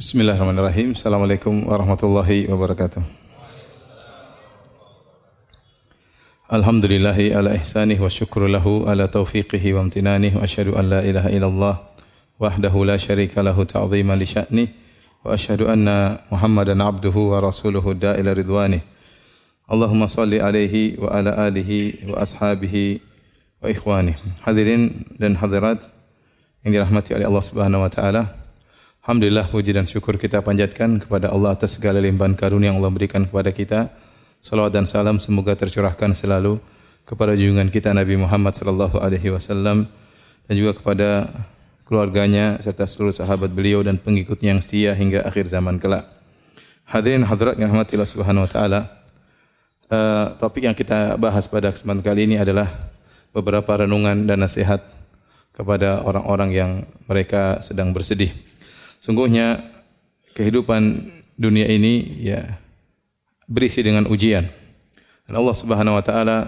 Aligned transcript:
Bismillahirrahmanirrahim. 0.00 0.96
Assalamualaikum 0.96 1.68
warahmatullahi 1.68 2.48
wabarakatuh. 2.48 3.04
Alhamdulillahi 6.48 7.36
ala 7.36 7.52
ihsanih 7.60 8.00
wa 8.00 8.08
syukru 8.08 8.48
lahu 8.48 8.88
ala 8.88 9.04
taufiqihi 9.04 9.76
wa 9.76 9.84
amtinanih 9.84 10.32
wa 10.32 10.40
asyhadu 10.40 10.72
an 10.80 10.88
la 10.88 11.00
ilaha 11.04 11.28
illallah 11.28 11.74
wahdahu 12.40 12.88
la 12.88 12.96
syarika 12.96 13.44
lahu 13.44 13.68
ta'ziman 13.68 14.16
li 14.16 14.24
sya'nih 14.24 14.72
wa 15.20 15.36
asyhadu 15.36 15.68
anna 15.68 16.24
Muhammadan 16.32 16.80
abduhu 16.80 17.36
wa 17.36 17.44
rasuluhu 17.44 17.92
da'ila 17.92 18.32
ridwanih. 18.32 18.80
Allahumma 19.68 20.08
salli 20.08 20.40
alaihi 20.40 20.96
wa 20.96 21.12
ala 21.12 21.36
alihi 21.44 22.08
wa 22.08 22.24
ashabihi 22.24 23.04
wa 23.60 23.68
ikhwanih. 23.68 24.16
Hadirin 24.48 25.12
dan 25.20 25.36
hadirat 25.36 25.84
yang 26.64 26.72
dirahmati 26.72 27.12
oleh 27.12 27.28
Allah 27.28 27.44
Subhanahu 27.44 27.84
wa 27.84 27.92
taala. 27.92 28.39
Alhamdulillah 29.00 29.48
puji 29.48 29.72
dan 29.72 29.88
syukur 29.88 30.20
kita 30.20 30.44
panjatkan 30.44 31.00
kepada 31.00 31.32
Allah 31.32 31.56
atas 31.56 31.80
segala 31.80 32.04
limpahan 32.04 32.36
karunia 32.36 32.68
yang 32.68 32.84
Allah 32.84 32.92
berikan 32.92 33.24
kepada 33.24 33.48
kita. 33.48 33.88
Salawat 34.44 34.76
dan 34.76 34.84
salam 34.84 35.16
semoga 35.16 35.56
tercurahkan 35.56 36.12
selalu 36.12 36.60
kepada 37.08 37.32
junjungan 37.32 37.72
kita 37.72 37.96
Nabi 37.96 38.20
Muhammad 38.20 38.60
sallallahu 38.60 39.00
alaihi 39.00 39.32
wasallam 39.32 39.88
dan 40.44 40.52
juga 40.52 40.76
kepada 40.76 41.32
keluarganya 41.88 42.60
serta 42.60 42.84
seluruh 42.84 43.16
sahabat 43.16 43.48
beliau 43.48 43.80
dan 43.80 43.96
pengikutnya 43.96 44.52
yang 44.52 44.60
setia 44.60 44.92
hingga 44.92 45.24
akhir 45.24 45.48
zaman 45.48 45.80
kelak. 45.80 46.04
Hadirin 46.84 47.24
hadirat 47.24 47.56
yang 47.56 47.72
rahmati 47.72 47.96
Allah 47.96 48.12
Subhanahu 48.12 48.44
wa 48.44 48.50
taala. 48.52 48.80
Uh, 49.88 50.36
topik 50.36 50.68
yang 50.68 50.76
kita 50.76 51.16
bahas 51.16 51.48
pada 51.48 51.72
kesempatan 51.72 52.04
kali 52.04 52.28
ini 52.28 52.36
adalah 52.36 52.68
beberapa 53.32 53.80
renungan 53.80 54.28
dan 54.28 54.44
nasihat 54.44 54.84
kepada 55.56 56.04
orang-orang 56.04 56.50
yang 56.52 56.70
mereka 57.08 57.64
sedang 57.64 57.96
bersedih. 57.96 58.49
Sungguhnya 59.00 59.64
kehidupan 60.36 61.08
dunia 61.40 61.64
ini 61.64 62.20
ya 62.20 62.60
berisi 63.48 63.80
dengan 63.80 64.04
ujian. 64.12 64.44
Dan 65.24 65.34
Allah 65.40 65.56
Subhanahu 65.56 65.96
wa 65.96 66.04
taala 66.04 66.38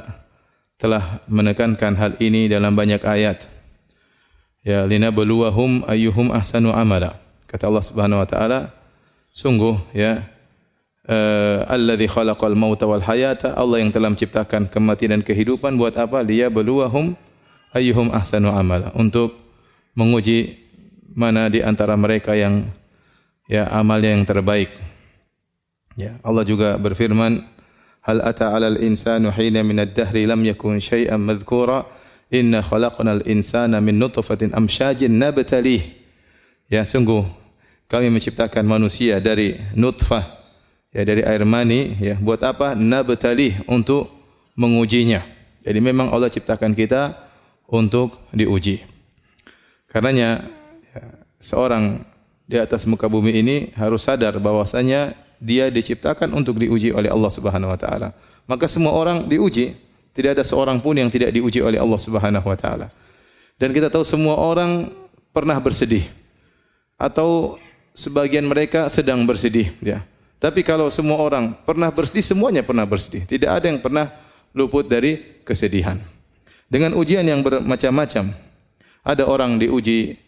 telah 0.77 1.25
menekankan 1.33 1.97
hal 1.97 2.13
ini 2.21 2.53
dalam 2.53 2.77
banyak 2.77 3.01
ayat. 3.01 3.49
Ya 4.61 4.85
linabluwahum 4.85 5.89
ayyuhum 5.89 6.29
ahsanu 6.29 6.77
amala. 6.77 7.17
Kata 7.49 7.73
Allah 7.73 7.85
Subhanahu 7.89 8.21
wa 8.21 8.29
taala, 8.29 8.71
sungguh 9.33 9.81
ya 9.97 10.23
uh, 11.09 11.67
alladzi 11.73 12.05
khalaqal 12.05 12.55
mauta 12.55 12.85
wal 12.85 13.03
hayata, 13.03 13.57
Allah 13.57 13.81
yang 13.81 13.91
telah 13.91 14.13
menciptakan 14.13 14.69
kematian 14.69 15.19
dan 15.19 15.23
kehidupan 15.25 15.75
buat 15.81 15.97
apa? 15.97 16.21
Liyabluwahum 16.21 17.17
ayyuhum 17.73 18.13
ahsanu 18.13 18.53
amala. 18.53 18.95
Untuk 18.95 19.35
menguji 19.99 20.62
mana 21.13 21.49
di 21.53 21.61
antara 21.61 21.95
mereka 21.97 22.33
yang 22.37 22.69
ya 23.49 23.69
amalnya 23.69 24.17
yang 24.17 24.25
terbaik. 24.25 24.73
Ya, 25.97 26.17
Allah 26.25 26.45
juga 26.49 26.81
berfirman, 26.81 27.45
"Hal 28.01 28.25
ata 28.25 28.57
'alal 28.57 28.81
insanu 28.81 29.29
hina 29.29 29.61
min 29.61 29.85
ad-dahri 29.85 30.25
lam 30.25 30.41
yakun 30.41 30.81
syai'an 30.81 31.21
madhkura, 31.21 31.85
inna 32.33 32.65
khalaqnal 32.65 33.21
insana 33.29 33.79
min 33.85 34.01
nutfatin 34.01 34.57
amsyajin 34.57 35.13
nabtalih." 35.13 35.85
Ya, 36.73 36.89
sungguh 36.89 37.29
kami 37.93 38.09
menciptakan 38.09 38.65
manusia 38.65 39.21
dari 39.21 39.61
nutfah, 39.77 40.25
ya 40.97 41.05
dari 41.05 41.21
air 41.21 41.45
mani, 41.45 42.01
ya 42.01 42.17
buat 42.17 42.41
apa? 42.41 42.73
Nabtalih 42.73 43.69
untuk 43.69 44.09
mengujinya. 44.57 45.21
Jadi 45.61 45.79
memang 45.79 46.09
Allah 46.09 46.33
ciptakan 46.33 46.73
kita 46.73 47.15
untuk 47.69 48.17
diuji. 48.33 48.81
Karenanya 49.93 50.41
ya, 50.41 50.62
seorang 51.43 52.07
di 52.47 52.55
atas 52.55 52.87
muka 52.87 53.11
bumi 53.11 53.43
ini 53.43 53.57
harus 53.75 54.07
sadar 54.07 54.39
bahwasanya 54.39 55.19
dia 55.43 55.67
diciptakan 55.67 56.31
untuk 56.31 56.63
diuji 56.63 56.95
oleh 56.95 57.11
Allah 57.11 57.33
Subhanahu 57.35 57.75
wa 57.75 57.79
taala. 57.79 58.15
Maka 58.47 58.71
semua 58.71 58.95
orang 58.95 59.27
diuji, 59.27 59.75
tidak 60.15 60.39
ada 60.39 60.45
seorang 60.47 60.79
pun 60.79 60.95
yang 60.95 61.11
tidak 61.11 61.35
diuji 61.35 61.59
oleh 61.59 61.83
Allah 61.83 61.99
Subhanahu 61.99 62.47
wa 62.47 62.55
taala. 62.55 62.87
Dan 63.59 63.75
kita 63.75 63.91
tahu 63.91 64.07
semua 64.07 64.39
orang 64.39 64.95
pernah 65.35 65.59
bersedih 65.59 66.07
atau 66.95 67.59
sebagian 67.91 68.47
mereka 68.47 68.87
sedang 68.87 69.27
bersedih, 69.27 69.75
ya. 69.83 70.07
Tapi 70.43 70.67
kalau 70.67 70.91
semua 70.91 71.23
orang 71.23 71.55
pernah 71.63 71.87
bersedih, 71.91 72.23
semuanya 72.23 72.67
pernah 72.67 72.83
bersedih. 72.83 73.23
Tidak 73.27 73.47
ada 73.47 73.71
yang 73.71 73.79
pernah 73.79 74.11
luput 74.51 74.91
dari 74.91 75.43
kesedihan. 75.47 76.03
Dengan 76.67 76.99
ujian 76.99 77.23
yang 77.23 77.47
bermacam-macam. 77.47 78.35
Ada 79.03 79.27
orang 79.27 79.59
diuji 79.59 80.19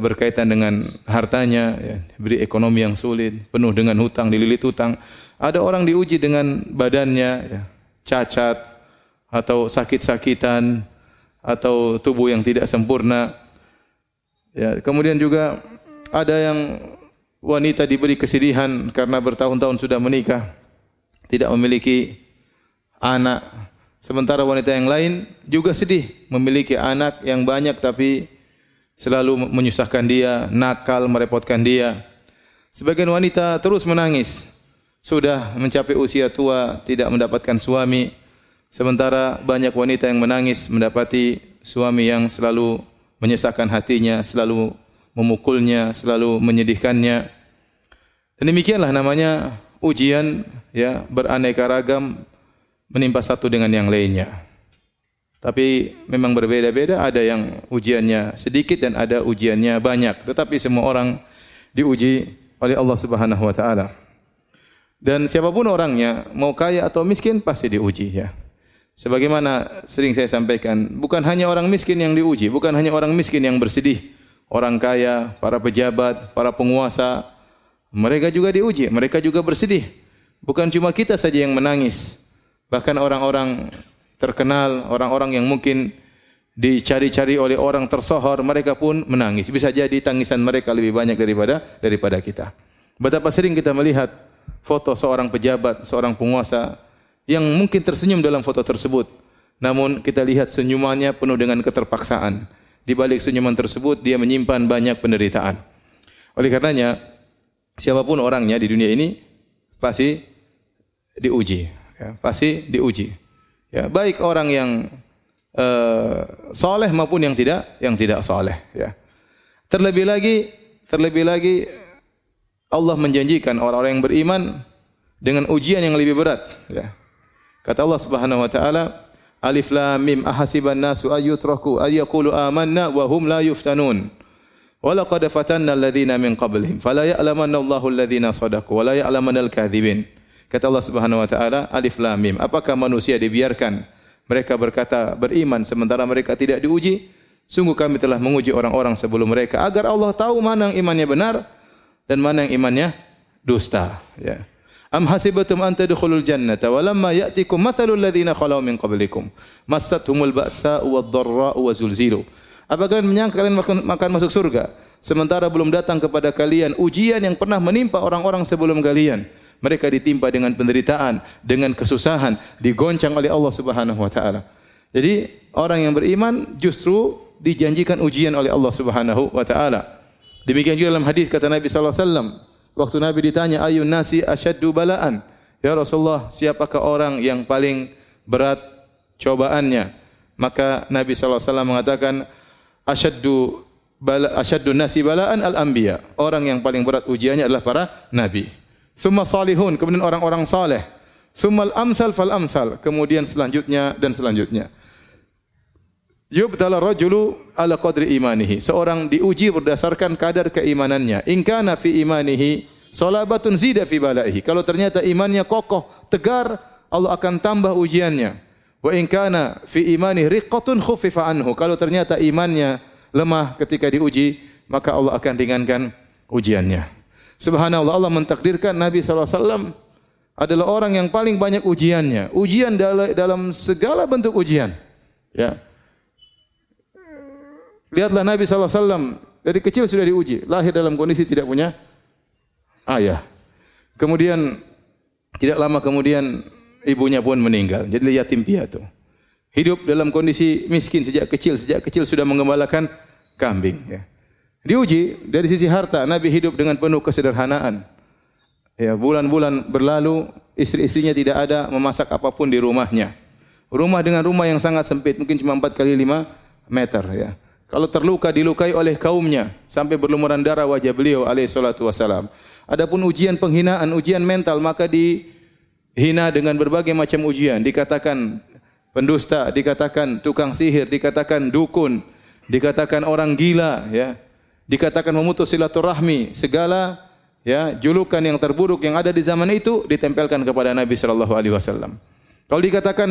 berkaitan 0.00 0.48
dengan 0.48 0.88
hartanya, 1.04 1.76
ya, 1.78 1.96
diberi 2.16 2.40
ekonomi 2.40 2.82
yang 2.82 2.96
sulit, 2.98 3.46
penuh 3.50 3.70
dengan 3.70 3.94
hutang, 4.00 4.32
dililit 4.32 4.62
hutang. 4.64 4.98
Ada 5.38 5.60
orang 5.60 5.84
diuji 5.84 6.18
dengan 6.18 6.62
badannya, 6.72 7.30
ya, 7.46 7.60
cacat 8.06 8.56
atau 9.28 9.66
sakit-sakitan 9.66 10.86
atau 11.44 11.98
tubuh 12.00 12.30
yang 12.30 12.40
tidak 12.40 12.64
sempurna. 12.70 13.34
Ya, 14.54 14.78
kemudian 14.78 15.18
juga 15.18 15.58
ada 16.14 16.38
yang 16.38 16.78
wanita 17.44 17.84
diberi 17.84 18.16
kesedihan 18.16 18.88
karena 18.94 19.20
bertahun-tahun 19.20 19.76
sudah 19.76 20.00
menikah, 20.00 20.54
tidak 21.28 21.52
memiliki 21.52 22.16
anak. 23.02 23.44
Sementara 24.00 24.44
wanita 24.44 24.68
yang 24.72 24.88
lain 24.88 25.12
juga 25.48 25.72
sedih 25.72 26.08
memiliki 26.28 26.76
anak 26.76 27.24
yang 27.24 27.44
banyak 27.44 27.76
tapi 27.80 28.33
selalu 28.94 29.50
menyusahkan 29.50 30.02
dia, 30.06 30.46
nakal, 30.50 31.06
merepotkan 31.10 31.62
dia. 31.62 32.02
Sebagian 32.74 33.10
wanita 33.10 33.58
terus 33.62 33.86
menangis. 33.86 34.46
Sudah 35.04 35.52
mencapai 35.54 35.94
usia 35.94 36.32
tua, 36.32 36.80
tidak 36.88 37.12
mendapatkan 37.12 37.60
suami. 37.60 38.10
Sementara 38.72 39.38
banyak 39.38 39.70
wanita 39.70 40.10
yang 40.10 40.18
menangis 40.18 40.66
mendapati 40.66 41.38
suami 41.62 42.10
yang 42.10 42.26
selalu 42.26 42.82
menyesakkan 43.22 43.70
hatinya, 43.70 44.24
selalu 44.24 44.74
memukulnya, 45.14 45.94
selalu 45.94 46.42
menyedihkannya. 46.42 47.30
Dan 48.34 48.44
demikianlah 48.50 48.90
namanya 48.90 49.60
ujian 49.78 50.42
ya 50.74 51.06
beraneka 51.06 51.64
ragam 51.70 52.26
menimpa 52.90 53.22
satu 53.22 53.46
dengan 53.46 53.70
yang 53.70 53.86
lainnya. 53.88 54.43
Tapi 55.44 55.92
memang 56.08 56.32
berbeda-beda, 56.32 57.04
ada 57.04 57.20
yang 57.20 57.60
ujiannya 57.68 58.32
sedikit 58.40 58.80
dan 58.80 58.96
ada 58.96 59.20
ujiannya 59.20 59.76
banyak. 59.76 60.24
Tetapi 60.24 60.56
semua 60.56 60.88
orang 60.88 61.20
diuji 61.76 62.32
oleh 62.56 62.72
Allah 62.72 62.96
Subhanahu 62.96 63.44
wa 63.44 63.52
taala. 63.52 63.92
Dan 64.96 65.28
siapa 65.28 65.52
pun 65.52 65.68
orangnya, 65.68 66.24
mau 66.32 66.56
kaya 66.56 66.88
atau 66.88 67.04
miskin 67.04 67.44
pasti 67.44 67.68
diuji 67.68 68.24
ya. 68.24 68.32
Sebagaimana 68.96 69.84
sering 69.84 70.16
saya 70.16 70.32
sampaikan, 70.32 70.96
bukan 70.96 71.20
hanya 71.28 71.44
orang 71.44 71.68
miskin 71.68 72.00
yang 72.00 72.16
diuji, 72.16 72.48
bukan 72.48 72.72
hanya 72.72 72.88
orang 72.88 73.12
miskin 73.12 73.44
yang 73.44 73.60
bersedih. 73.60 74.00
Orang 74.48 74.80
kaya, 74.80 75.36
para 75.44 75.60
pejabat, 75.60 76.32
para 76.32 76.56
penguasa, 76.56 77.20
mereka 77.92 78.32
juga 78.32 78.48
diuji, 78.48 78.88
mereka 78.88 79.20
juga 79.20 79.44
bersedih. 79.44 79.92
Bukan 80.40 80.72
cuma 80.72 80.88
kita 80.88 81.20
saja 81.20 81.44
yang 81.44 81.52
menangis. 81.52 82.16
Bahkan 82.72 82.96
orang-orang 82.96 83.76
terkenal, 84.24 84.88
orang-orang 84.88 85.36
yang 85.36 85.44
mungkin 85.44 85.92
dicari-cari 86.56 87.36
oleh 87.36 87.60
orang 87.60 87.84
tersohor, 87.92 88.40
mereka 88.40 88.72
pun 88.72 89.04
menangis. 89.04 89.52
Bisa 89.52 89.68
jadi 89.68 89.92
tangisan 90.00 90.40
mereka 90.40 90.72
lebih 90.72 90.96
banyak 90.96 91.20
daripada 91.20 91.60
daripada 91.84 92.16
kita. 92.24 92.56
Betapa 92.96 93.28
sering 93.28 93.52
kita 93.52 93.76
melihat 93.76 94.08
foto 94.64 94.96
seorang 94.96 95.28
pejabat, 95.28 95.84
seorang 95.84 96.16
penguasa 96.16 96.80
yang 97.28 97.44
mungkin 97.44 97.84
tersenyum 97.84 98.24
dalam 98.24 98.40
foto 98.40 98.64
tersebut. 98.64 99.04
Namun 99.60 100.00
kita 100.00 100.24
lihat 100.24 100.48
senyumannya 100.48 101.12
penuh 101.14 101.36
dengan 101.36 101.60
keterpaksaan. 101.60 102.48
Di 102.84 102.92
balik 102.92 103.20
senyuman 103.20 103.56
tersebut 103.56 104.00
dia 104.00 104.20
menyimpan 104.20 104.64
banyak 104.68 105.00
penderitaan. 105.00 105.56
Oleh 106.36 106.48
karenanya 106.52 107.00
siapa 107.80 108.04
pun 108.04 108.20
orangnya 108.20 108.60
di 108.60 108.68
dunia 108.68 108.88
ini 108.92 109.18
pasti 109.80 110.20
diuji, 111.16 111.60
ya, 111.96 112.14
pasti 112.20 112.68
diuji. 112.68 113.23
Ya, 113.74 113.90
baik 113.90 114.22
orang 114.22 114.54
yang 114.54 114.70
uh, 115.58 116.22
soleh 116.54 116.94
maupun 116.94 117.26
yang 117.26 117.34
tidak 117.34 117.74
yang 117.82 117.98
tidak 117.98 118.22
soleh. 118.22 118.54
Ya. 118.70 118.94
Terlebih 119.66 120.06
lagi, 120.06 120.54
terlebih 120.86 121.26
lagi 121.26 121.66
Allah 122.70 122.94
menjanjikan 122.94 123.58
orang-orang 123.58 123.98
yang 123.98 124.04
beriman 124.06 124.42
dengan 125.18 125.50
ujian 125.50 125.82
yang 125.82 125.98
lebih 125.98 126.14
berat. 126.14 126.54
Ya. 126.70 126.94
Kata 127.66 127.82
Allah 127.82 127.98
Subhanahu 127.98 128.46
Wa 128.46 128.50
Taala, 128.54 128.84
Alif 129.42 129.74
Lam 129.74 129.98
Mim 130.06 130.22
ahasiban 130.22 130.78
nasu 130.78 131.10
ayyutraku 131.10 131.82
ayyaqulu 131.82 132.30
amanna 132.30 132.94
wa 132.94 133.10
hum 133.10 133.26
la 133.26 133.42
yuftanun. 133.42 134.06
Walaqad 134.84 135.26
fatanna 135.34 135.74
alladhina 135.74 136.14
min 136.14 136.38
qablihim 136.38 136.78
fala 136.78 137.10
ya'lamanna 137.10 137.58
Allahu 137.58 137.90
alladhina 137.90 138.30
sadaqu 138.30 138.70
wa 138.70 138.86
la 138.86 138.94
ya'lamanna 139.02 139.50
al-kadhibin. 139.50 140.06
Kata 140.48 140.70
Allah 140.70 140.84
Subhanahu 140.84 141.20
wa 141.22 141.28
taala, 141.28 141.60
Alif 141.72 141.98
Lam 141.98 142.18
Mim. 142.20 142.36
Apakah 142.38 142.78
manusia 142.78 143.18
dibiarkan 143.18 143.82
mereka 144.24 144.54
berkata 144.54 145.12
beriman 145.18 145.66
sementara 145.66 146.06
mereka 146.06 146.38
tidak 146.38 146.62
diuji? 146.62 147.10
Sungguh 147.44 147.76
kami 147.76 148.00
telah 148.00 148.16
menguji 148.16 148.56
orang-orang 148.56 148.96
sebelum 148.96 149.28
mereka 149.28 149.60
agar 149.68 149.92
Allah 149.92 150.16
tahu 150.16 150.40
mana 150.40 150.72
yang 150.72 150.80
imannya 150.80 151.06
benar 151.06 151.34
dan 152.08 152.16
mana 152.16 152.48
yang 152.48 152.56
imannya 152.56 152.88
dusta. 153.44 154.00
Ya. 154.16 154.48
Am 154.88 155.04
hasibatum 155.10 155.60
an 155.60 155.76
tadkhulul 155.76 156.24
jannata 156.24 156.70
wa 156.70 156.80
lamma 156.80 157.10
ya'tikum 157.12 157.58
mathalul 157.60 157.98
ladzina 157.98 158.32
khalau 158.32 158.62
min 158.64 158.78
qablikum 158.80 159.28
massathumul 159.68 160.30
ba'sa 160.32 160.80
wad 160.86 161.10
dharra 161.10 161.52
wa 161.52 161.72
zulzilu. 161.74 162.24
Apakah 162.64 162.96
kalian 162.96 163.10
menyangka 163.12 163.42
kalian 163.42 163.58
makan 163.84 164.08
masuk 164.14 164.32
surga 164.32 164.72
sementara 165.02 165.44
belum 165.52 165.68
datang 165.68 166.00
kepada 166.00 166.32
kalian 166.32 166.72
ujian 166.80 167.20
yang 167.20 167.36
pernah 167.36 167.60
menimpa 167.60 168.00
orang-orang 168.00 168.46
sebelum 168.46 168.80
kalian? 168.80 169.28
Mereka 169.64 169.88
ditimpa 169.88 170.28
dengan 170.28 170.52
penderitaan, 170.52 171.24
dengan 171.40 171.72
kesusahan, 171.72 172.36
digoncang 172.60 173.16
oleh 173.16 173.32
Allah 173.32 173.48
Subhanahu 173.48 173.96
wa 173.96 174.12
taala. 174.12 174.44
Jadi, 174.92 175.32
orang 175.56 175.88
yang 175.88 175.96
beriman 175.96 176.60
justru 176.60 177.16
dijanjikan 177.40 178.04
ujian 178.04 178.36
oleh 178.36 178.52
Allah 178.52 178.68
Subhanahu 178.68 179.32
wa 179.32 179.40
taala. 179.40 180.04
Demikian 180.44 180.76
juga 180.76 180.92
dalam 180.92 181.08
hadis 181.08 181.32
kata 181.32 181.48
Nabi 181.48 181.72
sallallahu 181.72 181.96
alaihi 181.96 182.04
wasallam, 182.04 182.28
waktu 182.76 182.96
Nabi 183.00 183.18
ditanya 183.24 183.58
ayun 183.64 183.88
nasi 183.88 184.20
asyaddu 184.20 184.76
balaan? 184.76 185.24
Ya 185.64 185.72
Rasulullah, 185.72 186.28
siapakah 186.28 186.84
orang 186.84 187.24
yang 187.24 187.48
paling 187.48 187.96
berat 188.28 188.60
cobaannya? 189.16 189.96
Maka 190.36 190.84
Nabi 190.92 191.16
sallallahu 191.16 191.40
alaihi 191.40 191.48
wasallam 191.48 191.68
mengatakan 191.72 192.14
asyaddu 192.84 193.64
bala 194.04 194.36
asyaddu 194.36 194.76
nasi 194.76 195.00
balaan 195.00 195.40
al-anbiya. 195.40 196.04
Orang 196.20 196.44
yang 196.44 196.60
paling 196.60 196.84
berat 196.84 197.08
ujiannya 197.08 197.48
adalah 197.48 197.64
para 197.64 197.82
nabi. 198.12 198.52
Thumma 198.94 199.26
salihun, 199.26 199.74
kemudian 199.74 200.02
orang-orang 200.02 200.46
saleh. 200.46 200.86
Thumma 201.34 201.66
al-amsal 201.66 202.14
fal 202.14 202.30
amsal, 202.30 202.78
kemudian 202.78 203.26
selanjutnya 203.26 203.98
dan 203.98 204.14
selanjutnya. 204.14 204.70
Yubtala 206.30 206.82
rajulu 206.82 207.38
ala 207.54 207.78
qadri 207.78 208.14
imanihi. 208.18 208.58
Seorang 208.58 209.06
diuji 209.06 209.54
berdasarkan 209.54 210.18
kadar 210.18 210.50
keimanannya. 210.50 211.22
In 211.30 211.46
kana 211.46 211.78
fi 211.78 212.02
imanihi 212.02 212.66
salabatun 212.90 213.54
zida 213.54 213.86
fi 213.86 214.02
balaihi. 214.02 214.42
Kalau 214.42 214.66
ternyata 214.66 215.02
imannya 215.02 215.46
kokoh, 215.46 215.86
tegar, 216.10 216.58
Allah 216.90 217.14
akan 217.14 217.38
tambah 217.38 217.74
ujiannya. 217.74 218.38
Wa 218.82 218.90
in 218.94 219.06
kana 219.06 219.62
fi 219.66 219.94
imanihi 219.94 220.26
riqqatun 220.26 220.82
khuffifa 220.82 221.26
anhu. 221.26 221.54
Kalau 221.54 221.78
ternyata 221.78 222.18
imannya 222.18 222.82
lemah 223.14 223.54
ketika 223.58 223.90
diuji, 223.90 224.42
maka 224.66 224.90
Allah 224.90 225.14
akan 225.14 225.34
ringankan 225.38 225.94
ujiannya. 226.30 227.03
Subhanallah 227.44 227.92
Allah 227.92 228.08
mentakdirkan 228.08 228.72
Nabi 228.72 229.04
SAW 229.04 229.76
adalah 230.32 230.66
orang 230.66 230.96
yang 230.96 231.12
paling 231.12 231.36
banyak 231.36 231.60
ujiannya. 231.60 232.32
Ujian 232.32 232.80
dalam 233.12 233.52
segala 233.52 234.08
bentuk 234.08 234.32
ujian. 234.32 234.72
Ya. 235.36 235.60
Lihatlah 237.92 238.24
Nabi 238.24 238.48
SAW 238.48 239.20
dari 239.44 239.60
kecil 239.60 239.84
sudah 239.84 240.08
diuji, 240.08 240.48
lahir 240.48 240.72
dalam 240.72 240.96
kondisi 240.96 241.28
tidak 241.28 241.44
punya 241.44 241.76
ayah. 242.88 243.20
Kemudian 244.00 244.56
tidak 245.36 245.60
lama 245.60 245.78
kemudian 245.84 246.42
ibunya 246.88 247.20
pun 247.20 247.36
meninggal, 247.38 247.84
jadi 247.86 248.24
yatim 248.24 248.40
piatu. 248.40 248.80
Hidup 249.54 249.86
dalam 249.86 250.10
kondisi 250.10 250.66
miskin 250.66 251.06
sejak 251.06 251.30
kecil, 251.30 251.54
sejak 251.54 251.84
kecil 251.84 252.02
sudah 252.02 252.26
mengembalakan 252.26 252.90
kambing. 253.38 253.78
Ya. 253.86 254.02
Diuji 254.64 255.28
dari 255.28 255.44
sisi 255.44 255.68
harta, 255.68 256.08
Nabi 256.08 256.32
hidup 256.32 256.56
dengan 256.56 256.80
penuh 256.80 257.04
kesederhanaan. 257.04 257.84
Ya, 258.80 258.96
bulan-bulan 258.96 259.68
berlalu, 259.68 260.32
istri-istrinya 260.56 261.12
tidak 261.12 261.36
ada 261.36 261.68
memasak 261.68 262.08
apa 262.08 262.32
pun 262.32 262.48
di 262.48 262.56
rumahnya. 262.56 263.12
Rumah 263.68 264.00
dengan 264.00 264.24
rumah 264.24 264.48
yang 264.48 264.56
sangat 264.56 264.88
sempit, 264.88 265.20
mungkin 265.20 265.36
cuma 265.36 265.52
4 265.52 265.76
kali 265.76 265.92
5 265.92 266.24
meter 266.72 267.04
ya. 267.12 267.30
Kalau 267.68 267.84
terluka 267.92 268.32
dilukai 268.32 268.72
oleh 268.72 268.96
kaumnya 268.96 269.52
sampai 269.68 270.00
berlumuran 270.00 270.40
darah 270.40 270.64
wajah 270.64 270.96
beliau 270.96 271.28
alaihi 271.28 271.50
salatu 271.50 271.84
wasalam. 271.84 272.30
Adapun 272.64 273.04
ujian 273.04 273.36
penghinaan, 273.36 273.92
ujian 273.92 274.24
mental 274.24 274.64
maka 274.64 274.88
dihina 274.88 276.32
dengan 276.32 276.56
berbagai 276.56 276.96
macam 276.96 277.20
ujian. 277.28 277.60
Dikatakan 277.60 278.40
pendusta, 278.96 279.52
dikatakan 279.52 280.24
tukang 280.24 280.56
sihir, 280.56 280.88
dikatakan 280.88 281.52
dukun, 281.52 282.00
dikatakan 282.48 283.04
orang 283.04 283.36
gila 283.36 283.92
ya. 283.92 284.16
Dikatakan 284.64 285.12
memutus 285.12 285.52
silaturahmi, 285.52 286.32
segala 286.32 286.96
ya 287.44 287.76
julukan 287.76 288.20
yang 288.24 288.40
terburuk 288.40 288.80
yang 288.80 288.96
ada 288.96 289.12
di 289.12 289.20
zaman 289.20 289.46
itu 289.52 289.84
ditempelkan 289.84 290.40
kepada 290.40 290.72
Nabi 290.72 290.96
sallallahu 290.96 291.36
alaihi 291.36 291.52
wasallam. 291.52 292.00
Kalau 292.48 292.60
dikatakan 292.64 293.08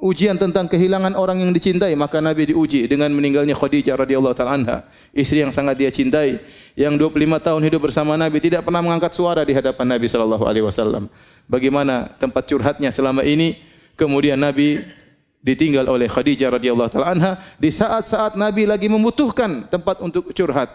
ujian 0.00 0.40
tentang 0.40 0.64
kehilangan 0.64 1.12
orang 1.12 1.44
yang 1.44 1.52
dicintai, 1.52 1.92
maka 1.92 2.24
Nabi 2.24 2.54
diuji 2.54 2.88
dengan 2.88 3.12
meninggalnya 3.12 3.52
Khadijah 3.52 4.00
radhiyallahu 4.00 4.32
taala 4.32 4.56
anha, 4.56 4.78
istri 5.12 5.44
yang 5.44 5.52
sangat 5.52 5.76
dia 5.76 5.92
cintai, 5.92 6.40
yang 6.78 6.96
25 6.96 7.20
tahun 7.42 7.62
hidup 7.68 7.80
bersama 7.90 8.16
Nabi 8.16 8.38
tidak 8.40 8.64
pernah 8.64 8.80
mengangkat 8.80 9.12
suara 9.12 9.44
di 9.44 9.52
hadapan 9.52 9.98
Nabi 9.98 10.06
sallallahu 10.08 10.44
alaihi 10.48 10.64
wasallam. 10.64 11.10
Bagaimana 11.50 12.16
tempat 12.16 12.48
curhatnya 12.48 12.88
selama 12.88 13.26
ini? 13.26 13.60
Kemudian 13.98 14.38
Nabi 14.38 14.78
ditinggal 15.42 15.86
oleh 15.86 16.10
Khadijah 16.10 16.54
radhiyallahu 16.58 16.90
taala 16.90 17.08
anha 17.14 17.32
di 17.56 17.70
saat-saat 17.70 18.34
Nabi 18.34 18.66
lagi 18.66 18.90
membutuhkan 18.90 19.70
tempat 19.70 20.02
untuk 20.02 20.30
curhat. 20.34 20.70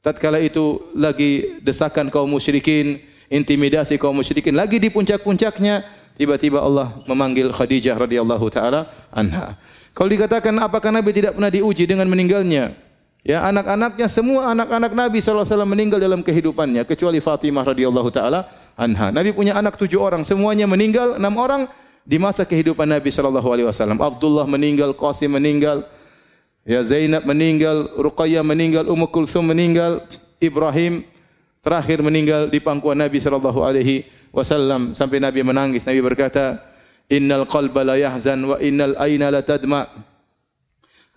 Tatkala 0.00 0.40
itu 0.40 0.80
lagi 0.96 1.60
desakan 1.60 2.08
kaum 2.08 2.28
musyrikin, 2.28 3.04
intimidasi 3.28 4.00
kaum 4.00 4.16
musyrikin 4.16 4.56
lagi 4.56 4.80
di 4.80 4.88
puncak-puncaknya, 4.88 5.84
Tiba-tiba 6.20 6.60
Allah 6.60 7.00
memanggil 7.08 7.48
Khadijah 7.48 7.96
radhiyallahu 7.96 8.52
taala 8.52 8.84
anha. 9.08 9.56
Kalau 9.96 10.12
dikatakan 10.12 10.52
apakah 10.60 10.92
Nabi 10.92 11.16
tidak 11.16 11.32
pernah 11.32 11.48
diuji 11.48 11.88
dengan 11.88 12.04
meninggalnya? 12.12 12.76
Ya, 13.24 13.40
anak-anaknya 13.48 14.04
semua 14.04 14.52
anak-anak 14.52 14.92
Nabi 14.92 15.24
sallallahu 15.24 15.48
alaihi 15.48 15.56
wasallam 15.56 15.72
meninggal 15.72 15.96
dalam 15.96 16.20
kehidupannya 16.20 16.84
kecuali 16.84 17.24
Fatimah 17.24 17.64
radhiyallahu 17.64 18.12
taala 18.12 18.52
anha. 18.76 19.08
Nabi 19.08 19.32
punya 19.32 19.56
anak 19.56 19.80
tujuh 19.80 19.96
orang, 19.96 20.20
semuanya 20.20 20.68
meninggal, 20.68 21.16
enam 21.16 21.32
orang 21.40 21.72
di 22.04 22.16
masa 22.16 22.48
kehidupan 22.48 22.88
Nabi 22.88 23.12
sallallahu 23.12 23.48
alaihi 23.50 23.68
wasallam. 23.68 24.00
Abdullah 24.00 24.48
meninggal, 24.48 24.96
Qasim 24.96 25.36
meninggal, 25.36 25.84
ya 26.64 26.80
Zainab 26.84 27.24
meninggal, 27.28 27.92
Ruqayyah 27.96 28.44
meninggal, 28.44 28.88
Ummu 28.88 29.08
Kulsum 29.12 29.46
meninggal, 29.48 30.04
Ibrahim 30.40 31.04
terakhir 31.60 32.00
meninggal 32.00 32.48
di 32.48 32.58
pangkuan 32.58 32.96
Nabi 32.96 33.20
sallallahu 33.20 33.60
alaihi 33.60 34.08
wasallam 34.32 34.96
sampai 34.96 35.20
Nabi 35.20 35.44
menangis. 35.44 35.84
Nabi 35.84 36.00
berkata, 36.00 36.56
"Innal 37.12 37.44
qalba 37.44 37.84
la 37.84 38.00
yahzan 38.00 38.40
wa 38.48 38.56
innal 38.58 38.96
aina 38.96 39.28
la 39.28 39.44
tadma." 39.44 39.84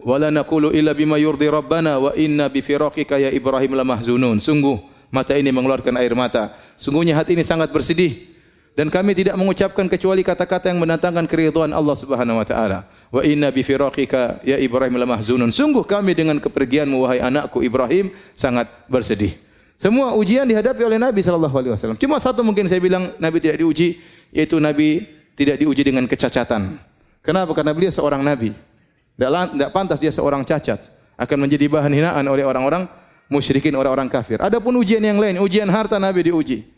Wa 0.03 0.19
naqulu 0.19 0.75
illa 0.75 0.91
bima 0.91 1.15
yurdi 1.15 1.47
rabbana 1.47 1.95
wa 1.95 2.11
inna 2.11 2.51
bi 2.51 2.59
firaqika 2.59 3.15
ya 3.23 3.31
Ibrahim 3.31 3.79
la 3.79 3.87
mahzunun. 3.87 4.43
Sungguh 4.43 4.75
mata 5.07 5.31
ini 5.39 5.47
mengeluarkan 5.47 5.95
air 5.95 6.11
mata. 6.11 6.51
Sungguhnya 6.75 7.15
hati 7.15 7.39
ini 7.39 7.45
sangat 7.45 7.71
bersedih 7.71 8.32
dan 8.73 8.89
kami 8.89 9.13
tidak 9.13 9.37
mengucapkan 9.37 9.85
kecuali 9.85 10.25
kata-kata 10.25 10.73
yang 10.73 10.81
mendatangkan 10.81 11.29
keridhaan 11.29 11.69
Allah 11.73 11.93
Subhanahu 11.93 12.41
wa 12.41 12.45
taala. 12.45 12.89
Wa 13.13 13.21
inna 13.21 13.53
bi 13.53 13.61
firaqika 13.61 14.41
ya 14.41 14.57
Ibrahim 14.57 14.97
la 14.97 15.05
mahzunun. 15.05 15.53
Sungguh 15.53 15.85
kami 15.85 16.17
dengan 16.17 16.41
kepergianmu 16.41 17.05
wahai 17.05 17.21
anakku 17.21 17.61
Ibrahim 17.61 18.09
sangat 18.33 18.65
bersedih. 18.89 19.37
Semua 19.77 20.17
ujian 20.17 20.49
dihadapi 20.49 20.81
oleh 20.81 20.97
Nabi 20.97 21.21
sallallahu 21.21 21.53
alaihi 21.53 21.73
wasallam. 21.77 21.97
Cuma 22.01 22.17
satu 22.17 22.41
mungkin 22.41 22.65
saya 22.65 22.81
bilang 22.81 23.13
Nabi 23.21 23.37
tidak 23.37 23.61
diuji 23.61 24.01
yaitu 24.33 24.57
Nabi 24.57 25.05
tidak 25.37 25.61
diuji 25.61 25.81
dengan 25.85 26.09
kecacatan. 26.09 26.81
Kenapa? 27.21 27.53
Karena 27.53 27.71
beliau 27.77 27.93
seorang 27.93 28.25
nabi. 28.25 28.51
Tidak 29.15 29.69
pantas 29.69 30.01
dia 30.01 30.09
seorang 30.09 30.41
cacat. 30.43 30.81
Akan 31.13 31.37
menjadi 31.37 31.69
bahan 31.69 31.93
hinaan 31.93 32.25
oleh 32.25 32.41
orang-orang 32.41 32.89
musyrikin, 33.29 33.77
orang-orang 33.77 34.09
kafir. 34.09 34.41
Adapun 34.41 34.73
ujian 34.81 34.99
yang 34.99 35.21
lain, 35.21 35.37
ujian 35.39 35.69
harta 35.69 36.01
Nabi 36.01 36.33
diuji. 36.33 36.72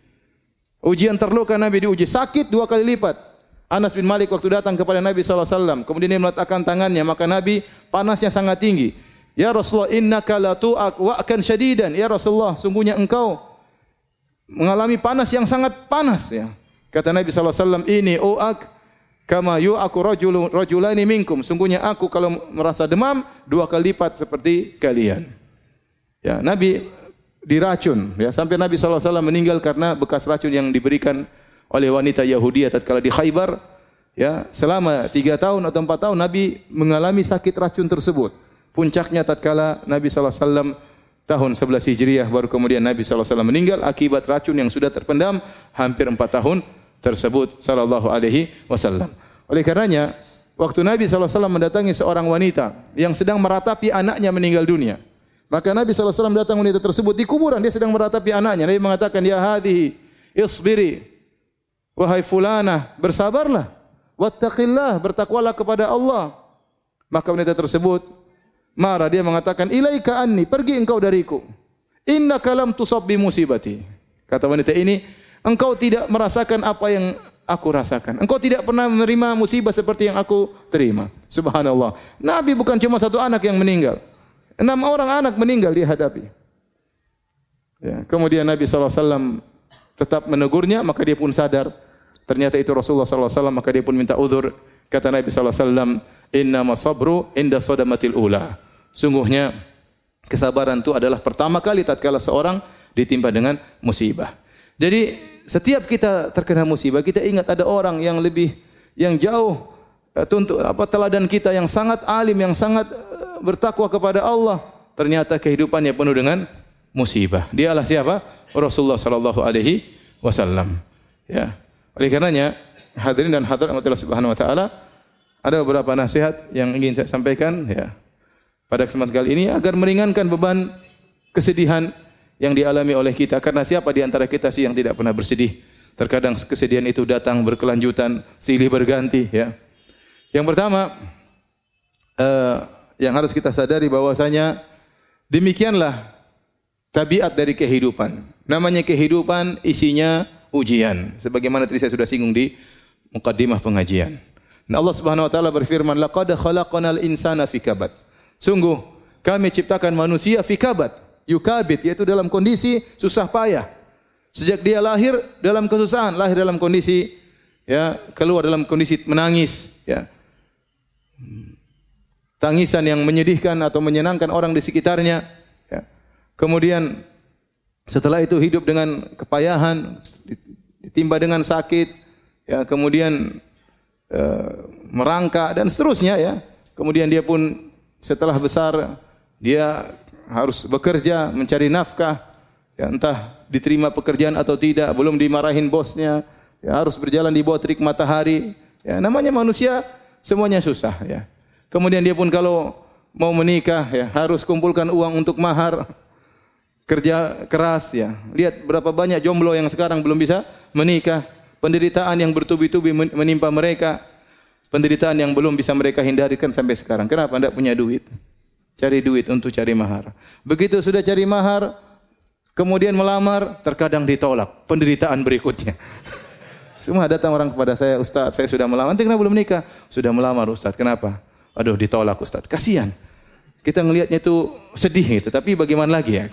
Ujian 0.85 1.17
terluka 1.17 1.57
Nabi 1.57 1.89
diuji. 1.89 2.05
Sakit 2.05 2.53
dua 2.53 2.69
kali 2.69 2.85
lipat. 2.93 3.17
Anas 3.65 3.97
bin 3.97 4.05
Malik 4.05 4.29
waktu 4.29 4.61
datang 4.61 4.77
kepada 4.77 5.01
Nabi 5.01 5.25
SAW. 5.25 5.81
Kemudian 5.81 6.13
dia 6.13 6.21
meletakkan 6.21 6.61
tangannya. 6.61 7.01
Maka 7.01 7.25
Nabi 7.25 7.65
panasnya 7.89 8.29
sangat 8.29 8.61
tinggi. 8.61 8.93
Ya 9.33 9.49
Rasulullah 9.49 9.89
innaka 9.89 10.37
la 10.37 10.53
akan 10.53 11.39
syadidan. 11.41 11.91
Ya 11.97 12.05
Rasulullah, 12.05 12.53
sungguhnya 12.53 12.95
engkau 12.95 13.41
mengalami 14.45 15.01
panas 15.01 15.33
yang 15.33 15.49
sangat 15.49 15.89
panas 15.89 16.29
ya. 16.29 16.47
Kata 16.93 17.11
Nabi 17.11 17.33
SAW, 17.33 17.83
ini 17.89 18.15
u'ak 18.21 18.71
kama 19.27 19.59
yu'aku 19.59 19.99
rajulu 19.99 20.47
rajulani 20.53 21.03
minkum. 21.03 21.41
Sungguhnya 21.41 21.81
aku 21.83 22.07
kalau 22.07 22.31
merasa 22.53 22.85
demam 22.87 23.25
dua 23.43 23.67
kali 23.67 23.91
lipat 23.91 24.21
seperti 24.21 24.77
kalian. 24.79 25.27
Ya, 26.23 26.39
Nabi 26.39 26.87
diracun 27.45 28.17
ya 28.17 28.33
sampai 28.33 28.57
Nabi 28.57 28.73
SAW 28.75 29.21
meninggal 29.21 29.61
karena 29.61 29.93
bekas 29.93 30.25
racun 30.25 30.49
yang 30.49 30.73
diberikan 30.73 31.29
oleh 31.69 31.93
wanita 31.93 32.25
Yahudi 32.25 32.65
tatkala 32.67 32.97
di 32.97 33.13
Khaybar 33.13 33.61
ya 34.17 34.49
selama 34.49 35.05
tiga 35.13 35.37
tahun 35.37 35.61
atau 35.69 35.79
empat 35.85 36.09
tahun 36.09 36.17
Nabi 36.17 36.65
mengalami 36.73 37.21
sakit 37.21 37.53
racun 37.53 37.85
tersebut 37.85 38.33
Puncaknya 38.75 39.23
tatkala 39.23 39.79
Nabi 39.87 40.11
SAW 40.11 40.75
tahun 41.23 41.51
11 41.55 41.95
Hijriah 41.95 42.27
baru 42.27 42.51
kemudian 42.51 42.83
Nabi 42.83 43.07
SAW 43.07 43.23
meninggal 43.39 43.79
akibat 43.87 44.27
racun 44.27 44.51
yang 44.59 44.67
sudah 44.67 44.91
terpendam 44.91 45.39
hampir 45.71 46.03
4 46.11 46.19
tahun 46.19 46.59
tersebut 46.99 47.63
sallallahu 47.63 48.11
alaihi 48.11 48.51
wasallam. 48.67 49.07
Oleh 49.47 49.63
karenanya 49.63 50.11
waktu 50.59 50.83
Nabi 50.83 51.07
SAW 51.07 51.47
mendatangi 51.47 51.95
seorang 51.95 52.27
wanita 52.27 52.75
yang 52.99 53.15
sedang 53.15 53.39
meratapi 53.39 53.95
anaknya 53.95 54.27
meninggal 54.35 54.67
dunia. 54.67 54.99
Maka 55.45 55.71
Nabi 55.77 55.93
SAW 55.93 56.33
datang 56.33 56.57
wanita 56.57 56.81
tersebut 56.81 57.13
di 57.13 57.23
kuburan, 57.23 57.61
dia 57.61 57.69
sedang 57.69 57.93
meratapi 57.93 58.33
anaknya. 58.33 58.65
Nabi 58.65 58.81
mengatakan, 58.81 59.21
Ya 59.21 59.37
hadihi, 59.37 59.93
isbiri. 60.33 61.05
Wahai 61.93 62.25
fulana, 62.25 62.91
bersabarlah. 62.97 63.71
Wattaqillah, 64.17 64.97
bertakwalah 64.99 65.53
kepada 65.53 65.87
Allah. 65.87 66.33
Maka 67.07 67.29
wanita 67.29 67.53
tersebut 67.53 68.03
marah. 68.73 69.07
Dia 69.07 69.21
mengatakan, 69.21 69.69
Ilaika 69.69 70.19
anni, 70.19 70.49
pergi 70.49 70.81
engkau 70.81 70.97
dariku. 70.97 71.39
Inna 72.05 72.41
kalam 72.41 72.73
tusab 72.73 73.05
bi 73.05 73.15
musibati. 73.15 73.81
Kata 74.25 74.49
wanita 74.49 74.73
ini, 74.73 75.05
engkau 75.45 75.77
tidak 75.77 76.09
merasakan 76.09 76.65
apa 76.65 76.89
yang 76.89 77.05
aku 77.45 77.67
rasakan. 77.69 78.17
Engkau 78.19 78.41
tidak 78.41 78.65
pernah 78.65 78.89
menerima 78.89 79.37
musibah 79.37 79.71
seperti 79.71 80.09
yang 80.09 80.17
aku 80.17 80.49
terima. 80.73 81.13
Subhanallah. 81.29 81.93
Nabi 82.17 82.57
bukan 82.57 82.81
cuma 82.81 82.97
satu 82.97 83.21
anak 83.21 83.45
yang 83.45 83.55
meninggal. 83.55 84.01
Enam 84.55 84.79
orang 84.87 85.23
anak 85.23 85.35
meninggal 85.35 85.75
dia 85.75 85.87
hadapi. 85.87 86.31
Ya, 87.83 88.07
kemudian 88.07 88.47
Nabi 88.47 88.63
SAW 88.63 89.43
tetap 89.99 90.25
menegurnya, 90.31 90.79
maka 90.81 91.03
dia 91.03 91.15
pun 91.15 91.29
sadar. 91.35 91.69
Ternyata 92.25 92.57
itu 92.57 92.71
Rasulullah 92.71 93.05
SAW, 93.05 93.51
maka 93.51 93.69
dia 93.69 93.83
pun 93.83 93.93
minta 93.93 94.15
uzur. 94.15 94.55
Kata 94.87 95.11
Nabi 95.11 95.29
SAW, 95.29 95.99
Inna 96.33 96.65
masabru 96.67 97.31
inda 97.37 97.61
sodamatil 97.63 98.15
ula. 98.15 98.59
Sungguhnya 98.95 99.55
kesabaran 100.27 100.81
itu 100.81 100.91
adalah 100.95 101.21
pertama 101.21 101.63
kali 101.63 101.85
tatkala 101.85 102.19
seorang 102.19 102.59
ditimpa 102.95 103.31
dengan 103.31 103.59
musibah. 103.83 104.35
Jadi 104.75 105.15
setiap 105.47 105.87
kita 105.87 106.33
terkena 106.35 106.67
musibah, 106.67 106.99
kita 107.05 107.23
ingat 107.23 107.47
ada 107.47 107.63
orang 107.63 108.01
yang 108.03 108.19
lebih 108.19 108.51
yang 108.95 109.15
jauh 109.19 109.67
eh, 110.15 110.27
tuntut 110.27 110.63
apa 110.63 110.83
teladan 110.87 111.27
kita 111.27 111.55
yang 111.55 111.67
sangat 111.67 112.03
alim, 112.07 112.35
yang 112.35 112.55
sangat 112.55 112.87
bertakwa 113.45 113.85
kepada 113.85 114.25
Allah, 114.25 114.65
ternyata 114.97 115.37
kehidupannya 115.37 115.93
penuh 115.93 116.15
dengan 116.17 116.49
musibah. 116.89 117.45
Dialah 117.53 117.85
siapa? 117.85 118.25
Rasulullah 118.49 118.97
sallallahu 118.97 119.45
alaihi 119.45 119.85
wasallam. 120.23 120.81
Ya. 121.29 121.53
Oleh 121.93 122.09
karenanya, 122.09 122.57
hadirin 122.97 123.29
dan 123.29 123.45
hadirat 123.45 123.77
Allah 123.77 123.99
Subhanahu 123.99 124.33
wa 124.33 124.37
taala, 124.37 124.65
ada 125.45 125.61
beberapa 125.61 125.93
nasihat 125.93 126.49
yang 126.55 126.73
ingin 126.73 126.97
saya 126.97 127.05
sampaikan 127.05 127.69
ya. 127.69 127.93
Pada 128.65 128.89
kesempatan 128.89 129.13
kali 129.13 129.37
ini 129.37 129.45
agar 129.45 129.77
meringankan 129.77 130.25
beban 130.25 130.73
kesedihan 131.29 131.93
yang 132.41 132.57
dialami 132.57 132.97
oleh 132.97 133.13
kita 133.13 133.37
karena 133.37 133.61
siapa 133.61 133.93
di 133.93 134.01
antara 134.01 134.25
kita 134.25 134.49
sih 134.49 134.65
yang 134.65 134.73
tidak 134.73 134.97
pernah 134.97 135.13
bersedih? 135.13 135.61
Terkadang 135.95 136.35
kesedihan 136.35 136.83
itu 136.83 137.07
datang 137.07 137.45
berkelanjutan, 137.45 138.25
silih 138.35 138.67
berganti 138.67 139.31
ya. 139.31 139.55
Yang 140.35 140.45
pertama, 140.51 140.91
uh, 142.19 142.57
yang 142.95 143.13
harus 143.15 143.35
kita 143.35 143.51
sadari 143.51 143.91
bahwasanya 143.91 144.63
demikianlah 145.27 146.15
tabiat 146.95 147.35
dari 147.35 147.53
kehidupan. 147.55 148.23
Namanya 148.47 148.85
kehidupan 148.85 149.59
isinya 149.65 150.29
ujian. 150.53 151.17
Sebagaimana 151.19 151.67
tadi 151.67 151.81
saya 151.81 151.91
sudah 151.91 152.07
singgung 152.07 152.31
di 152.31 152.55
mukaddimah 153.11 153.59
pengajian. 153.59 154.21
Nah 154.65 154.81
Allah 154.81 154.95
Subhanahu 154.95 155.27
wa 155.27 155.31
taala 155.31 155.49
berfirman, 155.51 155.97
"Laqad 155.99 156.31
khalaqnal 156.33 157.03
insana 157.03 157.45
fi 157.45 157.59
kabad." 157.59 157.91
Sungguh 158.39 158.81
kami 159.21 159.51
ciptakan 159.51 159.93
manusia 159.93 160.41
fi 160.41 160.55
kabad, 160.55 160.93
yukabit 161.27 161.85
yaitu 161.85 162.05
dalam 162.05 162.31
kondisi 162.31 162.81
susah 162.95 163.27
payah. 163.29 163.67
Sejak 164.35 164.59
dia 164.61 164.83
lahir 164.83 165.15
dalam 165.39 165.65
kesusahan, 165.71 166.11
lahir 166.13 166.35
dalam 166.35 166.59
kondisi 166.59 167.15
ya, 167.63 167.95
keluar 168.11 168.43
dalam 168.43 168.67
kondisi 168.67 168.99
menangis, 169.07 169.71
ya 169.87 170.11
tangisan 172.45 172.85
yang 172.85 173.01
menyedihkan 173.01 173.57
atau 173.65 173.81
menyenangkan 173.81 174.29
orang 174.29 174.53
di 174.53 174.61
sekitarnya. 174.61 175.25
Ya. 175.65 175.81
Kemudian 176.37 177.01
setelah 177.89 178.21
itu 178.21 178.37
hidup 178.37 178.69
dengan 178.69 179.01
kepayahan, 179.17 179.97
ditimpa 180.85 181.17
dengan 181.17 181.41
sakit, 181.41 181.89
ya 182.45 182.61
kemudian 182.69 183.41
e, 184.13 184.21
merangkak 184.93 185.57
dan 185.57 185.65
seterusnya 185.73 186.21
ya. 186.21 186.33
Kemudian 186.77 187.09
dia 187.09 187.25
pun 187.25 187.73
setelah 187.97 188.37
besar 188.37 189.01
dia 189.41 189.89
harus 190.29 190.69
bekerja 190.69 191.33
mencari 191.33 191.65
nafkah, 191.65 192.21
ya 192.77 192.93
entah 192.93 193.41
diterima 193.49 193.89
pekerjaan 193.89 194.37
atau 194.37 194.53
tidak, 194.53 194.93
belum 194.93 195.17
dimarahin 195.17 195.65
bosnya, 195.65 196.21
ya 196.61 196.77
harus 196.77 196.93
berjalan 197.01 197.33
di 197.33 197.41
bawah 197.41 197.57
terik 197.57 197.81
matahari. 197.81 198.53
Ya 198.85 199.01
namanya 199.01 199.33
manusia 199.33 199.81
semuanya 200.21 200.61
susah 200.61 200.93
ya. 201.09 201.25
Kemudian 201.69 202.01
dia 202.05 202.15
pun 202.15 202.29
kalau 202.31 202.85
mau 203.15 203.31
menikah 203.31 203.87
ya 203.89 204.11
harus 204.11 204.43
kumpulkan 204.43 204.87
uang 204.91 205.23
untuk 205.23 205.39
mahar. 205.39 205.87
Kerja 206.85 207.49
keras 207.49 207.89
ya. 207.97 208.13
Lihat 208.35 208.61
berapa 208.61 208.93
banyak 208.93 209.17
jomblo 209.25 209.57
yang 209.57 209.65
sekarang 209.65 210.05
belum 210.05 210.21
bisa 210.21 210.45
menikah. 210.69 211.25
Penderitaan 211.57 212.21
yang 212.21 212.29
bertubi-tubi 212.29 212.93
menimpa 212.93 213.49
mereka. 213.49 214.05
Penderitaan 214.69 215.17
yang 215.17 215.33
belum 215.33 215.57
bisa 215.57 215.73
mereka 215.73 216.05
hindarikan 216.05 216.53
sampai 216.53 216.77
sekarang. 216.77 217.09
Kenapa? 217.09 217.41
Tidak 217.41 217.57
punya 217.57 217.73
duit. 217.73 218.05
Cari 218.75 218.99
duit 218.99 219.25
untuk 219.31 219.49
cari 219.49 219.71
mahar. 219.71 220.11
Begitu 220.43 220.77
sudah 220.83 220.99
cari 220.99 221.23
mahar, 221.23 221.73
kemudian 222.51 222.91
melamar, 222.91 223.63
terkadang 223.63 224.03
ditolak. 224.03 224.67
Penderitaan 224.67 225.23
berikutnya. 225.23 225.79
Semua 226.75 227.07
datang 227.07 227.31
orang 227.31 227.55
kepada 227.55 227.73
saya, 227.79 227.95
Ustaz, 228.03 228.35
saya 228.35 228.51
sudah 228.51 228.67
melamar. 228.67 228.91
Nanti 228.91 229.07
kenapa 229.07 229.23
belum 229.23 229.33
nikah? 229.33 229.63
Sudah 229.87 230.11
melamar, 230.11 230.51
Ustaz. 230.51 230.75
Kenapa? 230.75 231.23
Aduh 231.55 231.79
ditolak 231.79 232.19
Ustaz. 232.19 232.43
Kasihan. 232.45 232.91
Kita 233.65 233.81
ngelihatnya 233.81 234.21
itu 234.21 234.53
sedih 234.77 235.23
gitu. 235.23 235.31
Tapi 235.33 235.55
bagaimana 235.57 235.97
lagi 235.97 236.19
ya? 236.19 236.25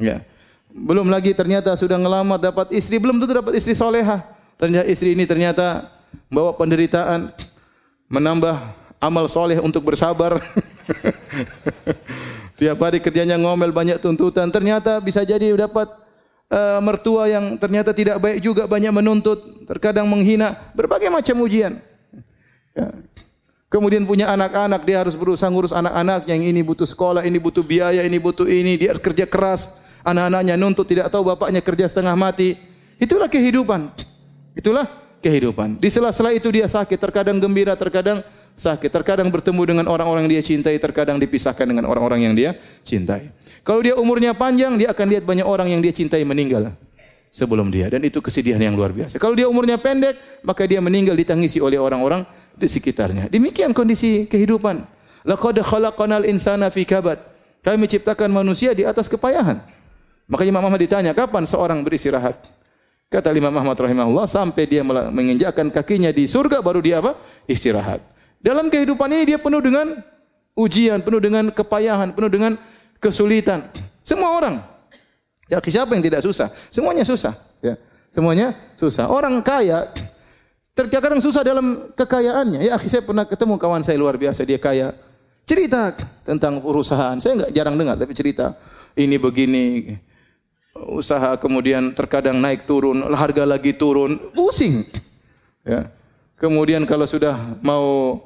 Ya. 0.00 0.16
Belum 0.74 1.06
lagi 1.06 1.30
ternyata 1.30 1.70
sudah 1.78 1.94
ngelamar 1.94 2.42
dapat 2.42 2.74
istri, 2.74 2.98
belum 2.98 3.22
tentu 3.22 3.38
dapat 3.38 3.54
istri 3.54 3.78
soleha. 3.78 4.26
Ternyata 4.58 4.90
istri 4.90 5.14
ini 5.14 5.22
ternyata 5.22 5.86
bawa 6.26 6.50
penderitaan, 6.58 7.30
menambah 8.10 8.58
amal 8.98 9.30
soleh 9.30 9.62
untuk 9.62 9.86
bersabar. 9.86 10.42
Tiap 12.58 12.78
hari 12.82 12.98
kerjanya 12.98 13.38
ngomel 13.38 13.70
banyak 13.70 14.02
tuntutan. 14.02 14.50
Ternyata 14.50 14.98
bisa 14.98 15.22
jadi 15.22 15.54
dapat 15.54 15.86
uh, 16.50 16.80
mertua 16.82 17.30
yang 17.30 17.54
ternyata 17.58 17.94
tidak 17.94 18.18
baik 18.18 18.42
juga 18.42 18.66
banyak 18.66 18.90
menuntut, 18.90 19.66
terkadang 19.70 20.10
menghina, 20.10 20.58
berbagai 20.74 21.10
macam 21.10 21.38
ujian. 21.46 21.78
Ya. 22.74 22.90
Kemudian 23.74 24.06
punya 24.06 24.30
anak-anak, 24.30 24.86
dia 24.86 25.02
harus 25.02 25.18
berusaha 25.18 25.50
ngurus 25.50 25.74
anak-anak 25.74 26.30
yang 26.30 26.46
ini 26.46 26.62
butuh 26.62 26.86
sekolah, 26.86 27.26
ini 27.26 27.42
butuh 27.42 27.66
biaya, 27.66 28.06
ini 28.06 28.22
butuh 28.22 28.46
ini, 28.46 28.78
dia 28.78 28.94
kerja 28.94 29.26
keras. 29.26 29.82
Anak-anaknya 30.06 30.54
nuntut 30.54 30.86
tidak 30.86 31.10
tahu 31.10 31.26
bapaknya 31.26 31.58
kerja 31.58 31.90
setengah 31.90 32.14
mati. 32.14 32.54
Itulah 33.02 33.26
kehidupan. 33.26 33.90
Itulah 34.54 34.86
kehidupan. 35.18 35.82
Di 35.82 35.90
sela-sela 35.90 36.30
itu 36.30 36.54
dia 36.54 36.70
sakit, 36.70 36.94
terkadang 37.02 37.42
gembira, 37.42 37.74
terkadang 37.74 38.22
sakit, 38.54 38.94
terkadang 38.94 39.26
bertemu 39.26 39.62
dengan 39.66 39.86
orang-orang 39.90 40.30
yang 40.30 40.38
dia 40.38 40.54
cintai, 40.54 40.78
terkadang 40.78 41.18
dipisahkan 41.18 41.66
dengan 41.66 41.90
orang-orang 41.90 42.30
yang 42.30 42.34
dia 42.38 42.54
cintai. 42.86 43.34
Kalau 43.66 43.82
dia 43.82 43.98
umurnya 43.98 44.38
panjang, 44.38 44.78
dia 44.78 44.94
akan 44.94 45.18
lihat 45.18 45.26
banyak 45.26 45.42
orang 45.42 45.74
yang 45.74 45.82
dia 45.82 45.90
cintai 45.90 46.22
meninggal 46.22 46.70
sebelum 47.34 47.74
dia 47.74 47.90
dan 47.90 48.06
itu 48.06 48.22
kesedihan 48.22 48.62
yang 48.62 48.78
luar 48.78 48.94
biasa. 48.94 49.18
Kalau 49.18 49.34
dia 49.34 49.50
umurnya 49.50 49.82
pendek, 49.82 50.14
maka 50.46 50.62
dia 50.62 50.78
meninggal 50.78 51.18
ditangisi 51.18 51.58
oleh 51.58 51.82
orang-orang 51.82 52.22
di 52.54 52.66
sekitarnya. 52.70 53.28
Demikian 53.30 53.74
kondisi 53.74 54.26
kehidupan. 54.30 54.86
Laqad 55.26 55.58
khalaqanal 55.60 56.26
insana 56.28 56.70
fi 56.70 56.86
kabad. 56.86 57.18
Kami 57.64 57.88
ciptakan 57.88 58.28
manusia 58.28 58.76
di 58.76 58.84
atas 58.84 59.08
kepayahan. 59.08 59.60
Makanya 60.28 60.50
Imam 60.56 60.64
Ahmad 60.64 60.80
ditanya, 60.80 61.12
kapan 61.16 61.44
seorang 61.44 61.80
beristirahat? 61.84 62.36
Kata 63.08 63.32
Imam 63.32 63.52
Ahmad 63.52 63.76
rahimahullah, 63.76 64.28
sampai 64.28 64.64
dia 64.68 64.84
menginjakkan 64.84 65.68
kakinya 65.72 66.12
di 66.12 66.24
surga 66.28 66.60
baru 66.60 66.80
dia 66.80 67.00
apa? 67.00 67.16
Istirahat. 67.48 68.00
Dalam 68.40 68.68
kehidupan 68.68 69.08
ini 69.12 69.32
dia 69.32 69.38
penuh 69.40 69.60
dengan 69.64 69.96
ujian, 70.56 71.00
penuh 71.00 71.20
dengan 71.20 71.48
kepayahan, 71.48 72.12
penuh 72.12 72.28
dengan 72.28 72.52
kesulitan. 73.00 73.64
Semua 74.04 74.36
orang. 74.36 74.60
Ya, 75.48 75.60
siapa 75.60 75.92
yang 75.96 76.04
tidak 76.04 76.20
susah? 76.24 76.48
Semuanya 76.68 77.04
susah. 77.04 77.32
Ya. 77.60 77.76
Semuanya 78.12 78.56
susah. 78.76 79.08
Orang 79.08 79.40
kaya 79.40 79.88
Terkadang 80.74 81.22
susah 81.22 81.46
dalam 81.46 81.94
kekayaannya. 81.94 82.66
Ya, 82.66 82.74
saya 82.82 82.98
pernah 83.06 83.22
ketemu 83.22 83.54
kawan 83.62 83.86
saya 83.86 83.94
luar 83.94 84.18
biasa, 84.18 84.42
dia 84.42 84.58
kaya. 84.58 84.90
Cerita 85.46 85.94
tentang 86.26 86.58
perusahaan. 86.58 87.14
Saya 87.22 87.38
enggak 87.38 87.52
jarang 87.54 87.78
dengar, 87.78 87.94
tapi 87.94 88.10
cerita 88.10 88.58
ini 88.98 89.14
begini. 89.14 89.94
Usaha 90.74 91.38
kemudian 91.38 91.94
terkadang 91.94 92.42
naik 92.42 92.66
turun, 92.66 93.06
harga 93.14 93.46
lagi 93.46 93.70
turun, 93.70 94.18
pusing. 94.34 94.82
Ya. 95.62 95.94
Kemudian 96.34 96.82
kalau 96.90 97.06
sudah 97.06 97.38
mau 97.62 98.18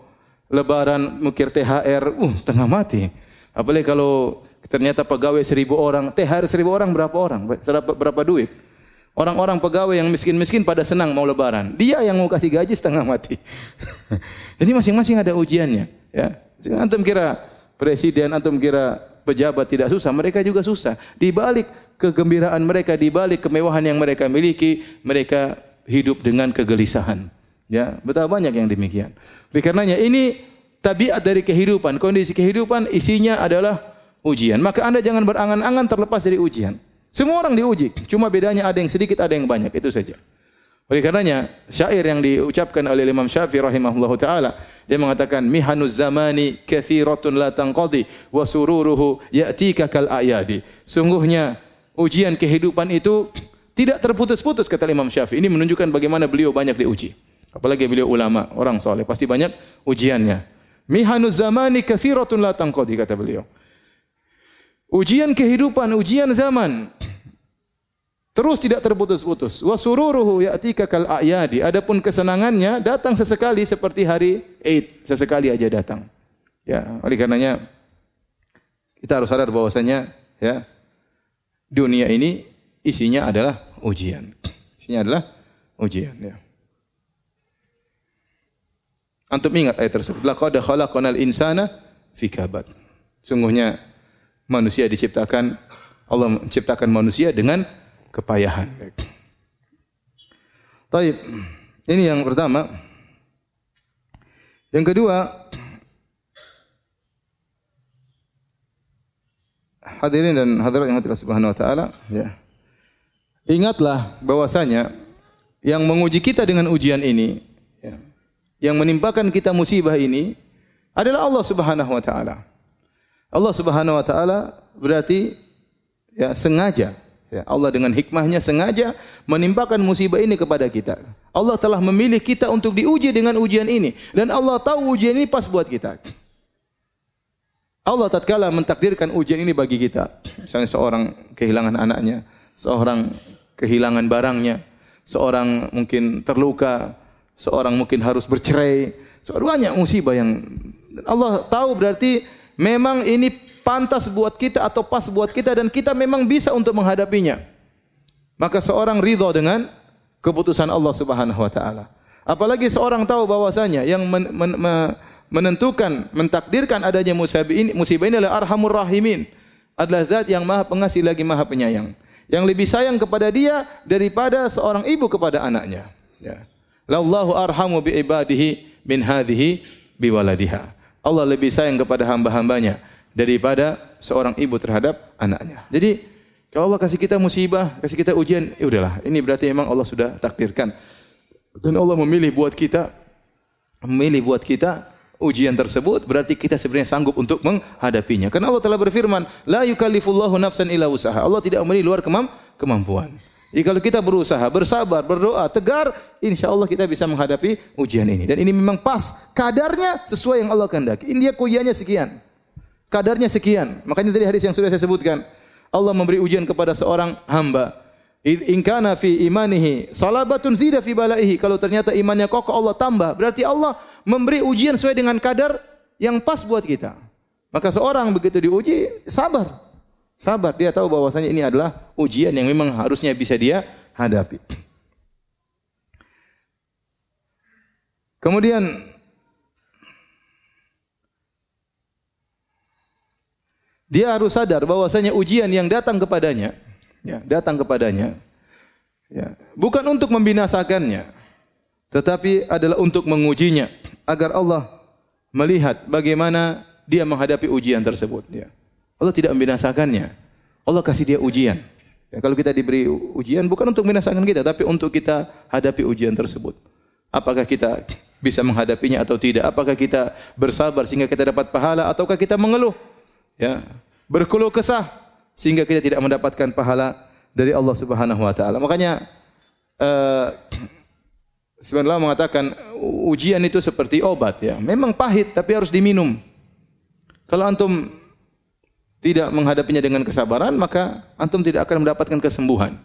lebaran 0.49 1.21
mukir 1.21 1.52
THR, 1.52 2.17
uh 2.17 2.33
setengah 2.33 2.64
mati. 2.64 3.12
Apalagi 3.52 3.85
kalau 3.85 4.40
ternyata 4.73 5.05
pegawai 5.05 5.45
seribu 5.45 5.76
orang, 5.76 6.09
THR 6.17 6.49
seribu 6.49 6.73
orang 6.73 6.97
berapa 6.97 7.12
orang? 7.12 7.45
Berapa, 7.45 7.93
berapa 7.93 8.21
duit? 8.25 8.49
Orang-orang 9.19 9.59
pegawai 9.59 9.99
yang 9.99 10.07
miskin-miskin 10.15 10.63
pada 10.63 10.87
senang 10.87 11.11
mau 11.11 11.27
lebaran. 11.27 11.75
Dia 11.75 11.99
yang 12.07 12.15
mau 12.23 12.31
kasih 12.31 12.55
gaji 12.55 12.71
setengah 12.71 13.03
mati. 13.03 13.35
Jadi 14.63 14.71
masing-masing 14.71 15.19
ada 15.19 15.35
ujiannya. 15.35 15.91
Ya. 16.15 16.39
Antum 16.79 17.03
kira 17.03 17.35
presiden, 17.75 18.31
antum 18.31 18.55
kira 18.63 19.03
pejabat 19.27 19.67
tidak 19.67 19.91
susah, 19.91 20.15
mereka 20.15 20.39
juga 20.47 20.63
susah. 20.63 20.95
Di 21.19 21.35
balik 21.35 21.67
kegembiraan 21.99 22.63
mereka, 22.63 22.95
di 22.95 23.11
balik 23.11 23.43
kemewahan 23.43 23.83
yang 23.83 23.99
mereka 23.99 24.31
miliki, 24.31 24.87
mereka 25.03 25.59
hidup 25.91 26.23
dengan 26.23 26.55
kegelisahan. 26.55 27.27
Ya, 27.67 27.99
betapa 28.07 28.39
banyak 28.39 28.55
yang 28.55 28.71
demikian. 28.71 29.13
Oleh 29.51 29.63
karenanya 29.67 29.99
ini 29.99 30.41
tabiat 30.79 31.21
dari 31.27 31.43
kehidupan, 31.43 31.99
kondisi 31.99 32.33
kehidupan 32.33 32.87
isinya 32.95 33.43
adalah 33.43 33.83
ujian. 34.23 34.63
Maka 34.63 34.87
Anda 34.87 35.03
jangan 35.03 35.27
berangan-angan 35.27 35.85
terlepas 35.91 36.23
dari 36.23 36.39
ujian. 36.39 36.79
Semua 37.09 37.41
orang 37.41 37.57
diuji, 37.57 37.91
cuma 38.07 38.29
bedanya 38.29 38.69
ada 38.69 38.79
yang 38.79 38.91
sedikit, 38.93 39.19
ada 39.25 39.33
yang 39.33 39.49
banyak, 39.49 39.73
itu 39.73 39.88
saja. 39.88 40.15
Oleh 40.88 41.05
karenanya, 41.05 41.53
syair 41.69 42.00
yang 42.00 42.25
diucapkan 42.25 42.81
oleh 42.88 43.05
Imam 43.05 43.29
Syafi'i 43.29 43.61
rahimahullahu 43.61 44.17
taala, 44.17 44.57
dia 44.88 44.97
mengatakan 44.97 45.45
mihanuz 45.45 46.00
zamani 46.00 46.65
kathiratun 46.65 47.37
la 47.37 47.53
tanqadi 47.53 48.09
wa 48.33 48.41
sururuhu 48.49 49.21
ya'tika 49.29 49.85
kal 49.85 50.09
ayadi. 50.09 50.65
Sungguhnya 50.88 51.61
ujian 51.93 52.41
kehidupan 52.41 52.88
itu 52.88 53.29
tidak 53.77 54.00
terputus-putus 54.00 54.65
kata 54.65 54.88
Imam 54.88 55.12
Syafi'i. 55.12 55.45
Ini 55.45 55.53
menunjukkan 55.53 55.93
bagaimana 55.93 56.25
beliau 56.25 56.57
banyak 56.57 56.81
diuji. 56.81 57.12
Apalagi 57.53 57.85
beliau 57.85 58.09
ulama, 58.09 58.49
orang 58.57 58.81
soleh, 58.81 59.05
pasti 59.05 59.29
banyak 59.29 59.53
ujiannya. 59.85 60.41
Mihanuz 60.88 61.37
zamani 61.37 61.85
kathiratun 61.85 62.41
la 62.41 62.57
tanqadi 62.57 62.97
kata 62.97 63.12
beliau. 63.12 63.45
Ujian 64.88 65.37
kehidupan, 65.37 65.92
ujian 65.92 66.33
zaman 66.33 66.88
Terus 68.38 68.62
tidak 68.62 68.87
terputus-putus. 68.87 69.66
Wa 69.66 69.75
sururuhu 69.75 70.47
ya'tika 70.47 70.87
kal 70.87 71.11
a'yadi. 71.11 71.59
Adapun 71.59 71.99
kesenangannya 71.99 72.78
datang 72.78 73.18
sesekali 73.18 73.66
seperti 73.66 74.07
hari 74.07 74.47
Eid, 74.62 75.02
sesekali 75.02 75.50
aja 75.50 75.66
datang. 75.66 76.07
Ya, 76.62 76.87
oleh 77.02 77.18
karenanya 77.18 77.59
kita 79.02 79.18
harus 79.18 79.26
sadar 79.26 79.50
bahwasanya 79.50 80.14
ya 80.38 80.62
dunia 81.66 82.07
ini 82.07 82.47
isinya 82.87 83.26
adalah 83.26 83.59
ujian. 83.83 84.30
Isinya 84.78 85.02
adalah 85.02 85.23
ujian 85.83 86.14
ya. 86.23 86.38
Antum 89.35 89.50
ingat 89.50 89.83
ayat 89.83 89.99
tersebut. 89.99 90.23
Laqad 90.23 90.54
khalaqnal 90.62 91.18
insana 91.18 91.66
fi 92.14 92.30
kabad. 92.30 92.71
Sungguhnya 93.18 93.83
manusia 94.49 94.88
diciptakan 94.88 95.61
Allah 96.09 96.28
menciptakan 96.40 96.88
manusia 96.88 97.28
dengan 97.31 97.69
kepayahan. 98.09 98.73
Taib. 100.88 101.17
Ini 101.85 102.02
yang 102.17 102.25
pertama. 102.25 102.64
Yang 104.73 104.93
kedua, 104.93 105.28
hadirin 110.00 110.37
dan 110.37 110.49
hadirat 110.61 110.87
yang 110.93 110.99
hadirat 111.00 111.17
subhanahu 111.21 111.52
wa 111.52 111.57
ta'ala, 111.57 111.85
ya. 112.12 112.33
Ingatlah 113.49 114.21
bahwasanya 114.21 114.93
yang 115.64 115.85
menguji 115.88 116.21
kita 116.21 116.45
dengan 116.45 116.69
ujian 116.69 117.00
ini, 117.00 117.40
ya, 117.81 117.97
yang 118.61 118.76
menimpakan 118.76 119.33
kita 119.33 119.57
musibah 119.57 119.97
ini 119.97 120.37
adalah 120.93 121.25
Allah 121.25 121.45
Subhanahu 121.47 121.90
wa 121.95 122.02
taala. 122.02 122.45
Allah 123.29 123.53
Subhanahu 123.53 123.97
wa 123.99 124.05
taala 124.05 124.57
berarti 124.77 125.37
ya 126.17 126.33
sengaja 126.33 126.97
Ya, 127.29 127.45
Allah 127.45 127.69
dengan 127.69 127.93
hikmahnya 127.93 128.41
sengaja 128.41 128.97
menimpakan 129.29 129.77
musibah 129.85 130.17
ini 130.17 130.33
kepada 130.33 130.65
kita. 130.65 130.97
Allah 131.29 131.61
telah 131.61 131.77
memilih 131.77 132.25
kita 132.25 132.49
untuk 132.49 132.73
diuji 132.73 133.13
dengan 133.13 133.37
ujian 133.37 133.69
ini 133.69 133.93
dan 134.17 134.33
Allah 134.33 134.57
tahu 134.57 134.97
ujian 134.97 135.13
ini 135.13 135.29
pas 135.29 135.45
buat 135.45 135.69
kita. 135.69 136.01
Allah 137.85 138.09
tatkala 138.09 138.49
mentakdirkan 138.49 139.13
ujian 139.13 139.45
ini 139.45 139.53
bagi 139.53 139.77
kita. 139.77 140.09
Misalnya 140.41 140.69
seorang 140.73 141.12
kehilangan 141.37 141.77
anaknya, 141.77 142.25
seorang 142.57 143.12
kehilangan 143.61 144.09
barangnya, 144.09 144.64
seorang 145.05 145.69
mungkin 145.77 146.25
terluka, 146.25 146.97
seorang 147.37 147.77
mungkin 147.77 148.01
harus 148.01 148.25
bercerai, 148.25 148.97
seorang 149.21 149.61
banyak 149.61 149.73
musibah 149.77 150.17
yang 150.17 150.49
Allah 151.05 151.45
tahu 151.45 151.77
berarti 151.77 152.25
memang 152.59 153.07
ini 153.07 153.31
pantas 153.62 154.11
buat 154.11 154.35
kita 154.35 154.66
atau 154.66 154.83
pas 154.83 155.07
buat 155.07 155.31
kita 155.31 155.62
dan 155.62 155.71
kita 155.71 155.94
memang 155.94 156.27
bisa 156.27 156.51
untuk 156.51 156.75
menghadapinya. 156.75 157.38
Maka 158.35 158.59
seorang 158.59 158.99
ridho 158.99 159.31
dengan 159.31 159.71
keputusan 160.21 160.66
Allah 160.66 160.92
Subhanahu 160.92 161.38
wa 161.38 161.51
taala. 161.51 161.85
Apalagi 162.27 162.68
seorang 162.68 163.09
tahu 163.09 163.25
bahwasanya 163.25 163.87
yang 163.87 164.05
men, 164.05 164.29
men, 164.35 164.53
men, 164.59 164.77
menentukan, 165.33 166.12
mentakdirkan 166.12 166.85
adanya 166.85 167.16
musibah 167.16 167.55
ini, 167.55 167.73
musibah 167.73 168.09
ini 168.09 168.21
adalah 168.21 168.44
Arhamur 168.44 168.75
Rahimin. 168.75 169.29
Adalah 169.79 170.03
zat 170.11 170.27
yang 170.27 170.42
Maha 170.42 170.66
Pengasih 170.66 171.07
lagi 171.07 171.23
Maha 171.23 171.47
Penyayang. 171.47 171.94
Yang 172.29 172.44
lebih 172.44 172.66
sayang 172.66 172.99
kepada 172.99 173.31
dia 173.31 173.64
daripada 173.87 174.44
seorang 174.51 174.85
ibu 174.85 175.07
kepada 175.07 175.40
anaknya. 175.40 175.88
Ya. 176.18 176.44
Lallahu 176.90 177.33
arhamu 177.33 177.79
bi 177.81 177.94
ibadihi 177.97 178.68
min 178.85 179.01
hadhihi 179.01 179.64
bi 179.97 180.11
waladiha. 180.12 180.78
Allah 181.03 181.25
lebih 181.25 181.49
sayang 181.49 181.79
kepada 181.79 182.05
hamba-hambanya 182.07 182.83
daripada 183.15 183.79
seorang 183.99 184.35
ibu 184.39 184.55
terhadap 184.59 185.15
anaknya. 185.19 185.65
Jadi 185.71 186.05
kalau 186.49 186.73
Allah 186.73 186.81
kasih 186.81 186.97
kita 186.97 187.21
musibah, 187.21 187.77
kasih 187.85 187.97
kita 187.99 188.13
ujian, 188.17 188.57
ya 188.57 188.65
udahlah. 188.65 189.01
Ini 189.05 189.19
berarti 189.21 189.51
memang 189.51 189.69
Allah 189.69 189.85
sudah 189.85 190.17
takdirkan. 190.17 190.73
Dan 191.59 191.75
Allah 191.75 191.97
memilih 191.99 192.31
buat 192.33 192.55
kita 192.55 192.95
memilih 193.83 194.27
buat 194.27 194.43
kita 194.43 194.91
ujian 195.19 195.55
tersebut 195.55 196.07
berarti 196.07 196.35
kita 196.39 196.55
sebenarnya 196.55 196.89
sanggup 196.95 197.15
untuk 197.19 197.43
menghadapinya. 197.43 198.31
Karena 198.31 198.51
Allah 198.51 198.63
telah 198.63 198.79
berfirman, 198.79 199.27
la 199.47 199.63
yukallifullahu 199.67 200.39
nafsan 200.39 200.71
illa 200.71 200.87
usaha. 200.91 201.19
Allah 201.19 201.43
tidak 201.43 201.63
memberi 201.63 201.83
luar 201.83 202.03
kemam 202.03 202.31
kemampuan. 202.59 203.19
Jadi 203.49 203.63
kalau 203.65 203.81
kita 203.81 204.05
berusaha, 204.05 204.45
bersabar, 204.53 205.01
berdoa, 205.01 205.49
tegar, 205.49 205.89
insya 206.21 206.53
Allah 206.53 206.69
kita 206.69 206.85
bisa 206.85 207.09
menghadapi 207.09 207.57
ujian 207.81 208.05
ini. 208.05 208.29
Dan 208.29 208.45
ini 208.45 208.53
memang 208.53 208.77
pas, 208.77 209.33
kadarnya 209.33 210.05
sesuai 210.05 210.45
yang 210.45 210.53
Allah 210.53 210.69
kehendaki. 210.69 211.09
Ini 211.09 211.19
dia 211.29 211.33
kuliahnya 211.33 211.73
sekian. 211.73 212.21
Kadarnya 212.93 213.29
sekian. 213.33 213.81
Makanya 213.89 214.13
tadi 214.13 214.29
hadis 214.29 214.45
yang 214.45 214.53
sudah 214.53 214.69
saya 214.69 214.81
sebutkan. 214.81 215.25
Allah 215.73 215.93
memberi 215.97 216.21
ujian 216.21 216.45
kepada 216.45 216.77
seorang 216.77 217.17
hamba. 217.25 217.73
In 218.25 218.61
kana 218.61 218.93
fi 218.99 219.25
imanihi 219.25 219.97
salabatun 219.97 220.53
zida 220.53 220.85
fi 220.85 220.93
balaihi. 220.93 221.41
Kalau 221.41 221.57
ternyata 221.57 221.97
imannya 221.97 222.29
kokoh 222.29 222.53
Allah 222.53 222.77
tambah. 222.77 223.17
Berarti 223.17 223.49
Allah 223.49 223.77
memberi 224.05 224.45
ujian 224.45 224.77
sesuai 224.77 224.93
dengan 224.93 225.17
kadar 225.17 225.57
yang 225.97 226.21
pas 226.21 226.45
buat 226.45 226.65
kita. 226.65 226.97
Maka 227.49 227.73
seorang 227.73 228.13
begitu 228.13 228.45
diuji, 228.45 229.09
sabar. 229.09 229.67
Sabar. 230.18 230.52
Dia 230.59 230.74
tahu 230.74 230.90
bahwasanya 230.90 231.31
ini 231.31 231.46
adalah 231.46 231.94
ujian 231.94 232.35
yang 232.35 232.50
memang 232.50 232.74
harusnya 232.74 233.14
bisa 233.14 233.38
dia 233.38 233.62
hadapi. 233.94 234.42
Kemudian 238.18 238.66
Dia 243.88 244.12
harus 244.12 244.37
sadar 244.37 244.68
bahwasanya 244.68 245.16
ujian 245.16 245.48
yang 245.48 245.64
datang 245.64 245.96
kepadanya, 245.96 246.52
ya, 247.00 247.24
datang 247.24 247.57
kepadanya, 247.57 248.20
ya, 249.09 249.33
bukan 249.57 249.81
untuk 249.88 250.12
membinasakannya, 250.12 251.09
tetapi 251.88 252.44
adalah 252.52 252.76
untuk 252.76 253.09
mengujinya 253.09 253.64
agar 254.04 254.37
Allah 254.37 254.68
melihat 255.33 255.88
bagaimana 255.88 256.68
dia 256.85 257.09
menghadapi 257.09 257.48
ujian 257.48 257.81
tersebut. 257.81 258.28
Ya. 258.28 258.52
Allah 258.99 259.15
tidak 259.15 259.31
membinasakannya, 259.33 260.11
Allah 260.67 260.83
kasih 260.83 261.15
dia 261.15 261.19
ujian. 261.23 261.63
Ya, 262.09 262.19
kalau 262.19 262.35
kita 262.35 262.51
diberi 262.51 262.91
ujian 262.91 263.47
bukan 263.47 263.71
untuk 263.71 263.87
membinasakan 263.87 264.25
kita, 264.27 264.43
tapi 264.43 264.67
untuk 264.67 264.91
kita 264.91 265.31
hadapi 265.49 265.87
ujian 265.87 266.13
tersebut. 266.13 266.59
Apakah 267.09 267.47
kita 267.47 267.87
bisa 268.19 268.43
menghadapinya 268.43 269.01
atau 269.01 269.17
tidak? 269.17 269.49
Apakah 269.49 269.79
kita 269.79 270.13
bersabar 270.35 270.85
sehingga 270.85 271.07
kita 271.07 271.31
dapat 271.33 271.49
pahala 271.55 271.89
ataukah 271.89 272.19
kita 272.19 272.37
mengeluh? 272.37 272.75
ya 273.39 273.63
berkeluh 274.11 274.51
kesah 274.51 274.85
sehingga 275.39 275.63
kita 275.63 275.79
tidak 275.79 276.03
mendapatkan 276.03 276.51
pahala 276.51 276.93
dari 277.31 277.55
Allah 277.55 277.73
Subhanahu 277.79 278.19
wa 278.19 278.35
taala. 278.35 278.59
Makanya 278.59 278.99
uh, 279.79 280.35
sebenarnya 281.63 282.03
mengatakan 282.03 282.45
ujian 283.07 283.39
itu 283.47 283.63
seperti 283.63 284.03
obat 284.03 284.43
ya. 284.43 284.59
Memang 284.59 284.91
pahit 284.91 285.33
tapi 285.33 285.55
harus 285.55 285.71
diminum. 285.71 286.19
Kalau 287.31 287.47
antum 287.47 287.87
tidak 288.99 289.31
menghadapinya 289.31 289.79
dengan 289.79 290.03
kesabaran, 290.03 290.55
maka 290.59 291.07
antum 291.15 291.43
tidak 291.43 291.67
akan 291.67 291.87
mendapatkan 291.87 292.19
kesembuhan. 292.19 292.79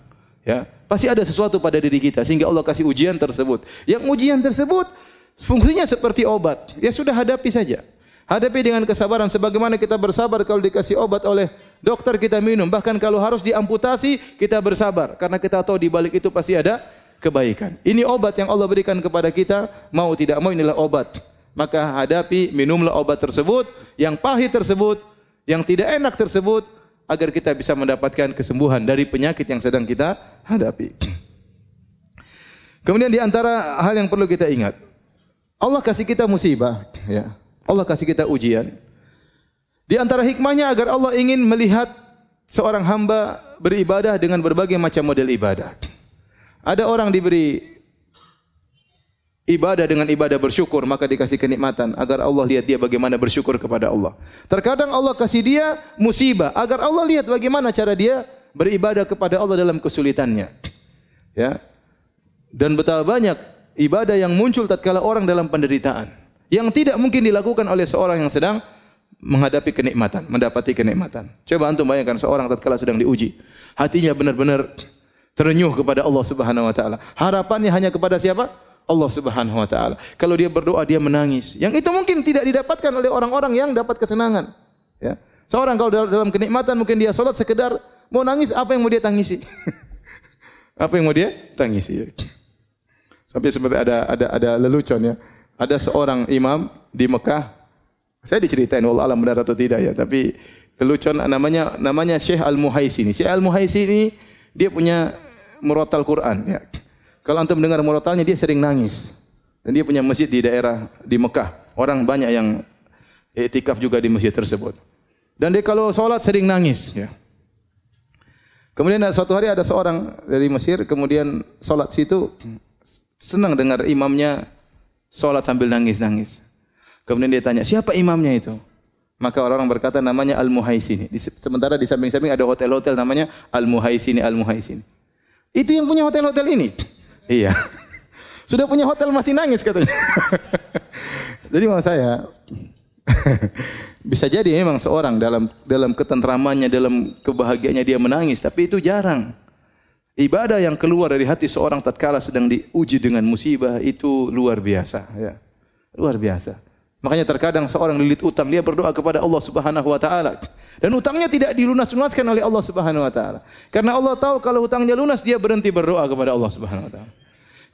Ya, 0.44 0.68
pasti 0.92 1.08
ada 1.08 1.24
sesuatu 1.24 1.56
pada 1.56 1.80
diri 1.80 2.04
kita 2.04 2.20
sehingga 2.28 2.52
Allah 2.52 2.68
kasih 2.68 2.84
ujian 2.84 3.16
tersebut. 3.16 3.64
Yang 3.88 4.02
ujian 4.12 4.40
tersebut 4.44 4.92
fungsinya 5.40 5.88
seperti 5.88 6.28
obat. 6.28 6.76
Ya 6.84 6.92
sudah 6.92 7.16
hadapi 7.16 7.48
saja. 7.48 7.80
Hadapi 8.28 8.60
dengan 8.60 8.84
kesabaran 8.84 9.32
sebagaimana 9.32 9.80
kita 9.80 9.96
bersabar 9.96 10.44
kalau 10.44 10.60
dikasih 10.60 11.00
obat 11.00 11.24
oleh 11.24 11.48
dokter 11.80 12.20
kita 12.20 12.44
minum. 12.44 12.68
Bahkan 12.68 13.00
kalau 13.00 13.24
harus 13.24 13.40
diamputasi 13.40 14.20
kita 14.36 14.60
bersabar 14.60 15.16
karena 15.16 15.40
kita 15.40 15.64
tahu 15.64 15.80
di 15.80 15.88
balik 15.88 16.20
itu 16.20 16.28
pasti 16.28 16.60
ada 16.60 16.84
kebaikan. 17.24 17.80
Ini 17.88 18.04
obat 18.04 18.36
yang 18.36 18.52
Allah 18.52 18.68
berikan 18.68 19.00
kepada 19.00 19.32
kita, 19.32 19.72
mau 19.96 20.12
tidak 20.12 20.44
mau 20.44 20.52
inilah 20.52 20.76
obat. 20.76 21.24
Maka 21.56 22.04
hadapi, 22.04 22.50
minumlah 22.52 22.92
obat 22.92 23.22
tersebut, 23.22 23.70
yang 23.96 24.18
pahit 24.18 24.50
tersebut 24.50 25.13
yang 25.44 25.62
tidak 25.64 25.92
enak 25.92 26.16
tersebut 26.16 26.64
agar 27.08 27.30
kita 27.30 27.52
bisa 27.52 27.76
mendapatkan 27.76 28.32
kesembuhan 28.32 28.80
dari 28.84 29.04
penyakit 29.04 29.44
yang 29.44 29.60
sedang 29.60 29.84
kita 29.84 30.16
hadapi. 30.48 30.96
Kemudian 32.84 33.12
di 33.12 33.20
antara 33.20 33.80
hal 33.80 33.96
yang 33.96 34.12
perlu 34.12 34.28
kita 34.28 34.48
ingat, 34.52 34.76
Allah 35.56 35.80
kasih 35.80 36.04
kita 36.04 36.28
musibah, 36.28 36.84
ya. 37.08 37.32
Allah 37.64 37.88
kasih 37.88 38.04
kita 38.04 38.28
ujian. 38.28 38.76
Di 39.88 39.96
antara 39.96 40.24
hikmahnya 40.24 40.68
agar 40.68 40.92
Allah 40.92 41.16
ingin 41.16 41.40
melihat 41.44 41.88
seorang 42.48 42.84
hamba 42.84 43.40
beribadah 43.64 44.20
dengan 44.20 44.44
berbagai 44.44 44.76
macam 44.76 45.08
model 45.08 45.32
ibadah. 45.32 45.76
Ada 46.64 46.88
orang 46.88 47.12
diberi 47.12 47.80
ibadah 49.44 49.84
dengan 49.84 50.08
ibadah 50.08 50.40
bersyukur 50.40 50.88
maka 50.88 51.04
dikasih 51.08 51.36
kenikmatan 51.36 51.92
agar 52.00 52.24
Allah 52.24 52.46
lihat 52.48 52.64
dia 52.64 52.80
bagaimana 52.80 53.20
bersyukur 53.20 53.60
kepada 53.60 53.92
Allah. 53.92 54.16
Terkadang 54.48 54.92
Allah 54.92 55.14
kasih 55.16 55.44
dia 55.44 55.66
musibah 56.00 56.56
agar 56.56 56.84
Allah 56.84 57.04
lihat 57.08 57.26
bagaimana 57.28 57.72
cara 57.76 57.94
dia 57.96 58.24
beribadah 58.56 59.04
kepada 59.04 59.40
Allah 59.42 59.60
dalam 59.60 59.78
kesulitannya. 59.82 60.48
Ya. 61.36 61.60
Dan 62.54 62.78
betapa 62.78 63.02
banyak 63.02 63.36
ibadah 63.76 64.14
yang 64.14 64.32
muncul 64.38 64.70
tatkala 64.70 65.02
orang 65.02 65.26
dalam 65.26 65.50
penderitaan 65.50 66.06
yang 66.54 66.70
tidak 66.70 66.94
mungkin 67.02 67.26
dilakukan 67.26 67.66
oleh 67.66 67.84
seorang 67.90 68.22
yang 68.22 68.30
sedang 68.30 68.62
menghadapi 69.18 69.74
kenikmatan, 69.74 70.30
mendapati 70.30 70.78
kenikmatan. 70.78 71.34
Coba 71.50 71.72
antum 71.72 71.88
bayangkan 71.90 72.20
seorang 72.20 72.46
tatkala 72.46 72.78
sedang 72.78 73.02
diuji, 73.02 73.34
hatinya 73.74 74.14
benar-benar 74.14 74.70
terenyuh 75.34 75.74
kepada 75.74 76.06
Allah 76.06 76.22
Subhanahu 76.22 76.70
wa 76.70 76.76
taala. 76.76 77.02
Harapannya 77.18 77.74
hanya 77.74 77.90
kepada 77.90 78.22
siapa? 78.22 78.54
Allah 78.84 79.10
Subhanahu 79.10 79.58
wa 79.58 79.68
taala. 79.68 79.96
Kalau 80.20 80.36
dia 80.36 80.52
berdoa 80.52 80.84
dia 80.84 81.00
menangis. 81.00 81.56
Yang 81.56 81.84
itu 81.84 81.90
mungkin 81.90 82.20
tidak 82.22 82.44
didapatkan 82.44 82.92
oleh 82.92 83.08
orang-orang 83.08 83.54
yang 83.56 83.70
dapat 83.72 83.96
kesenangan. 83.96 84.52
Ya. 85.00 85.16
Seorang 85.48 85.76
kalau 85.80 85.92
dalam 85.92 86.30
kenikmatan 86.32 86.76
mungkin 86.76 87.00
dia 87.00 87.12
salat 87.16 87.36
sekedar 87.36 87.76
mau 88.12 88.24
nangis 88.24 88.52
apa 88.52 88.76
yang 88.76 88.82
mau 88.84 88.92
dia 88.92 89.04
tangisi? 89.04 89.44
apa 90.84 90.94
yang 91.00 91.06
mau 91.08 91.16
dia 91.16 91.32
tangisi? 91.56 92.04
Sampai 93.28 93.50
seperti 93.50 93.76
ada 93.80 94.08
ada 94.08 94.26
ada 94.30 94.50
lelucon 94.60 95.02
ya. 95.02 95.16
Ada 95.56 95.80
seorang 95.80 96.28
imam 96.28 96.68
di 96.92 97.06
Mekah. 97.08 97.50
Saya 98.24 98.40
diceritain 98.40 98.84
Allah 98.88 99.12
alam 99.12 99.20
benar 99.20 99.44
atau 99.44 99.52
tidak 99.52 99.84
ya, 99.84 99.92
tapi 99.92 100.32
lelucon 100.80 101.20
namanya 101.28 101.76
namanya 101.80 102.16
Syekh 102.20 102.40
Al-Muhaisini. 102.40 103.12
Syekh 103.12 103.28
Al-Muhaisini 103.32 104.16
dia 104.56 104.70
punya 104.72 105.12
murotal 105.64 106.04
Quran 106.04 106.46
ya. 106.48 106.60
Kalau 107.24 107.40
antum 107.40 107.56
mendengar 107.56 107.80
murotalnya 107.80 108.28
dia 108.28 108.36
sering 108.36 108.60
nangis. 108.60 109.16
Dan 109.64 109.80
dia 109.80 109.88
punya 109.88 110.04
masjid 110.04 110.28
di 110.28 110.44
daerah 110.44 110.92
di 111.08 111.16
Mekah. 111.16 111.56
Orang 111.80 112.04
banyak 112.04 112.28
yang 112.30 112.62
etikaf 113.32 113.80
juga 113.80 113.98
di 114.04 114.12
masjid 114.12 114.36
tersebut. 114.36 114.76
Dan 115.40 115.56
dia 115.56 115.64
kalau 115.64 115.90
sholat 115.96 116.20
sering 116.20 116.44
nangis 116.44 116.92
ya. 116.92 117.08
Kemudian 118.76 119.00
suatu 119.16 119.32
hari 119.34 119.48
ada 119.48 119.64
seorang 119.64 120.18
dari 120.26 120.50
Mesir 120.50 120.82
kemudian 120.84 121.46
sholat 121.62 121.94
situ 121.94 122.34
senang 123.22 123.54
dengar 123.54 123.86
imamnya 123.86 124.44
sholat 125.08 125.48
sambil 125.48 125.72
nangis-nangis. 125.72 126.44
Kemudian 127.08 127.32
dia 127.32 127.44
tanya, 127.44 127.64
siapa 127.64 127.96
imamnya 127.96 128.34
itu? 128.36 128.54
Maka 129.22 129.40
orang 129.40 129.64
berkata 129.70 130.04
namanya 130.04 130.36
Al-Muhaisini. 130.40 131.08
Sementara 131.16 131.80
di 131.80 131.88
samping-samping 131.88 132.32
ada 132.34 132.44
hotel-hotel 132.44 132.98
namanya 132.98 133.32
Al-Muhaisini, 133.54 134.20
Al-Muhaisini. 134.20 134.84
Itu 135.54 135.72
yang 135.72 135.88
punya 135.88 136.04
hotel-hotel 136.04 136.44
ini. 136.52 136.74
Iya. 137.28 137.56
Sudah 138.50 138.68
punya 138.68 138.84
hotel 138.84 139.10
masih 139.10 139.34
nangis 139.34 139.64
katanya. 139.64 139.90
Jadi 141.54 141.66
maksud 141.70 141.86
saya 141.86 142.28
bisa 144.12 144.26
jadi 144.32 144.48
memang 144.64 144.80
seorang 144.80 145.20
dalam 145.22 145.52
dalam 145.68 145.92
ketentramannya, 145.94 146.72
dalam 146.72 147.14
kebahagiaannya 147.22 147.84
dia 147.84 148.00
menangis, 148.00 148.42
tapi 148.42 148.66
itu 148.66 148.80
jarang. 148.82 149.36
Ibadah 150.14 150.62
yang 150.62 150.78
keluar 150.78 151.14
dari 151.14 151.26
hati 151.26 151.50
seorang 151.50 151.82
tatkala 151.82 152.22
sedang 152.22 152.46
diuji 152.46 153.02
dengan 153.02 153.26
musibah 153.26 153.82
itu 153.82 154.30
luar 154.30 154.62
biasa, 154.62 155.10
ya. 155.18 155.34
Luar 155.94 156.18
biasa. 156.18 156.58
Makanya 157.04 157.28
terkadang 157.28 157.68
seorang 157.68 158.00
lilit 158.00 158.24
utang, 158.24 158.48
dia 158.48 158.64
berdoa 158.64 158.96
kepada 158.96 159.20
Allah 159.20 159.42
Subhanahu 159.44 159.92
wa 159.92 160.00
taala. 160.00 160.40
Dan 160.80 160.96
utangnya 160.96 161.28
tidak 161.28 161.52
dilunas-lunaskan 161.52 162.24
oleh 162.24 162.40
Allah 162.40 162.64
Subhanahu 162.64 163.04
wa 163.04 163.12
taala. 163.12 163.44
Karena 163.68 164.00
Allah 164.00 164.16
tahu 164.16 164.40
kalau 164.40 164.64
utangnya 164.64 164.96
lunas, 164.96 165.20
dia 165.20 165.36
berhenti 165.36 165.68
berdoa 165.68 166.08
kepada 166.08 166.32
Allah 166.32 166.48
Subhanahu 166.48 166.88
wa 166.88 166.92
taala. 166.96 167.12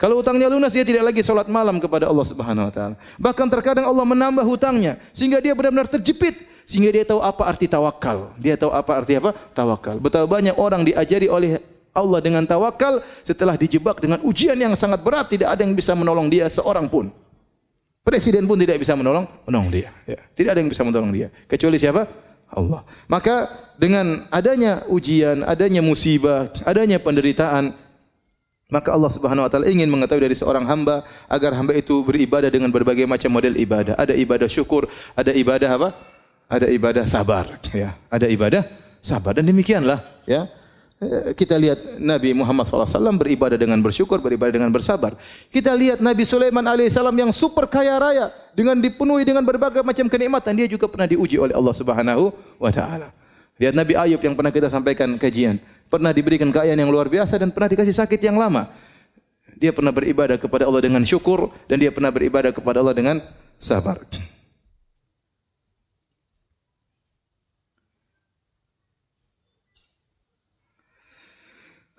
Kalau 0.02 0.18
utangnya 0.18 0.50
lunas, 0.50 0.74
dia 0.74 0.82
tidak 0.82 1.14
lagi 1.14 1.22
sholat 1.22 1.46
malam 1.46 1.78
kepada 1.78 2.10
Allah 2.10 2.26
Subhanahu 2.26 2.68
wa 2.68 2.74
taala. 2.74 2.96
Bahkan 3.22 3.48
terkadang 3.54 3.86
Allah 3.86 4.02
menambah 4.02 4.42
hutangnya 4.50 4.98
sehingga 5.14 5.38
dia 5.38 5.54
benar-benar 5.54 5.86
terjepit 5.86 6.34
sehingga 6.66 6.90
dia 6.90 7.06
tahu 7.06 7.22
apa 7.22 7.46
arti 7.46 7.70
tawakal. 7.70 8.34
Dia 8.42 8.58
tahu 8.58 8.74
apa 8.74 8.92
arti 8.98 9.14
apa? 9.22 9.38
Tawakal. 9.54 10.02
Betapa 10.02 10.26
banyak 10.26 10.58
orang 10.58 10.82
diajari 10.82 11.30
oleh 11.30 11.62
Allah 11.94 12.18
dengan 12.18 12.50
tawakal 12.50 13.06
setelah 13.22 13.54
dijebak 13.54 14.02
dengan 14.02 14.26
ujian 14.26 14.58
yang 14.58 14.74
sangat 14.74 15.06
berat 15.06 15.30
tidak 15.30 15.54
ada 15.54 15.62
yang 15.62 15.78
bisa 15.78 15.94
menolong 15.94 16.34
dia 16.34 16.50
seorang 16.50 16.90
pun. 16.90 17.14
Presiden 18.04 18.48
pun 18.50 18.58
tidak 18.58 18.80
bisa 18.82 18.96
menolong 18.96 19.28
menolong 19.46 19.70
dia. 19.70 19.90
Ya. 20.08 20.20
Tidak 20.34 20.50
ada 20.56 20.60
yang 20.64 20.72
bisa 20.72 20.82
menolong 20.82 21.12
dia 21.14 21.28
kecuali 21.46 21.78
siapa? 21.78 22.08
Allah. 22.50 22.82
Maka 23.06 23.46
dengan 23.78 24.26
adanya 24.34 24.82
ujian, 24.90 25.46
adanya 25.46 25.86
musibah, 25.86 26.50
adanya 26.66 26.98
penderitaan, 26.98 27.78
maka 28.70 28.94
Allah 28.94 29.12
Subhanahu 29.14 29.46
wa 29.46 29.52
taala 29.52 29.70
ingin 29.70 29.90
mengetahui 29.90 30.30
dari 30.30 30.38
seorang 30.38 30.66
hamba 30.66 31.06
agar 31.30 31.54
hamba 31.58 31.78
itu 31.78 32.02
beribadah 32.06 32.50
dengan 32.50 32.74
berbagai 32.74 33.06
macam 33.06 33.30
model 33.34 33.54
ibadah. 33.58 33.94
Ada 33.98 34.18
ibadah 34.18 34.50
syukur, 34.50 34.90
ada 35.14 35.34
ibadah 35.34 35.70
apa? 35.74 35.90
Ada 36.50 36.66
ibadah 36.74 37.06
sabar, 37.06 37.62
ya. 37.70 37.94
Ada 38.10 38.26
ibadah 38.26 38.66
sabar 39.02 39.38
dan 39.38 39.46
demikianlah, 39.46 40.02
ya. 40.26 40.50
Eh, 41.00 41.32
kita 41.32 41.56
lihat 41.56 41.96
Nabi 41.96 42.36
Muhammad 42.36 42.68
SAW 42.68 43.16
beribadah 43.16 43.56
dengan 43.56 43.80
bersyukur, 43.80 44.20
beribadah 44.20 44.60
dengan 44.60 44.68
bersabar. 44.68 45.16
Kita 45.48 45.72
lihat 45.72 46.04
Nabi 46.04 46.28
Sulaiman 46.28 46.60
alaihissalam 46.68 47.16
yang 47.16 47.32
super 47.32 47.72
kaya 47.72 47.96
raya 47.96 48.28
dengan 48.52 48.76
dipenuhi 48.76 49.24
dengan 49.24 49.48
berbagai 49.48 49.80
macam 49.80 50.12
kenikmatan. 50.12 50.52
Dia 50.60 50.68
juga 50.68 50.92
pernah 50.92 51.08
diuji 51.08 51.40
oleh 51.40 51.56
Allah 51.56 51.72
Subhanahu 51.72 52.36
wa 52.60 52.68
taala. 52.68 53.16
Lihat 53.56 53.80
Nabi 53.80 53.96
Ayub 53.96 54.20
yang 54.20 54.36
pernah 54.36 54.52
kita 54.52 54.68
sampaikan 54.68 55.16
kajian, 55.16 55.64
pernah 55.88 56.12
diberikan 56.12 56.52
kekayaan 56.52 56.76
yang 56.76 56.92
luar 56.92 57.08
biasa 57.08 57.40
dan 57.40 57.56
pernah 57.56 57.72
dikasih 57.72 57.96
sakit 57.96 58.20
yang 58.20 58.36
lama. 58.36 58.68
Dia 59.56 59.72
pernah 59.72 59.96
beribadah 59.96 60.36
kepada 60.36 60.68
Allah 60.68 60.84
dengan 60.84 61.08
syukur 61.08 61.48
dan 61.72 61.80
dia 61.80 61.96
pernah 61.96 62.12
beribadah 62.12 62.52
kepada 62.52 62.84
Allah 62.84 62.96
dengan 62.96 63.24
sabar. 63.56 64.04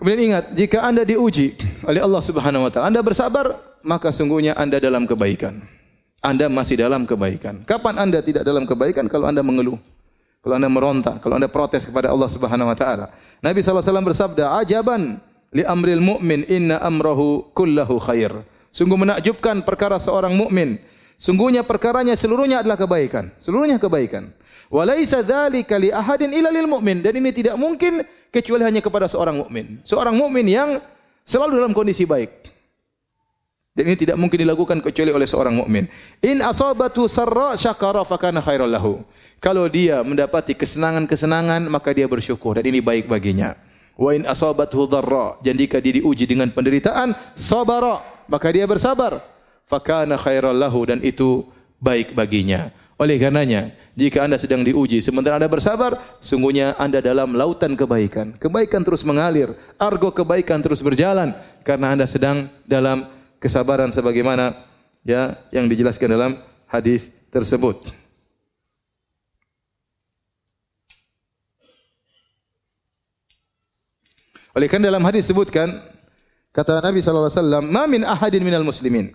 Kemudian 0.00 0.32
ingat, 0.32 0.56
jika 0.56 0.80
Anda 0.80 1.04
diuji 1.04 1.60
oleh 1.84 2.00
Allah 2.00 2.24
Subhanahu 2.24 2.64
wa 2.64 2.70
taala, 2.72 2.88
Anda 2.88 3.04
bersabar, 3.04 3.52
maka 3.84 4.08
sungguhnya 4.08 4.56
Anda 4.56 4.80
dalam 4.80 5.04
kebaikan. 5.04 5.60
Anda 6.24 6.48
masih 6.48 6.80
dalam 6.80 7.04
kebaikan. 7.04 7.68
Kapan 7.68 8.00
Anda 8.00 8.24
tidak 8.24 8.48
dalam 8.48 8.64
kebaikan? 8.64 9.12
Kalau 9.12 9.28
Anda 9.28 9.44
mengeluh. 9.44 9.76
Kalau 10.40 10.56
Anda 10.56 10.72
meronta, 10.72 11.20
kalau 11.20 11.36
Anda 11.36 11.52
protes 11.52 11.84
kepada 11.84 12.08
Allah 12.08 12.32
Subhanahu 12.32 12.72
wa 12.72 12.76
taala. 12.76 13.12
Nabi 13.44 13.60
SAW 13.60 14.00
bersabda, 14.00 14.56
"Ajaban 14.56 15.20
li 15.52 15.60
amril 15.68 16.00
mu'min 16.00 16.48
inna 16.48 16.80
amrahu 16.80 17.52
kullahu 17.52 18.00
khair." 18.00 18.32
Sungguh 18.72 18.96
menakjubkan 18.96 19.60
perkara 19.68 20.00
seorang 20.00 20.32
mukmin. 20.32 20.80
Sungguhnya 21.20 21.60
perkaranya 21.60 22.16
seluruhnya 22.16 22.64
adalah 22.64 22.80
kebaikan. 22.80 23.28
Seluruhnya 23.36 23.76
kebaikan. 23.76 24.32
Walaisa 24.70 25.26
dzalika 25.26 25.76
li 25.82 25.90
ahadin 25.90 26.30
illa 26.30 26.48
lil 26.54 26.70
mu'min. 26.70 27.02
Dan 27.02 27.18
ini 27.18 27.34
tidak 27.34 27.58
mungkin 27.58 28.06
kecuali 28.30 28.62
hanya 28.62 28.78
kepada 28.78 29.10
seorang 29.10 29.42
mukmin. 29.42 29.82
Seorang 29.82 30.14
mukmin 30.14 30.46
yang 30.46 30.78
selalu 31.26 31.58
dalam 31.58 31.74
kondisi 31.74 32.06
baik. 32.06 32.30
Dan 33.74 33.86
ini 33.90 33.98
tidak 33.98 34.18
mungkin 34.18 34.46
dilakukan 34.46 34.82
kecuali 34.82 35.10
oleh 35.10 35.26
seorang 35.26 35.58
mukmin. 35.58 35.90
In 36.22 36.42
asabatu 36.42 37.10
sarra 37.10 37.58
syakara 37.58 38.06
fakana 38.06 38.38
khairal 38.38 38.70
lahu. 38.70 39.02
Kalau 39.42 39.66
dia 39.66 40.02
mendapati 40.06 40.54
kesenangan-kesenangan 40.54 41.66
maka 41.70 41.90
dia 41.90 42.06
bersyukur 42.06 42.58
dan 42.58 42.66
ini 42.66 42.78
baik 42.82 43.10
baginya. 43.10 43.54
Wa 44.00 44.16
in 44.16 44.24
asabathu 44.24 44.88
dharra, 44.88 45.36
dan 45.44 45.60
jika 45.60 45.76
dia 45.76 46.00
diuji 46.00 46.24
dengan 46.24 46.48
penderitaan, 46.48 47.12
sabara, 47.36 48.00
maka 48.32 48.48
dia 48.48 48.64
bersabar. 48.64 49.20
Fakana 49.68 50.16
khairal 50.16 50.56
lahu 50.56 50.88
dan 50.88 51.04
itu 51.04 51.44
baik 51.76 52.16
baginya. 52.16 52.72
Oleh 53.00 53.16
karenanya, 53.16 53.72
jika 53.96 54.28
Anda 54.28 54.36
sedang 54.36 54.60
diuji 54.60 55.00
sementara 55.00 55.40
Anda 55.40 55.48
bersabar, 55.48 55.96
sungguhnya 56.20 56.76
Anda 56.76 57.00
dalam 57.00 57.32
lautan 57.32 57.72
kebaikan. 57.72 58.36
Kebaikan 58.36 58.84
terus 58.84 59.08
mengalir, 59.08 59.56
argo 59.80 60.12
kebaikan 60.12 60.60
terus 60.60 60.84
berjalan 60.84 61.32
karena 61.64 61.96
Anda 61.96 62.04
sedang 62.04 62.52
dalam 62.68 63.08
kesabaran 63.40 63.88
sebagaimana 63.88 64.52
ya 65.00 65.32
yang 65.48 65.64
dijelaskan 65.64 66.12
dalam 66.12 66.36
hadis 66.68 67.08
tersebut. 67.32 67.88
Oleh 74.52 74.68
karena 74.68 74.92
dalam 74.92 75.00
hadis 75.08 75.24
sebutkan 75.24 75.72
kata 76.52 76.84
Nabi 76.84 77.00
sallallahu 77.00 77.32
alaihi 77.32 77.40
wasallam, 77.40 77.64
"Ma 77.64 77.88
min 77.88 78.04
ahadin 78.04 78.44
minal 78.44 78.66
muslimin" 78.66 79.08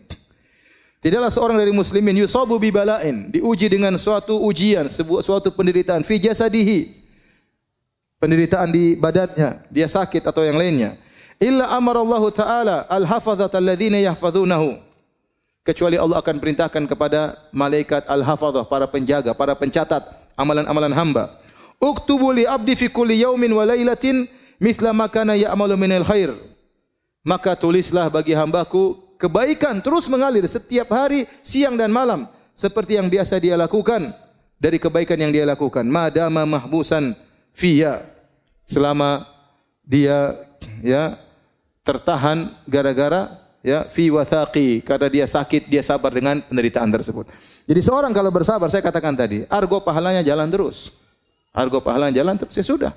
Tidaklah 1.06 1.30
seorang 1.30 1.62
dari 1.62 1.70
muslimin 1.70 2.18
yusabu 2.26 2.58
bi 2.58 2.74
bala'in, 2.74 3.30
diuji 3.30 3.70
dengan 3.70 3.94
suatu 3.94 4.42
ujian, 4.42 4.90
sebuah 4.90 5.22
suatu 5.22 5.54
penderitaan 5.54 6.02
fi 6.02 6.18
jasadihi. 6.18 7.06
Penderitaan 8.18 8.74
di 8.74 8.98
badannya, 8.98 9.70
dia 9.70 9.86
sakit 9.86 10.26
atau 10.26 10.42
yang 10.42 10.58
lainnya. 10.58 10.98
Illa 11.38 11.70
amara 11.78 12.02
Allah 12.02 12.24
taala 12.34 12.78
al-hafazat 12.90 13.54
alladziina 13.54 14.02
yahfazunahu. 14.02 14.82
Kecuali 15.62 15.94
Allah 15.94 16.26
akan 16.26 16.42
perintahkan 16.42 16.90
kepada 16.90 17.38
malaikat 17.54 18.10
al-hafazah, 18.10 18.66
para 18.66 18.90
penjaga, 18.90 19.38
para 19.38 19.54
pencatat 19.54 20.02
amalan-amalan 20.34 20.90
hamba. 20.90 21.30
Uktubu 21.78 22.34
li 22.34 22.50
abdi 22.50 22.74
fi 22.74 22.90
kulli 22.90 23.22
yaumin 23.22 23.54
wa 23.54 23.62
lailatin 23.62 24.26
mithla 24.58 24.90
ma 24.90 25.06
kana 25.06 25.38
ya'malu 25.38 25.78
minal 25.78 26.02
khair. 26.02 26.34
Maka 27.22 27.54
tulislah 27.54 28.10
bagi 28.10 28.34
hambaku 28.34 29.05
kebaikan 29.18 29.80
terus 29.80 30.08
mengalir 30.08 30.46
setiap 30.48 30.92
hari, 30.92 31.28
siang 31.42 31.76
dan 31.80 31.92
malam 31.92 32.28
seperti 32.56 32.96
yang 32.96 33.12
biasa 33.12 33.40
dia 33.42 33.60
lakukan 33.60 34.12
dari 34.60 34.80
kebaikan 34.80 35.20
yang 35.20 35.32
dia 35.32 35.44
lakukan. 35.44 35.84
Madama 35.84 36.48
mahbusan 36.48 37.16
fiya 37.52 38.04
selama 38.64 39.28
dia 39.86 40.34
ya 40.82 41.16
tertahan 41.86 42.50
gara-gara 42.66 43.30
ya 43.62 43.86
fi 43.86 44.10
wathaqi 44.10 44.82
karena 44.82 45.08
dia 45.10 45.26
sakit 45.30 45.70
dia 45.70 45.82
sabar 45.86 46.14
dengan 46.14 46.42
penderitaan 46.46 46.90
tersebut. 46.90 47.30
Jadi 47.66 47.82
seorang 47.82 48.14
kalau 48.14 48.30
bersabar 48.30 48.70
saya 48.70 48.86
katakan 48.86 49.18
tadi, 49.18 49.42
argo 49.50 49.82
pahalanya 49.82 50.22
jalan 50.22 50.46
terus. 50.54 50.94
Argo 51.50 51.82
pahalanya 51.82 52.22
jalan 52.22 52.38
terus 52.38 52.54
ya 52.54 52.66
sudah. 52.66 52.94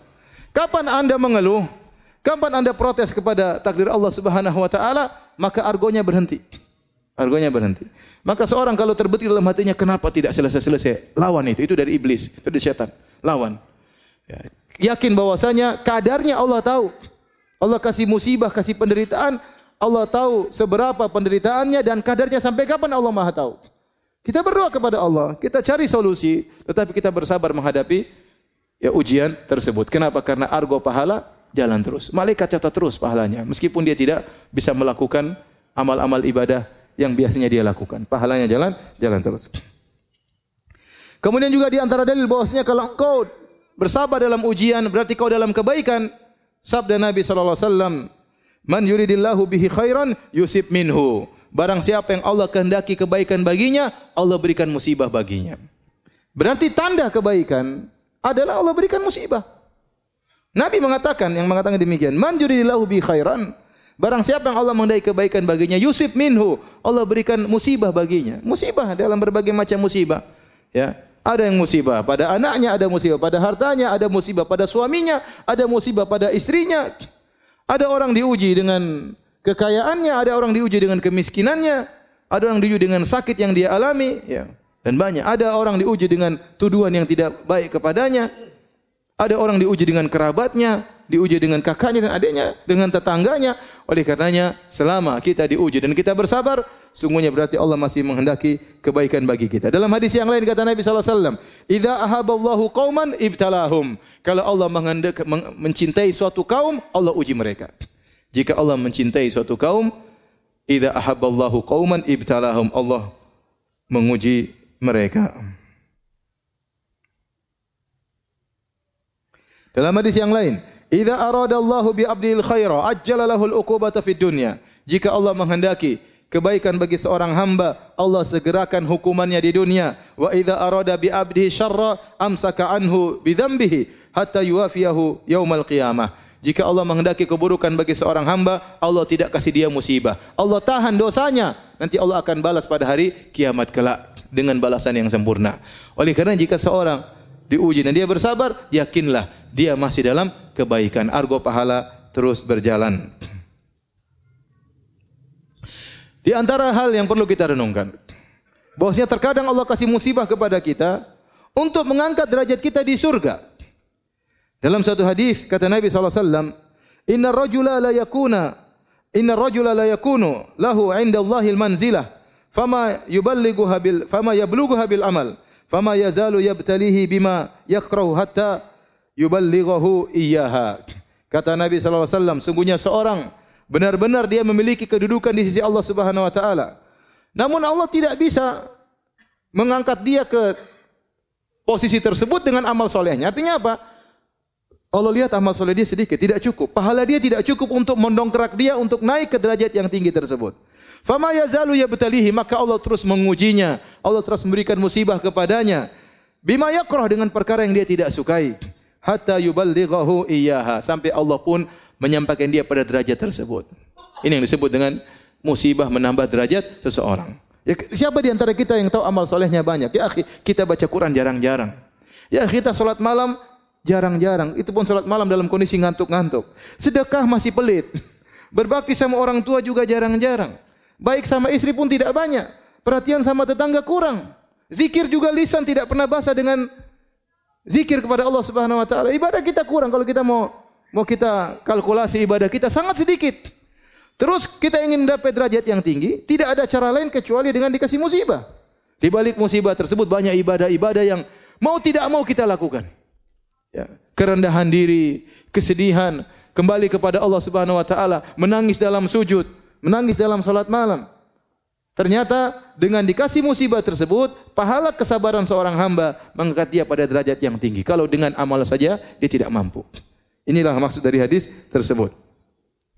Kapan 0.53 0.89
Anda 0.89 1.17
mengeluh? 1.17 1.65
Kapan 2.29 2.61
Anda 2.61 2.77
protes 2.77 3.17
kepada 3.17 3.57
takdir 3.57 3.89
Allah 3.89 4.13
Subhanahu 4.13 4.61
wa 4.61 4.69
taala? 4.69 5.09
maka 5.39 5.63
argonya 5.63 6.03
berhenti. 6.03 6.43
Argonya 7.15 7.49
berhenti. 7.49 7.87
Maka 8.27 8.45
seorang 8.45 8.75
kalau 8.75 8.93
terbetik 8.93 9.31
dalam 9.31 9.47
hatinya, 9.47 9.73
kenapa 9.73 10.11
tidak 10.11 10.35
selesai-selesai? 10.35 11.15
Lawan 11.15 11.47
itu, 11.49 11.65
itu 11.65 11.75
dari 11.79 11.95
iblis, 11.95 12.35
itu 12.35 12.45
dari 12.45 12.61
setan. 12.61 12.91
Lawan. 13.23 13.57
Ya. 14.27 14.39
Yakin 14.95 15.15
bahwasanya 15.15 15.79
kadarnya 15.83 16.39
Allah 16.39 16.63
tahu. 16.63 16.91
Allah 17.59 17.79
kasih 17.83 18.07
musibah, 18.07 18.51
kasih 18.55 18.79
penderitaan, 18.79 19.43
Allah 19.83 20.07
tahu 20.07 20.51
seberapa 20.55 21.11
penderitaannya 21.11 21.83
dan 21.83 21.99
kadarnya 21.99 22.39
sampai 22.39 22.67
kapan 22.67 22.91
Allah 22.95 23.11
Maha 23.11 23.35
tahu. 23.35 23.59
Kita 24.23 24.43
berdoa 24.47 24.71
kepada 24.71 25.03
Allah, 25.03 25.35
kita 25.35 25.59
cari 25.59 25.91
solusi, 25.91 26.47
tetapi 26.63 26.95
kita 26.95 27.11
bersabar 27.11 27.51
menghadapi 27.51 28.07
ya 28.79 28.95
ujian 28.95 29.35
tersebut. 29.51 29.91
Kenapa? 29.91 30.23
Karena 30.23 30.47
argo 30.47 30.79
pahala 30.79 31.27
jalan 31.53 31.81
terus. 31.81 32.11
Malaikat 32.13 32.59
catat 32.59 32.73
terus 32.73 32.97
pahalanya. 32.97 33.45
Meskipun 33.45 33.85
dia 33.85 33.97
tidak 33.97 34.25
bisa 34.53 34.73
melakukan 34.77 35.37
amal-amal 35.73 36.21
ibadah 36.25 36.67
yang 36.99 37.15
biasanya 37.15 37.47
dia 37.47 37.63
lakukan. 37.63 38.05
Pahalanya 38.05 38.51
jalan, 38.51 38.75
jalan 38.99 39.21
terus. 39.23 39.47
Kemudian 41.19 41.51
juga 41.51 41.71
di 41.71 41.79
antara 41.83 42.07
dalil 42.07 42.27
bahwasanya 42.31 42.63
kalau 42.63 42.95
engkau 42.95 43.27
bersabar 43.79 44.23
dalam 44.23 44.43
ujian 44.43 44.83
berarti 44.91 45.15
kau 45.15 45.31
dalam 45.31 45.55
kebaikan. 45.55 46.11
Sabda 46.59 46.99
Nabi 46.99 47.23
sallallahu 47.23 47.55
alaihi 47.55 47.67
wasallam, 47.71 47.95
"Man 48.67 48.83
yuridillahu 48.83 49.43
bihi 49.47 49.71
khairan 49.71 50.19
yusib 50.35 50.71
minhu." 50.75 51.31
Barang 51.49 51.81
siapa 51.81 52.13
yang 52.13 52.23
Allah 52.29 52.45
kehendaki 52.45 52.93
kebaikan 52.93 53.41
baginya, 53.41 53.89
Allah 54.13 54.37
berikan 54.37 54.69
musibah 54.69 55.09
baginya. 55.09 55.57
Berarti 56.37 56.69
tanda 56.71 57.09
kebaikan 57.09 57.89
adalah 58.21 58.61
Allah 58.61 58.75
berikan 58.77 59.01
musibah. 59.01 59.58
Nabi 60.59 60.83
mengatakan 60.83 61.31
yang 61.31 61.47
mengatakan 61.47 61.79
demikian, 61.79 62.19
"Man 62.19 62.35
yuridillahu 62.35 62.83
bi 62.91 62.99
khairan" 62.99 63.55
Barang 63.99 64.23
siapa 64.23 64.47
yang 64.47 64.63
Allah 64.63 64.79
menghendaki 64.79 65.11
kebaikan 65.11 65.43
baginya, 65.43 65.75
yusib 65.75 66.15
minhu, 66.15 66.63
Allah 66.87 67.03
berikan 67.03 67.35
musibah 67.51 67.91
baginya. 67.91 68.39
Musibah 68.47 68.95
dalam 68.95 69.19
berbagai 69.19 69.51
macam 69.51 69.75
musibah. 69.83 70.23
Ya, 70.71 70.95
ada 71.27 71.43
yang 71.43 71.59
musibah 71.59 72.07
pada 72.07 72.31
anaknya, 72.31 72.79
ada 72.79 72.87
musibah 72.87 73.19
pada 73.19 73.43
hartanya, 73.43 73.91
ada 73.91 74.07
musibah 74.07 74.47
pada 74.47 74.71
suaminya, 74.71 75.19
ada 75.43 75.67
musibah 75.67 76.07
pada 76.07 76.31
istrinya. 76.31 76.95
Ada 77.67 77.91
orang 77.91 78.15
diuji 78.15 78.55
dengan 78.55 79.13
kekayaannya, 79.43 80.15
ada 80.15 80.31
orang 80.39 80.55
diuji 80.55 80.79
dengan 80.79 81.03
kemiskinannya, 81.03 81.91
ada 82.31 82.43
orang 82.47 82.63
diuji 82.63 82.87
dengan 82.87 83.03
sakit 83.03 83.35
yang 83.35 83.51
dia 83.51 83.75
alami, 83.75 84.23
ya. 84.31 84.47
Dan 84.87 84.95
banyak. 84.95 85.27
Ada 85.27 85.59
orang 85.59 85.75
diuji 85.75 86.07
dengan 86.07 86.39
tuduhan 86.55 86.95
yang 86.95 87.05
tidak 87.05 87.35
baik 87.45 87.75
kepadanya. 87.77 88.31
Ada 89.19 89.35
orang 89.35 89.59
diuji 89.59 89.83
dengan 89.83 90.07
kerabatnya, 90.07 90.87
diuji 91.11 91.43
dengan 91.43 91.59
kakaknya 91.59 92.07
dan 92.07 92.13
adiknya, 92.15 92.47
dengan 92.63 92.87
tetangganya. 92.87 93.59
Oleh 93.91 94.07
karenanya, 94.07 94.55
selama 94.71 95.19
kita 95.19 95.43
diuji 95.51 95.83
dan 95.83 95.91
kita 95.91 96.15
bersabar, 96.15 96.63
sungguhnya 96.95 97.35
berarti 97.35 97.59
Allah 97.59 97.75
masih 97.75 98.07
menghendaki 98.07 98.63
kebaikan 98.79 99.27
bagi 99.27 99.51
kita. 99.51 99.75
Dalam 99.75 99.91
hadis 99.91 100.15
yang 100.15 100.31
lain 100.31 100.47
kata 100.47 100.63
Nabi 100.63 100.87
sallallahu 100.87 101.03
alaihi 101.03 101.15
wasallam, 101.19 101.37
"Idza 101.67 101.95
ahaballahu 101.99 102.65
qauman 102.71 103.09
ibtalahum." 103.19 103.99
Kalau 104.23 104.45
Allah 104.47 104.69
menghendak 104.71 105.27
mencintai 105.59 106.15
suatu 106.15 106.47
kaum, 106.47 106.79
Allah 106.95 107.11
uji 107.11 107.35
mereka. 107.35 107.75
Jika 108.31 108.55
Allah 108.55 108.79
mencintai 108.79 109.27
suatu 109.33 109.59
kaum, 109.59 109.91
idza 110.69 110.95
ahaballahu 110.95 111.65
qauman 111.65 112.05
ibtalahum, 112.07 112.71
Allah 112.71 113.11
menguji 113.89 114.53
mereka. 114.79 115.33
Dalam 119.79 119.95
hadis 119.95 120.19
yang 120.19 120.35
lain, 120.35 120.59
"Idza 120.91 121.15
aradallahu 121.15 121.95
bi 121.95 122.03
'abdil 122.03 122.43
khaira, 122.43 122.91
ajjala 122.91 123.31
lahu 123.31 123.47
al-uqubata 123.47 124.03
fid 124.03 124.19
dunya." 124.19 124.59
Jika 124.83 125.15
Allah 125.15 125.31
menghendaki 125.39 126.03
kebaikan 126.27 126.75
bagi 126.83 126.99
seorang 126.99 127.31
hamba, 127.31 127.79
Allah 127.95 128.27
segerakan 128.27 128.83
hukumannya 128.83 129.39
di 129.39 129.55
dunia. 129.55 129.95
Wa 130.19 130.35
idza 130.35 130.59
arada 130.59 130.99
bi 130.99 131.15
'abdihi 131.15 131.47
syarra, 131.47 131.95
amsaka 132.19 132.75
anhu 132.75 133.23
bi 133.23 133.39
dzambihi 133.39 134.11
hatta 134.11 134.43
yuwafiyahu 134.43 135.23
yaumal 135.31 135.63
qiyamah. 135.63 136.11
Jika 136.43 136.67
Allah 136.67 136.83
menghendaki 136.83 137.23
keburukan 137.23 137.71
bagi 137.79 137.95
seorang 137.95 138.27
hamba, 138.27 138.59
Allah 138.83 139.07
tidak 139.07 139.31
kasih 139.31 139.55
dia 139.55 139.69
musibah. 139.71 140.19
Allah 140.35 140.59
tahan 140.59 140.99
dosanya, 140.99 141.55
nanti 141.79 142.03
Allah 142.03 142.19
akan 142.19 142.43
balas 142.43 142.67
pada 142.67 142.83
hari 142.83 143.15
kiamat 143.31 143.71
kelak 143.71 144.27
dengan 144.27 144.59
balasan 144.59 144.99
yang 144.99 145.07
sempurna. 145.07 145.63
Oleh 145.95 146.19
karena 146.19 146.35
jika 146.35 146.59
seorang 146.59 147.18
diuji 147.49 147.83
dan 147.83 147.97
dia 147.97 148.05
bersabar, 148.05 148.55
yakinlah 148.71 149.27
dia 149.51 149.75
masih 149.75 150.07
dalam 150.07 150.29
kebaikan. 150.53 151.09
Argo 151.09 151.41
pahala 151.41 151.89
terus 152.15 152.45
berjalan. 152.45 153.11
Di 156.23 156.37
antara 156.37 156.69
hal 156.71 156.93
yang 156.93 157.09
perlu 157.09 157.25
kita 157.25 157.57
renungkan, 157.57 157.89
bahwasanya 158.77 159.09
terkadang 159.09 159.49
Allah 159.49 159.65
kasih 159.65 159.89
musibah 159.89 160.29
kepada 160.29 160.61
kita 160.61 161.03
untuk 161.57 161.89
mengangkat 161.89 162.29
derajat 162.29 162.61
kita 162.61 162.85
di 162.85 163.01
surga. 163.01 163.41
Dalam 164.61 164.85
satu 164.85 165.07
hadis 165.07 165.49
kata 165.49 165.71
Nabi 165.71 165.89
SAW, 165.89 166.53
Inna 167.09 167.33
rajula 167.33 167.81
la 167.81 167.91
yakuna 167.95 168.69
Inna 169.17 169.33
rajula 169.33 169.73
la 169.73 169.89
yakunu 169.89 170.45
lahu 170.61 170.93
'inda 170.93 171.25
Allahil 171.25 171.57
manzilah 171.57 172.05
fama 172.53 173.01
yuballighuha 173.09 173.77
bil 173.81 173.99
fama 174.05 174.37
yablughuha 174.37 174.85
bil 174.85 175.01
amal 175.01 175.33
fama 175.69 175.95
yazalu 175.95 176.41
yabtalihi 176.43 177.07
bima 177.07 177.53
yakrahu 177.69 178.17
hatta 178.17 178.65
yuballighahu 179.15 180.09
iyyaha. 180.17 180.81
Kata 181.29 181.55
Nabi 181.55 181.77
sallallahu 181.77 182.09
alaihi 182.09 182.17
wasallam, 182.17 182.39
sungguhnya 182.41 182.81
seorang 182.81 183.29
benar-benar 183.69 184.25
dia 184.25 184.41
memiliki 184.41 184.89
kedudukan 184.89 185.31
di 185.31 185.45
sisi 185.45 185.61
Allah 185.61 185.85
Subhanahu 185.85 186.25
wa 186.25 186.33
taala. 186.33 186.81
Namun 187.37 187.61
Allah 187.61 187.85
tidak 187.87 188.17
bisa 188.17 188.65
mengangkat 189.53 190.01
dia 190.01 190.25
ke 190.25 190.57
posisi 191.69 192.01
tersebut 192.01 192.41
dengan 192.41 192.65
amal 192.65 192.89
solehnya. 192.89 193.29
Artinya 193.29 193.61
apa? 193.61 193.77
Allah 194.89 195.13
lihat 195.13 195.37
amal 195.37 195.53
soleh 195.53 195.77
dia 195.77 195.85
sedikit, 195.85 196.17
tidak 196.17 196.41
cukup. 196.41 196.73
Pahala 196.73 197.05
dia 197.05 197.21
tidak 197.21 197.45
cukup 197.45 197.69
untuk 197.77 197.97
mendongkrak 198.01 198.57
dia 198.57 198.73
untuk 198.73 199.05
naik 199.05 199.29
ke 199.29 199.37
derajat 199.37 199.69
yang 199.77 199.85
tinggi 199.85 200.09
tersebut. 200.09 200.57
Fama 201.07 201.33
yazalu 201.33 201.79
yabtalihi 201.79 202.31
maka 202.35 202.59
Allah 202.59 202.79
terus 202.79 203.03
mengujinya. 203.07 203.83
Allah 204.05 204.23
terus 204.23 204.45
memberikan 204.45 204.77
musibah 204.77 205.19
kepadanya. 205.19 205.91
Bima 206.39 206.71
yakrah 206.71 207.11
dengan 207.11 207.29
perkara 207.29 207.67
yang 207.67 207.75
dia 207.75 207.87
tidak 207.87 208.09
sukai. 208.15 208.55
Hatta 209.03 209.39
yuballighahu 209.41 210.29
iyyaha 210.29 210.83
sampai 210.85 211.15
Allah 211.15 211.39
pun 211.41 211.65
menyampaikan 211.99 212.47
dia 212.51 212.63
pada 212.63 212.87
derajat 212.87 213.19
tersebut. 213.19 213.67
Ini 214.23 214.39
yang 214.39 214.45
disebut 214.45 214.71
dengan 214.71 214.99
musibah 215.43 215.87
menambah 215.87 216.27
derajat 216.27 216.83
seseorang. 216.83 217.35
Ya, 217.63 217.77
siapa 217.93 218.19
di 218.25 218.33
antara 218.33 218.57
kita 218.57 218.81
yang 218.81 218.89
tahu 218.89 219.05
amal 219.05 219.29
solehnya 219.29 219.61
banyak? 219.61 219.93
Ya 219.93 220.09
akhi, 220.09 220.25
kita 220.43 220.65
baca 220.65 220.87
Quran 220.89 221.13
jarang-jarang. 221.13 221.75
Ya 222.29 222.45
kita 222.45 222.73
sholat 222.73 223.01
malam 223.01 223.37
jarang-jarang. 223.85 224.57
Itu 224.57 224.73
pun 224.73 224.85
sholat 224.85 225.05
malam 225.05 225.29
dalam 225.29 225.49
kondisi 225.49 225.77
ngantuk-ngantuk. 225.81 226.45
Sedekah 226.77 227.25
masih 227.25 227.53
pelit. 227.53 227.89
Berbakti 228.49 228.97
sama 228.97 229.21
orang 229.21 229.45
tua 229.45 229.61
juga 229.61 229.85
jarang-jarang. 229.85 230.57
Baik 230.99 231.31
sama 231.31 231.55
istri 231.55 231.71
pun 231.71 231.87
tidak 231.87 232.11
banyak. 232.11 232.45
Perhatian 232.83 233.23
sama 233.23 233.47
tetangga 233.47 233.81
kurang. 233.87 234.35
Zikir 234.69 235.07
juga 235.07 235.31
lisan 235.31 235.63
tidak 235.63 235.87
pernah 235.87 236.05
basah 236.05 236.35
dengan 236.35 236.67
zikir 237.65 238.03
kepada 238.03 238.27
Allah 238.27 238.43
Subhanahu 238.43 238.83
wa 238.83 238.87
taala. 238.89 239.15
Ibadah 239.15 239.41
kita 239.41 239.63
kurang 239.63 239.89
kalau 239.95 240.03
kita 240.03 240.27
mau 240.27 240.51
mau 240.91 241.07
kita 241.07 241.63
kalkulasi 241.63 242.27
ibadah 242.27 242.51
kita 242.51 242.67
sangat 242.69 243.01
sedikit. 243.01 243.37
Terus 244.19 244.51
kita 244.51 244.83
ingin 244.83 245.07
mendapat 245.07 245.31
derajat 245.31 245.63
yang 245.63 245.79
tinggi, 245.79 246.27
tidak 246.27 246.59
ada 246.59 246.67
cara 246.67 246.91
lain 246.91 247.07
kecuali 247.07 247.55
dengan 247.55 247.71
dikasih 247.71 248.03
musibah. 248.03 248.43
Di 248.99 249.07
balik 249.15 249.39
musibah 249.39 249.79
tersebut 249.79 250.11
banyak 250.11 250.35
ibadah-ibadah 250.43 251.07
yang 251.07 251.23
mau 251.63 251.79
tidak 251.79 252.03
mau 252.11 252.27
kita 252.27 252.43
lakukan. 252.43 252.83
Ya, 253.71 253.87
kerendahan 254.19 254.67
diri, 254.67 255.23
kesedihan, 255.55 256.27
kembali 256.51 256.91
kepada 256.91 257.23
Allah 257.23 257.39
Subhanahu 257.39 257.79
wa 257.79 257.87
taala, 257.87 258.27
menangis 258.35 258.75
dalam 258.75 259.07
sujud, 259.07 259.47
menangis 259.83 260.19
dalam 260.19 260.43
salat 260.43 260.67
malam. 260.71 261.07
Ternyata 261.99 262.55
dengan 262.79 263.03
dikasih 263.03 263.43
musibah 263.43 263.83
tersebut, 263.83 264.31
pahala 264.55 264.95
kesabaran 264.95 265.43
seorang 265.43 265.75
hamba 265.75 266.15
mengangkat 266.31 266.71
dia 266.71 266.85
pada 266.87 267.03
derajat 267.03 267.43
yang 267.43 267.59
tinggi. 267.59 267.83
Kalau 267.83 268.07
dengan 268.07 268.31
amal 268.39 268.63
saja 268.63 269.03
dia 269.19 269.29
tidak 269.29 269.51
mampu. 269.51 269.83
Inilah 270.47 270.79
maksud 270.79 271.03
dari 271.03 271.19
hadis 271.19 271.51
tersebut. 271.75 272.15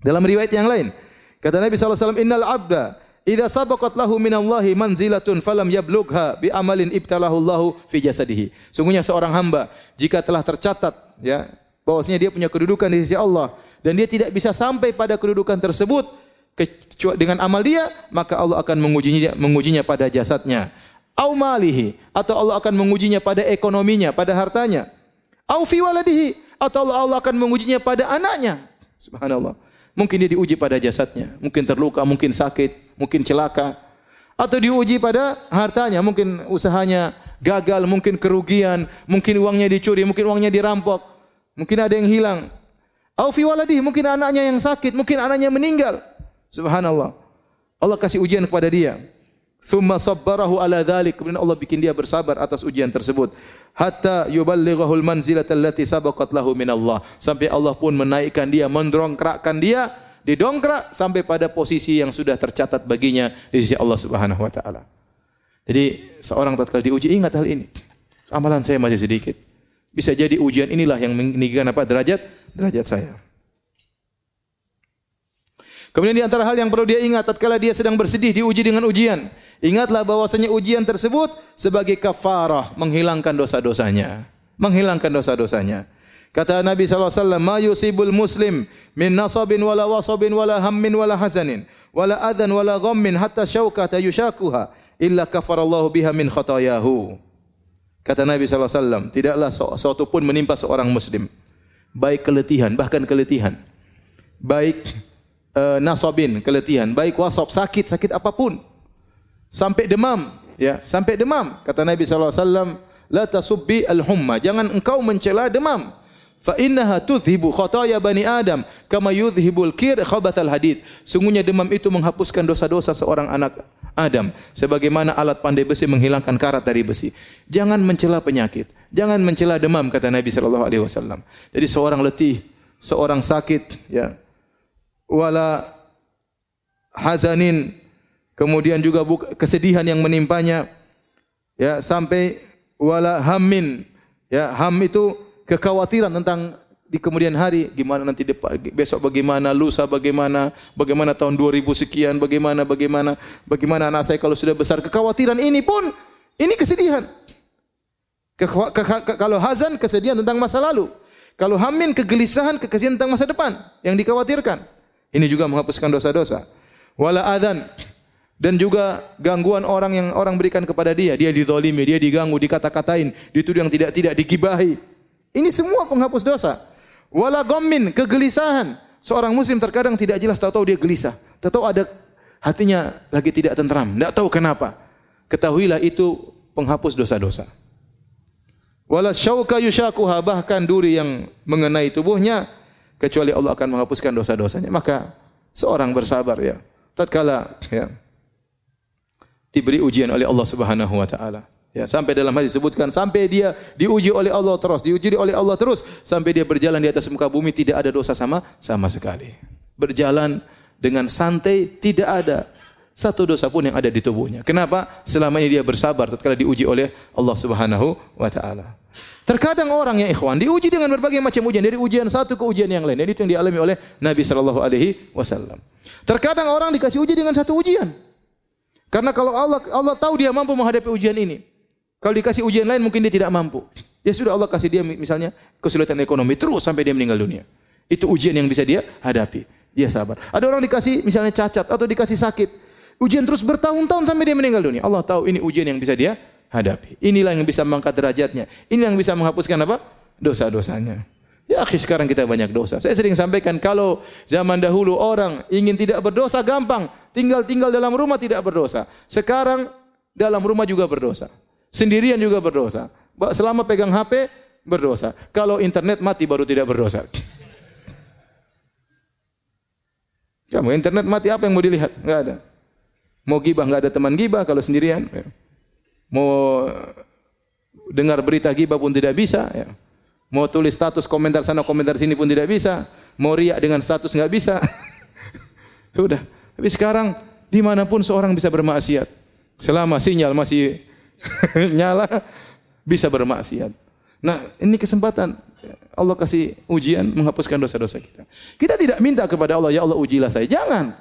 Dalam 0.05 0.21
riwayat 0.21 0.53
yang 0.53 0.69
lain, 0.69 0.93
kata 1.41 1.57
Nabi 1.57 1.73
SAW, 1.77 2.13
Innal 2.21 2.45
abda 2.45 3.01
idza 3.25 3.49
sabaqat 3.49 3.97
lahu 3.97 4.21
minallahi 4.21 4.77
manzilatun 4.77 5.41
falam 5.41 5.69
yablugha 5.69 6.37
bi 6.37 6.53
amalin 6.53 6.93
ibtalahu 6.93 7.41
Allahu 7.41 7.67
fi 7.89 8.05
jasadihi. 8.05 8.53
Sungguhnya 8.69 9.01
seorang 9.01 9.33
hamba 9.33 9.69
jika 9.97 10.21
telah 10.21 10.41
tercatat 10.45 10.93
ya 11.21 11.49
bahwasanya 11.85 12.17
dia 12.21 12.29
punya 12.29 12.49
kedudukan 12.49 12.89
di 12.89 13.01
sisi 13.01 13.17
Allah 13.17 13.53
dan 13.81 13.97
dia 13.97 14.05
tidak 14.05 14.29
bisa 14.29 14.53
sampai 14.53 14.93
pada 14.93 15.17
kedudukan 15.17 15.57
tersebut 15.57 16.05
dengan 17.17 17.37
amal 17.41 17.61
dia, 17.65 17.89
maka 18.13 18.37
Allah 18.37 18.61
akan 18.61 18.77
mengujinya 18.77 19.33
mengujinya 19.35 19.81
pada 19.81 20.11
jasadnya. 20.11 20.69
Au 21.17 21.35
malihi 21.35 21.97
atau 22.15 22.37
Allah 22.37 22.57
akan 22.57 22.73
mengujinya 22.73 23.19
pada 23.19 23.43
ekonominya, 23.43 24.15
pada 24.15 24.31
hartanya. 24.33 24.87
Au 25.49 25.67
fi 25.67 25.83
waladihi 25.83 26.37
atau 26.61 26.87
Allah, 26.87 26.97
Allah 27.03 27.17
akan 27.19 27.35
mengujinya 27.35 27.81
pada 27.81 28.07
anaknya. 28.07 28.61
Subhanallah. 28.95 29.57
Mungkin 29.91 30.23
dia 30.23 30.29
diuji 30.31 30.55
pada 30.55 30.79
jasadnya, 30.79 31.35
mungkin 31.43 31.67
terluka, 31.67 31.99
mungkin 32.07 32.31
sakit, 32.31 32.95
mungkin 32.95 33.27
celaka. 33.27 33.75
Atau 34.39 34.63
diuji 34.63 35.03
pada 35.03 35.35
hartanya, 35.51 35.99
mungkin 35.99 36.47
usahanya 36.47 37.11
gagal, 37.43 37.83
mungkin 37.83 38.15
kerugian, 38.15 38.87
mungkin 39.03 39.35
uangnya 39.43 39.67
dicuri, 39.67 40.07
mungkin 40.07 40.31
uangnya 40.31 40.47
dirampok, 40.47 41.03
mungkin 41.59 41.77
ada 41.83 41.93
yang 41.99 42.07
hilang. 42.07 42.39
Aufi 43.19 43.43
waladi, 43.43 43.83
mungkin 43.83 44.07
anaknya 44.07 44.47
yang 44.47 44.57
sakit, 44.63 44.95
mungkin 44.95 45.19
anaknya 45.19 45.51
meninggal. 45.51 45.99
Subhanallah. 46.51 47.15
Allah 47.79 47.97
kasih 47.97 48.19
ujian 48.19 48.43
kepada 48.43 48.67
dia. 48.67 48.99
Thumma 49.63 49.95
sabbarahu 49.97 50.59
ala 50.59 50.83
dhalik. 50.83 51.15
Kemudian 51.15 51.39
Allah 51.39 51.55
bikin 51.55 51.79
dia 51.79 51.95
bersabar 51.95 52.37
atas 52.43 52.61
ujian 52.67 52.91
tersebut. 52.91 53.31
Hatta 53.71 54.27
yuballighahul 54.27 54.99
manzilata 54.99 55.55
allati 55.55 55.87
sabaqat 55.87 56.35
lahu 56.35 56.51
min 56.51 56.67
Allah. 56.67 56.99
Sampai 57.17 57.47
Allah 57.47 57.71
pun 57.71 57.95
menaikkan 57.95 58.51
dia, 58.51 58.67
mendongkrakkan 58.67 59.57
dia, 59.63 59.87
didongkrak 60.27 60.91
sampai 60.91 61.23
pada 61.23 61.47
posisi 61.47 62.03
yang 62.03 62.11
sudah 62.11 62.35
tercatat 62.35 62.83
baginya 62.83 63.31
di 63.49 63.63
sisi 63.63 63.79
Allah 63.79 63.95
Subhanahu 63.95 64.43
wa 64.43 64.51
taala. 64.51 64.83
Jadi 65.63 66.19
seorang 66.19 66.59
tatkala 66.59 66.83
diuji 66.83 67.15
ingat 67.15 67.31
hal 67.37 67.47
ini. 67.47 67.71
Amalan 68.27 68.59
saya 68.59 68.75
masih 68.75 68.99
sedikit. 68.99 69.39
Bisa 69.91 70.11
jadi 70.11 70.35
ujian 70.35 70.67
inilah 70.67 70.99
yang 70.99 71.15
meninggikan 71.15 71.67
apa 71.67 71.87
derajat 71.87 72.19
derajat 72.51 72.85
saya. 72.87 73.11
Kemudian 75.91 76.15
di 76.15 76.23
antara 76.23 76.47
hal 76.47 76.55
yang 76.55 76.71
perlu 76.71 76.87
dia 76.87 77.03
ingat 77.03 77.27
tatkala 77.27 77.59
dia 77.59 77.75
sedang 77.75 77.99
bersedih 77.99 78.31
diuji 78.31 78.63
dengan 78.63 78.87
ujian. 78.87 79.27
Ingatlah 79.59 80.07
bahwasanya 80.07 80.47
ujian 80.47 80.87
tersebut 80.87 81.35
sebagai 81.51 81.99
kafarah 81.99 82.71
menghilangkan 82.79 83.35
dosa-dosanya. 83.35 84.23
Menghilangkan 84.55 85.11
dosa-dosanya. 85.11 85.83
Kata 86.31 86.63
Nabi 86.63 86.87
SAW, 86.87 87.11
Ma 87.43 87.59
yusibul 87.59 88.15
muslim 88.15 88.63
min 88.95 89.11
nasabin 89.11 89.59
wala 89.59 89.83
wasabin 89.83 90.31
wala 90.31 90.63
hammin 90.63 90.95
wala 90.95 91.19
hazanin 91.19 91.67
wala 91.91 92.15
adhan 92.23 92.47
wala 92.55 92.79
ghammin 92.79 93.19
hatta 93.19 93.43
syaukata 93.43 93.99
yushakuha 93.99 94.71
illa 94.95 95.27
kafarallahu 95.27 95.91
biha 95.91 96.15
min 96.15 96.31
khatayahu. 96.31 97.19
Kata 98.01 98.23
Nabi 98.23 98.47
SAW, 98.47 99.11
tidaklah 99.11 99.51
sesuatu 99.51 100.07
pun 100.07 100.23
menimpa 100.23 100.55
seorang 100.55 100.87
muslim. 100.87 101.27
Baik 101.91 102.23
keletihan, 102.23 102.73
bahkan 102.79 103.03
keletihan. 103.03 103.59
Baik 104.39 104.87
uh, 105.55 105.77
nasabin, 105.79 106.39
keletihan, 106.43 106.91
baik 106.91 107.15
wasab, 107.19 107.47
sakit, 107.51 107.91
sakit 107.91 108.11
apa 108.15 108.31
pun. 108.31 108.59
Sampai 109.51 109.87
demam, 109.87 110.31
ya, 110.55 110.79
sampai 110.87 111.19
demam. 111.19 111.59
Kata 111.67 111.83
Nabi 111.83 112.07
SAW, 112.07 112.79
La 113.11 113.27
tasubbi 113.27 113.83
al-humma. 113.83 114.39
Jangan 114.39 114.71
engkau 114.71 115.03
mencela 115.03 115.51
demam. 115.51 115.91
Fa 116.41 116.57
innaha 116.57 116.97
tudhibu 116.97 117.53
khataya 117.53 118.01
bani 118.01 118.25
Adam 118.25 118.65
kama 118.89 119.13
yudhibul 119.13 119.69
kir 119.75 119.99
khabatal 120.01 120.49
hadid. 120.49 120.81
Sungguhnya 121.05 121.45
demam 121.45 121.67
itu 121.69 121.91
menghapuskan 121.91 122.41
dosa-dosa 122.41 122.97
seorang 122.97 123.29
anak 123.29 123.61
Adam 123.93 124.33
sebagaimana 124.55 125.13
alat 125.13 125.37
pandai 125.43 125.67
besi 125.67 125.85
menghilangkan 125.85 126.33
karat 126.41 126.65
dari 126.65 126.81
besi. 126.81 127.13
Jangan 127.45 127.77
mencela 127.83 128.23
penyakit, 128.23 128.71
jangan 128.89 129.21
mencela 129.21 129.61
demam 129.61 129.91
kata 129.93 130.09
Nabi 130.09 130.33
sallallahu 130.33 130.65
alaihi 130.65 130.81
wasallam. 130.81 131.21
Jadi 131.53 131.67
seorang 131.69 132.01
letih, 132.01 132.41
seorang 132.81 133.21
sakit 133.21 133.91
ya, 133.91 134.17
wala 135.11 135.67
hazanin. 136.95 137.75
Kemudian 138.31 138.79
juga 138.79 139.03
kesedihan 139.35 139.83
yang 139.83 139.99
menimpanya 139.99 140.65
ya 141.59 141.83
sampai 141.83 142.39
wala 142.79 143.19
hammin. 143.19 143.83
Ya 144.31 144.55
ham 144.55 144.79
itu 144.79 145.19
kekhawatiran 145.43 146.09
tentang 146.15 146.55
di 146.87 146.95
kemudian 146.95 147.35
hari 147.35 147.67
gimana 147.75 148.07
nanti 148.07 148.23
depan, 148.23 148.55
besok 148.71 149.11
bagaimana 149.11 149.51
lusa 149.51 149.83
bagaimana 149.83 150.51
bagaimana 150.75 151.11
tahun 151.15 151.39
2000 151.39 151.63
sekian 151.83 152.19
bagaimana 152.19 152.67
bagaimana 152.67 153.15
bagaimana 153.47 153.91
anak 153.91 154.07
saya 154.07 154.17
kalau 154.17 154.33
sudah 154.33 154.55
besar. 154.55 154.79
Kekhawatiran 154.79 155.37
ini 155.37 155.59
pun 155.59 155.91
ini 156.39 156.55
kesedihan. 156.55 157.03
Ke, 158.39 158.49
ke, 158.49 158.81
ke, 158.81 159.13
kalau 159.19 159.37
hazan 159.37 159.75
kesedihan 159.75 160.17
tentang 160.17 160.39
masa 160.39 160.57
lalu. 160.57 160.89
Kalau 161.37 161.59
hamin 161.59 161.93
kegelisahan 161.93 162.57
kekesian 162.57 162.95
tentang 162.95 163.13
masa 163.13 163.25
depan 163.25 163.55
yang 163.81 163.97
dikhawatirkan 163.97 164.61
ini 165.11 165.27
juga 165.27 165.47
menghapuskan 165.47 165.91
dosa-dosa. 165.91 166.47
Wala 166.95 167.27
adzan 167.27 167.67
dan 168.41 168.57
juga 168.57 169.05
gangguan 169.21 169.61
orang 169.61 169.93
yang 169.93 170.07
orang 170.17 170.33
berikan 170.39 170.65
kepada 170.65 170.97
dia, 170.97 171.13
dia 171.13 171.29
dizalimi, 171.29 171.85
dia 171.85 172.01
diganggu, 172.01 172.33
dikata-katain, 172.41 173.13
dituduh 173.29 173.61
yang 173.61 173.69
tidak-tidak, 173.69 174.17
digibahi. 174.17 174.81
Ini 175.31 175.49
semua 175.53 175.85
penghapus 175.85 176.25
dosa. 176.25 176.57
Wala 177.13 177.45
ghammin, 177.45 177.93
kegelisahan. 177.93 178.79
Seorang 178.97 179.35
muslim 179.35 179.61
terkadang 179.61 179.93
tidak 179.93 180.17
jelas 180.17 180.41
tahu-tahu 180.41 180.73
dia 180.73 180.77
gelisah. 180.79 181.13
Tahu-tahu 181.37 181.63
ada 181.69 181.83
hatinya 182.41 182.97
lagi 183.13 183.29
tidak 183.29 183.53
tentram, 183.53 183.93
tidak 183.93 184.11
tahu 184.17 184.27
kenapa. 184.31 184.73
Ketahuilah 185.29 185.77
itu 185.83 186.33
penghapus 186.57 186.97
dosa-dosa. 186.97 187.45
Wala 188.89 189.15
syauka 189.15 189.61
yushakuha 189.61 190.19
bahkan 190.19 190.65
duri 190.65 190.99
yang 190.99 191.29
mengenai 191.47 191.93
tubuhnya 191.93 192.43
kecuali 193.01 193.33
Allah 193.33 193.57
akan 193.57 193.67
menghapuskan 193.73 194.13
dosa-dosanya. 194.13 194.69
Maka 194.69 195.17
seorang 195.49 195.89
bersabar 195.89 196.37
ya. 196.37 196.61
Tatkala 196.93 197.57
ya 197.73 197.89
diberi 199.51 199.83
ujian 199.83 200.07
oleh 200.07 200.23
Allah 200.23 200.47
Subhanahu 200.47 200.93
wa 200.95 201.07
taala. 201.07 201.43
Ya, 201.71 201.87
sampai 201.87 202.11
dalam 202.11 202.35
hadis 202.35 202.51
disebutkan 202.51 202.91
sampai 202.91 203.31
dia 203.31 203.55
diuji 203.79 204.11
oleh 204.11 204.27
Allah 204.27 204.59
terus, 204.59 204.83
diuji 204.83 205.15
oleh 205.15 205.31
Allah 205.31 205.55
terus 205.55 205.87
sampai 206.03 206.35
dia 206.35 206.43
berjalan 206.43 206.83
di 206.83 206.91
atas 206.91 207.07
muka 207.07 207.31
bumi 207.31 207.55
tidak 207.55 207.79
ada 207.79 207.95
dosa 207.95 208.11
sama 208.11 208.43
sama 208.59 208.91
sekali. 208.91 209.31
Berjalan 209.79 210.43
dengan 210.75 211.07
santai 211.07 211.71
tidak 211.79 212.09
ada 212.11 212.51
satu 212.91 213.23
dosa 213.23 213.47
pun 213.47 213.63
yang 213.63 213.75
ada 213.75 213.87
di 213.87 214.03
tubuhnya. 214.03 214.43
Kenapa? 214.43 214.83
Selama 215.07 215.39
ini 215.39 215.55
dia 215.55 215.63
bersabar 215.63 216.11
tatkala 216.11 216.35
diuji 216.35 216.67
oleh 216.67 216.91
Allah 217.15 217.35
Subhanahu 217.39 217.95
wa 218.19 218.27
taala. 218.27 218.75
Terkadang 219.21 219.69
orang 219.69 220.01
yang 220.01 220.09
ikhwan 220.09 220.41
diuji 220.41 220.73
dengan 220.73 220.89
berbagai 220.97 221.21
macam 221.21 221.45
ujian 221.45 221.61
dari 221.61 221.77
ujian 221.77 222.09
satu 222.09 222.33
ke 222.33 222.41
ujian 222.41 222.65
yang 222.65 222.81
lain. 222.81 222.97
Dan 222.97 223.07
itu 223.07 223.21
yang 223.21 223.37
dialami 223.37 223.57
oleh 223.61 223.75
Nabi 224.01 224.21
sallallahu 224.25 224.59
alaihi 224.59 225.13
wasallam. 225.13 225.61
Terkadang 226.03 226.49
orang 226.49 226.73
dikasih 226.73 227.05
uji 227.05 227.13
dengan 227.13 227.31
satu 227.37 227.53
ujian. 227.53 227.93
Karena 228.89 229.13
kalau 229.13 229.31
Allah 229.31 229.61
Allah 229.71 229.95
tahu 229.95 230.19
dia 230.19 230.33
mampu 230.33 230.57
menghadapi 230.57 230.89
ujian 230.89 231.13
ini. 231.13 231.45
Kalau 232.01 232.17
dikasih 232.17 232.41
ujian 232.41 232.65
lain 232.65 232.81
mungkin 232.81 232.99
dia 233.05 233.13
tidak 233.13 233.29
mampu. 233.29 233.61
Ya 234.01 234.09
sudah 234.11 234.33
Allah 234.33 234.49
kasih 234.49 234.67
dia 234.73 234.81
misalnya 234.81 235.29
kesulitan 235.61 235.93
ekonomi 236.01 236.33
terus 236.33 236.65
sampai 236.65 236.81
dia 236.81 236.97
meninggal 236.97 237.21
dunia. 237.21 237.45
Itu 237.85 238.09
ujian 238.09 238.33
yang 238.33 238.49
bisa 238.49 238.65
dia 238.65 238.81
hadapi. 239.05 239.45
Dia 239.71 239.87
sabar. 239.87 240.17
Ada 240.33 240.49
orang 240.49 240.65
dikasih 240.65 241.05
misalnya 241.05 241.29
cacat 241.29 241.69
atau 241.69 241.85
dikasih 241.85 242.17
sakit. 242.17 242.49
Ujian 242.97 243.23
terus 243.23 243.45
bertahun-tahun 243.45 244.09
sampai 244.09 244.25
dia 244.25 244.35
meninggal 244.35 244.65
dunia. 244.65 244.81
Allah 244.81 245.05
tahu 245.05 245.29
ini 245.29 245.37
ujian 245.37 245.69
yang 245.69 245.77
bisa 245.77 245.93
dia 245.93 246.17
hadapi. 246.51 246.99
Inilah 246.99 247.33
yang 247.33 247.47
bisa 247.47 247.63
mengangkat 247.63 247.95
derajatnya. 247.95 248.45
Ini 248.67 248.91
yang 248.91 248.99
bisa 248.99 249.15
menghapuskan 249.15 249.57
apa? 249.63 249.79
Dosa-dosanya. 250.19 251.07
Ya 251.49 251.65
akhi 251.65 251.79
sekarang 251.79 252.05
kita 252.05 252.23
banyak 252.27 252.53
dosa. 252.53 252.77
Saya 252.77 252.93
sering 252.93 253.17
sampaikan 253.17 253.57
kalau 253.57 254.05
zaman 254.29 254.61
dahulu 254.61 254.95
orang 254.95 255.41
ingin 255.49 255.75
tidak 255.75 255.99
berdosa 256.03 256.43
gampang. 256.45 256.87
Tinggal-tinggal 257.11 257.73
dalam 257.73 257.91
rumah 257.91 258.15
tidak 258.15 258.39
berdosa. 258.45 258.85
Sekarang 259.09 259.67
dalam 260.13 260.43
rumah 260.43 260.67
juga 260.67 260.85
berdosa. 260.85 261.31
Sendirian 261.71 262.19
juga 262.19 262.39
berdosa. 262.39 262.91
Selama 263.35 263.67
pegang 263.67 263.91
HP 263.91 264.27
berdosa. 264.63 265.11
Kalau 265.33 265.57
internet 265.57 265.99
mati 265.99 266.23
baru 266.29 266.45
tidak 266.45 266.69
berdosa. 266.69 267.03
Kamu 270.51 270.71
internet 270.75 271.07
mati 271.07 271.31
apa 271.31 271.47
yang 271.47 271.55
mau 271.55 271.63
dilihat? 271.63 271.91
Enggak 272.03 272.19
ada. 272.27 272.35
Mau 273.23 273.39
gibah 273.39 273.63
enggak 273.63 273.87
ada 273.87 273.91
teman 273.91 274.13
gibah 274.19 274.43
kalau 274.43 274.59
sendirian. 274.59 275.07
Ya. 275.07 275.23
Mau 276.11 276.67
dengar 277.89 278.19
berita 278.19 278.51
gibah 278.51 278.75
pun 278.75 278.91
tidak 278.91 279.15
bisa. 279.15 279.47
Ya. 279.55 279.71
Mau 280.31 280.47
tulis 280.47 280.75
status 280.75 281.07
komentar 281.07 281.43
sana 281.43 281.63
komentar 281.63 281.95
sini 281.95 282.13
pun 282.13 282.27
tidak 282.27 282.51
bisa. 282.51 282.85
Mau 283.15 283.31
riak 283.35 283.59
dengan 283.63 283.79
status 283.79 284.11
enggak 284.11 284.31
bisa. 284.31 284.55
Sudah. 285.97 286.23
Tapi 286.55 286.67
sekarang 286.67 287.15
di 287.47 287.63
mana 287.63 287.87
pun 287.87 288.03
seorang 288.03 288.35
bisa 288.35 288.51
bermaksiat. 288.51 289.07
Selama 289.55 289.97
sinyal 289.97 290.35
masih 290.35 290.83
nyala 291.79 292.07
bisa 292.83 293.07
bermaksiat. 293.07 293.71
Nah, 294.21 294.37
ini 294.61 294.77
kesempatan 294.77 295.33
Allah 295.91 296.15
kasih 296.15 296.55
ujian 296.65 297.03
menghapuskan 297.03 297.59
dosa-dosa 297.59 297.99
kita. 297.99 298.23
Kita 298.55 298.79
tidak 298.79 298.97
minta 299.03 299.27
kepada 299.27 299.59
Allah, 299.59 299.75
ya 299.75 299.83
Allah 299.83 299.99
ujilah 299.99 300.31
saya. 300.31 300.47
Jangan. 300.47 300.95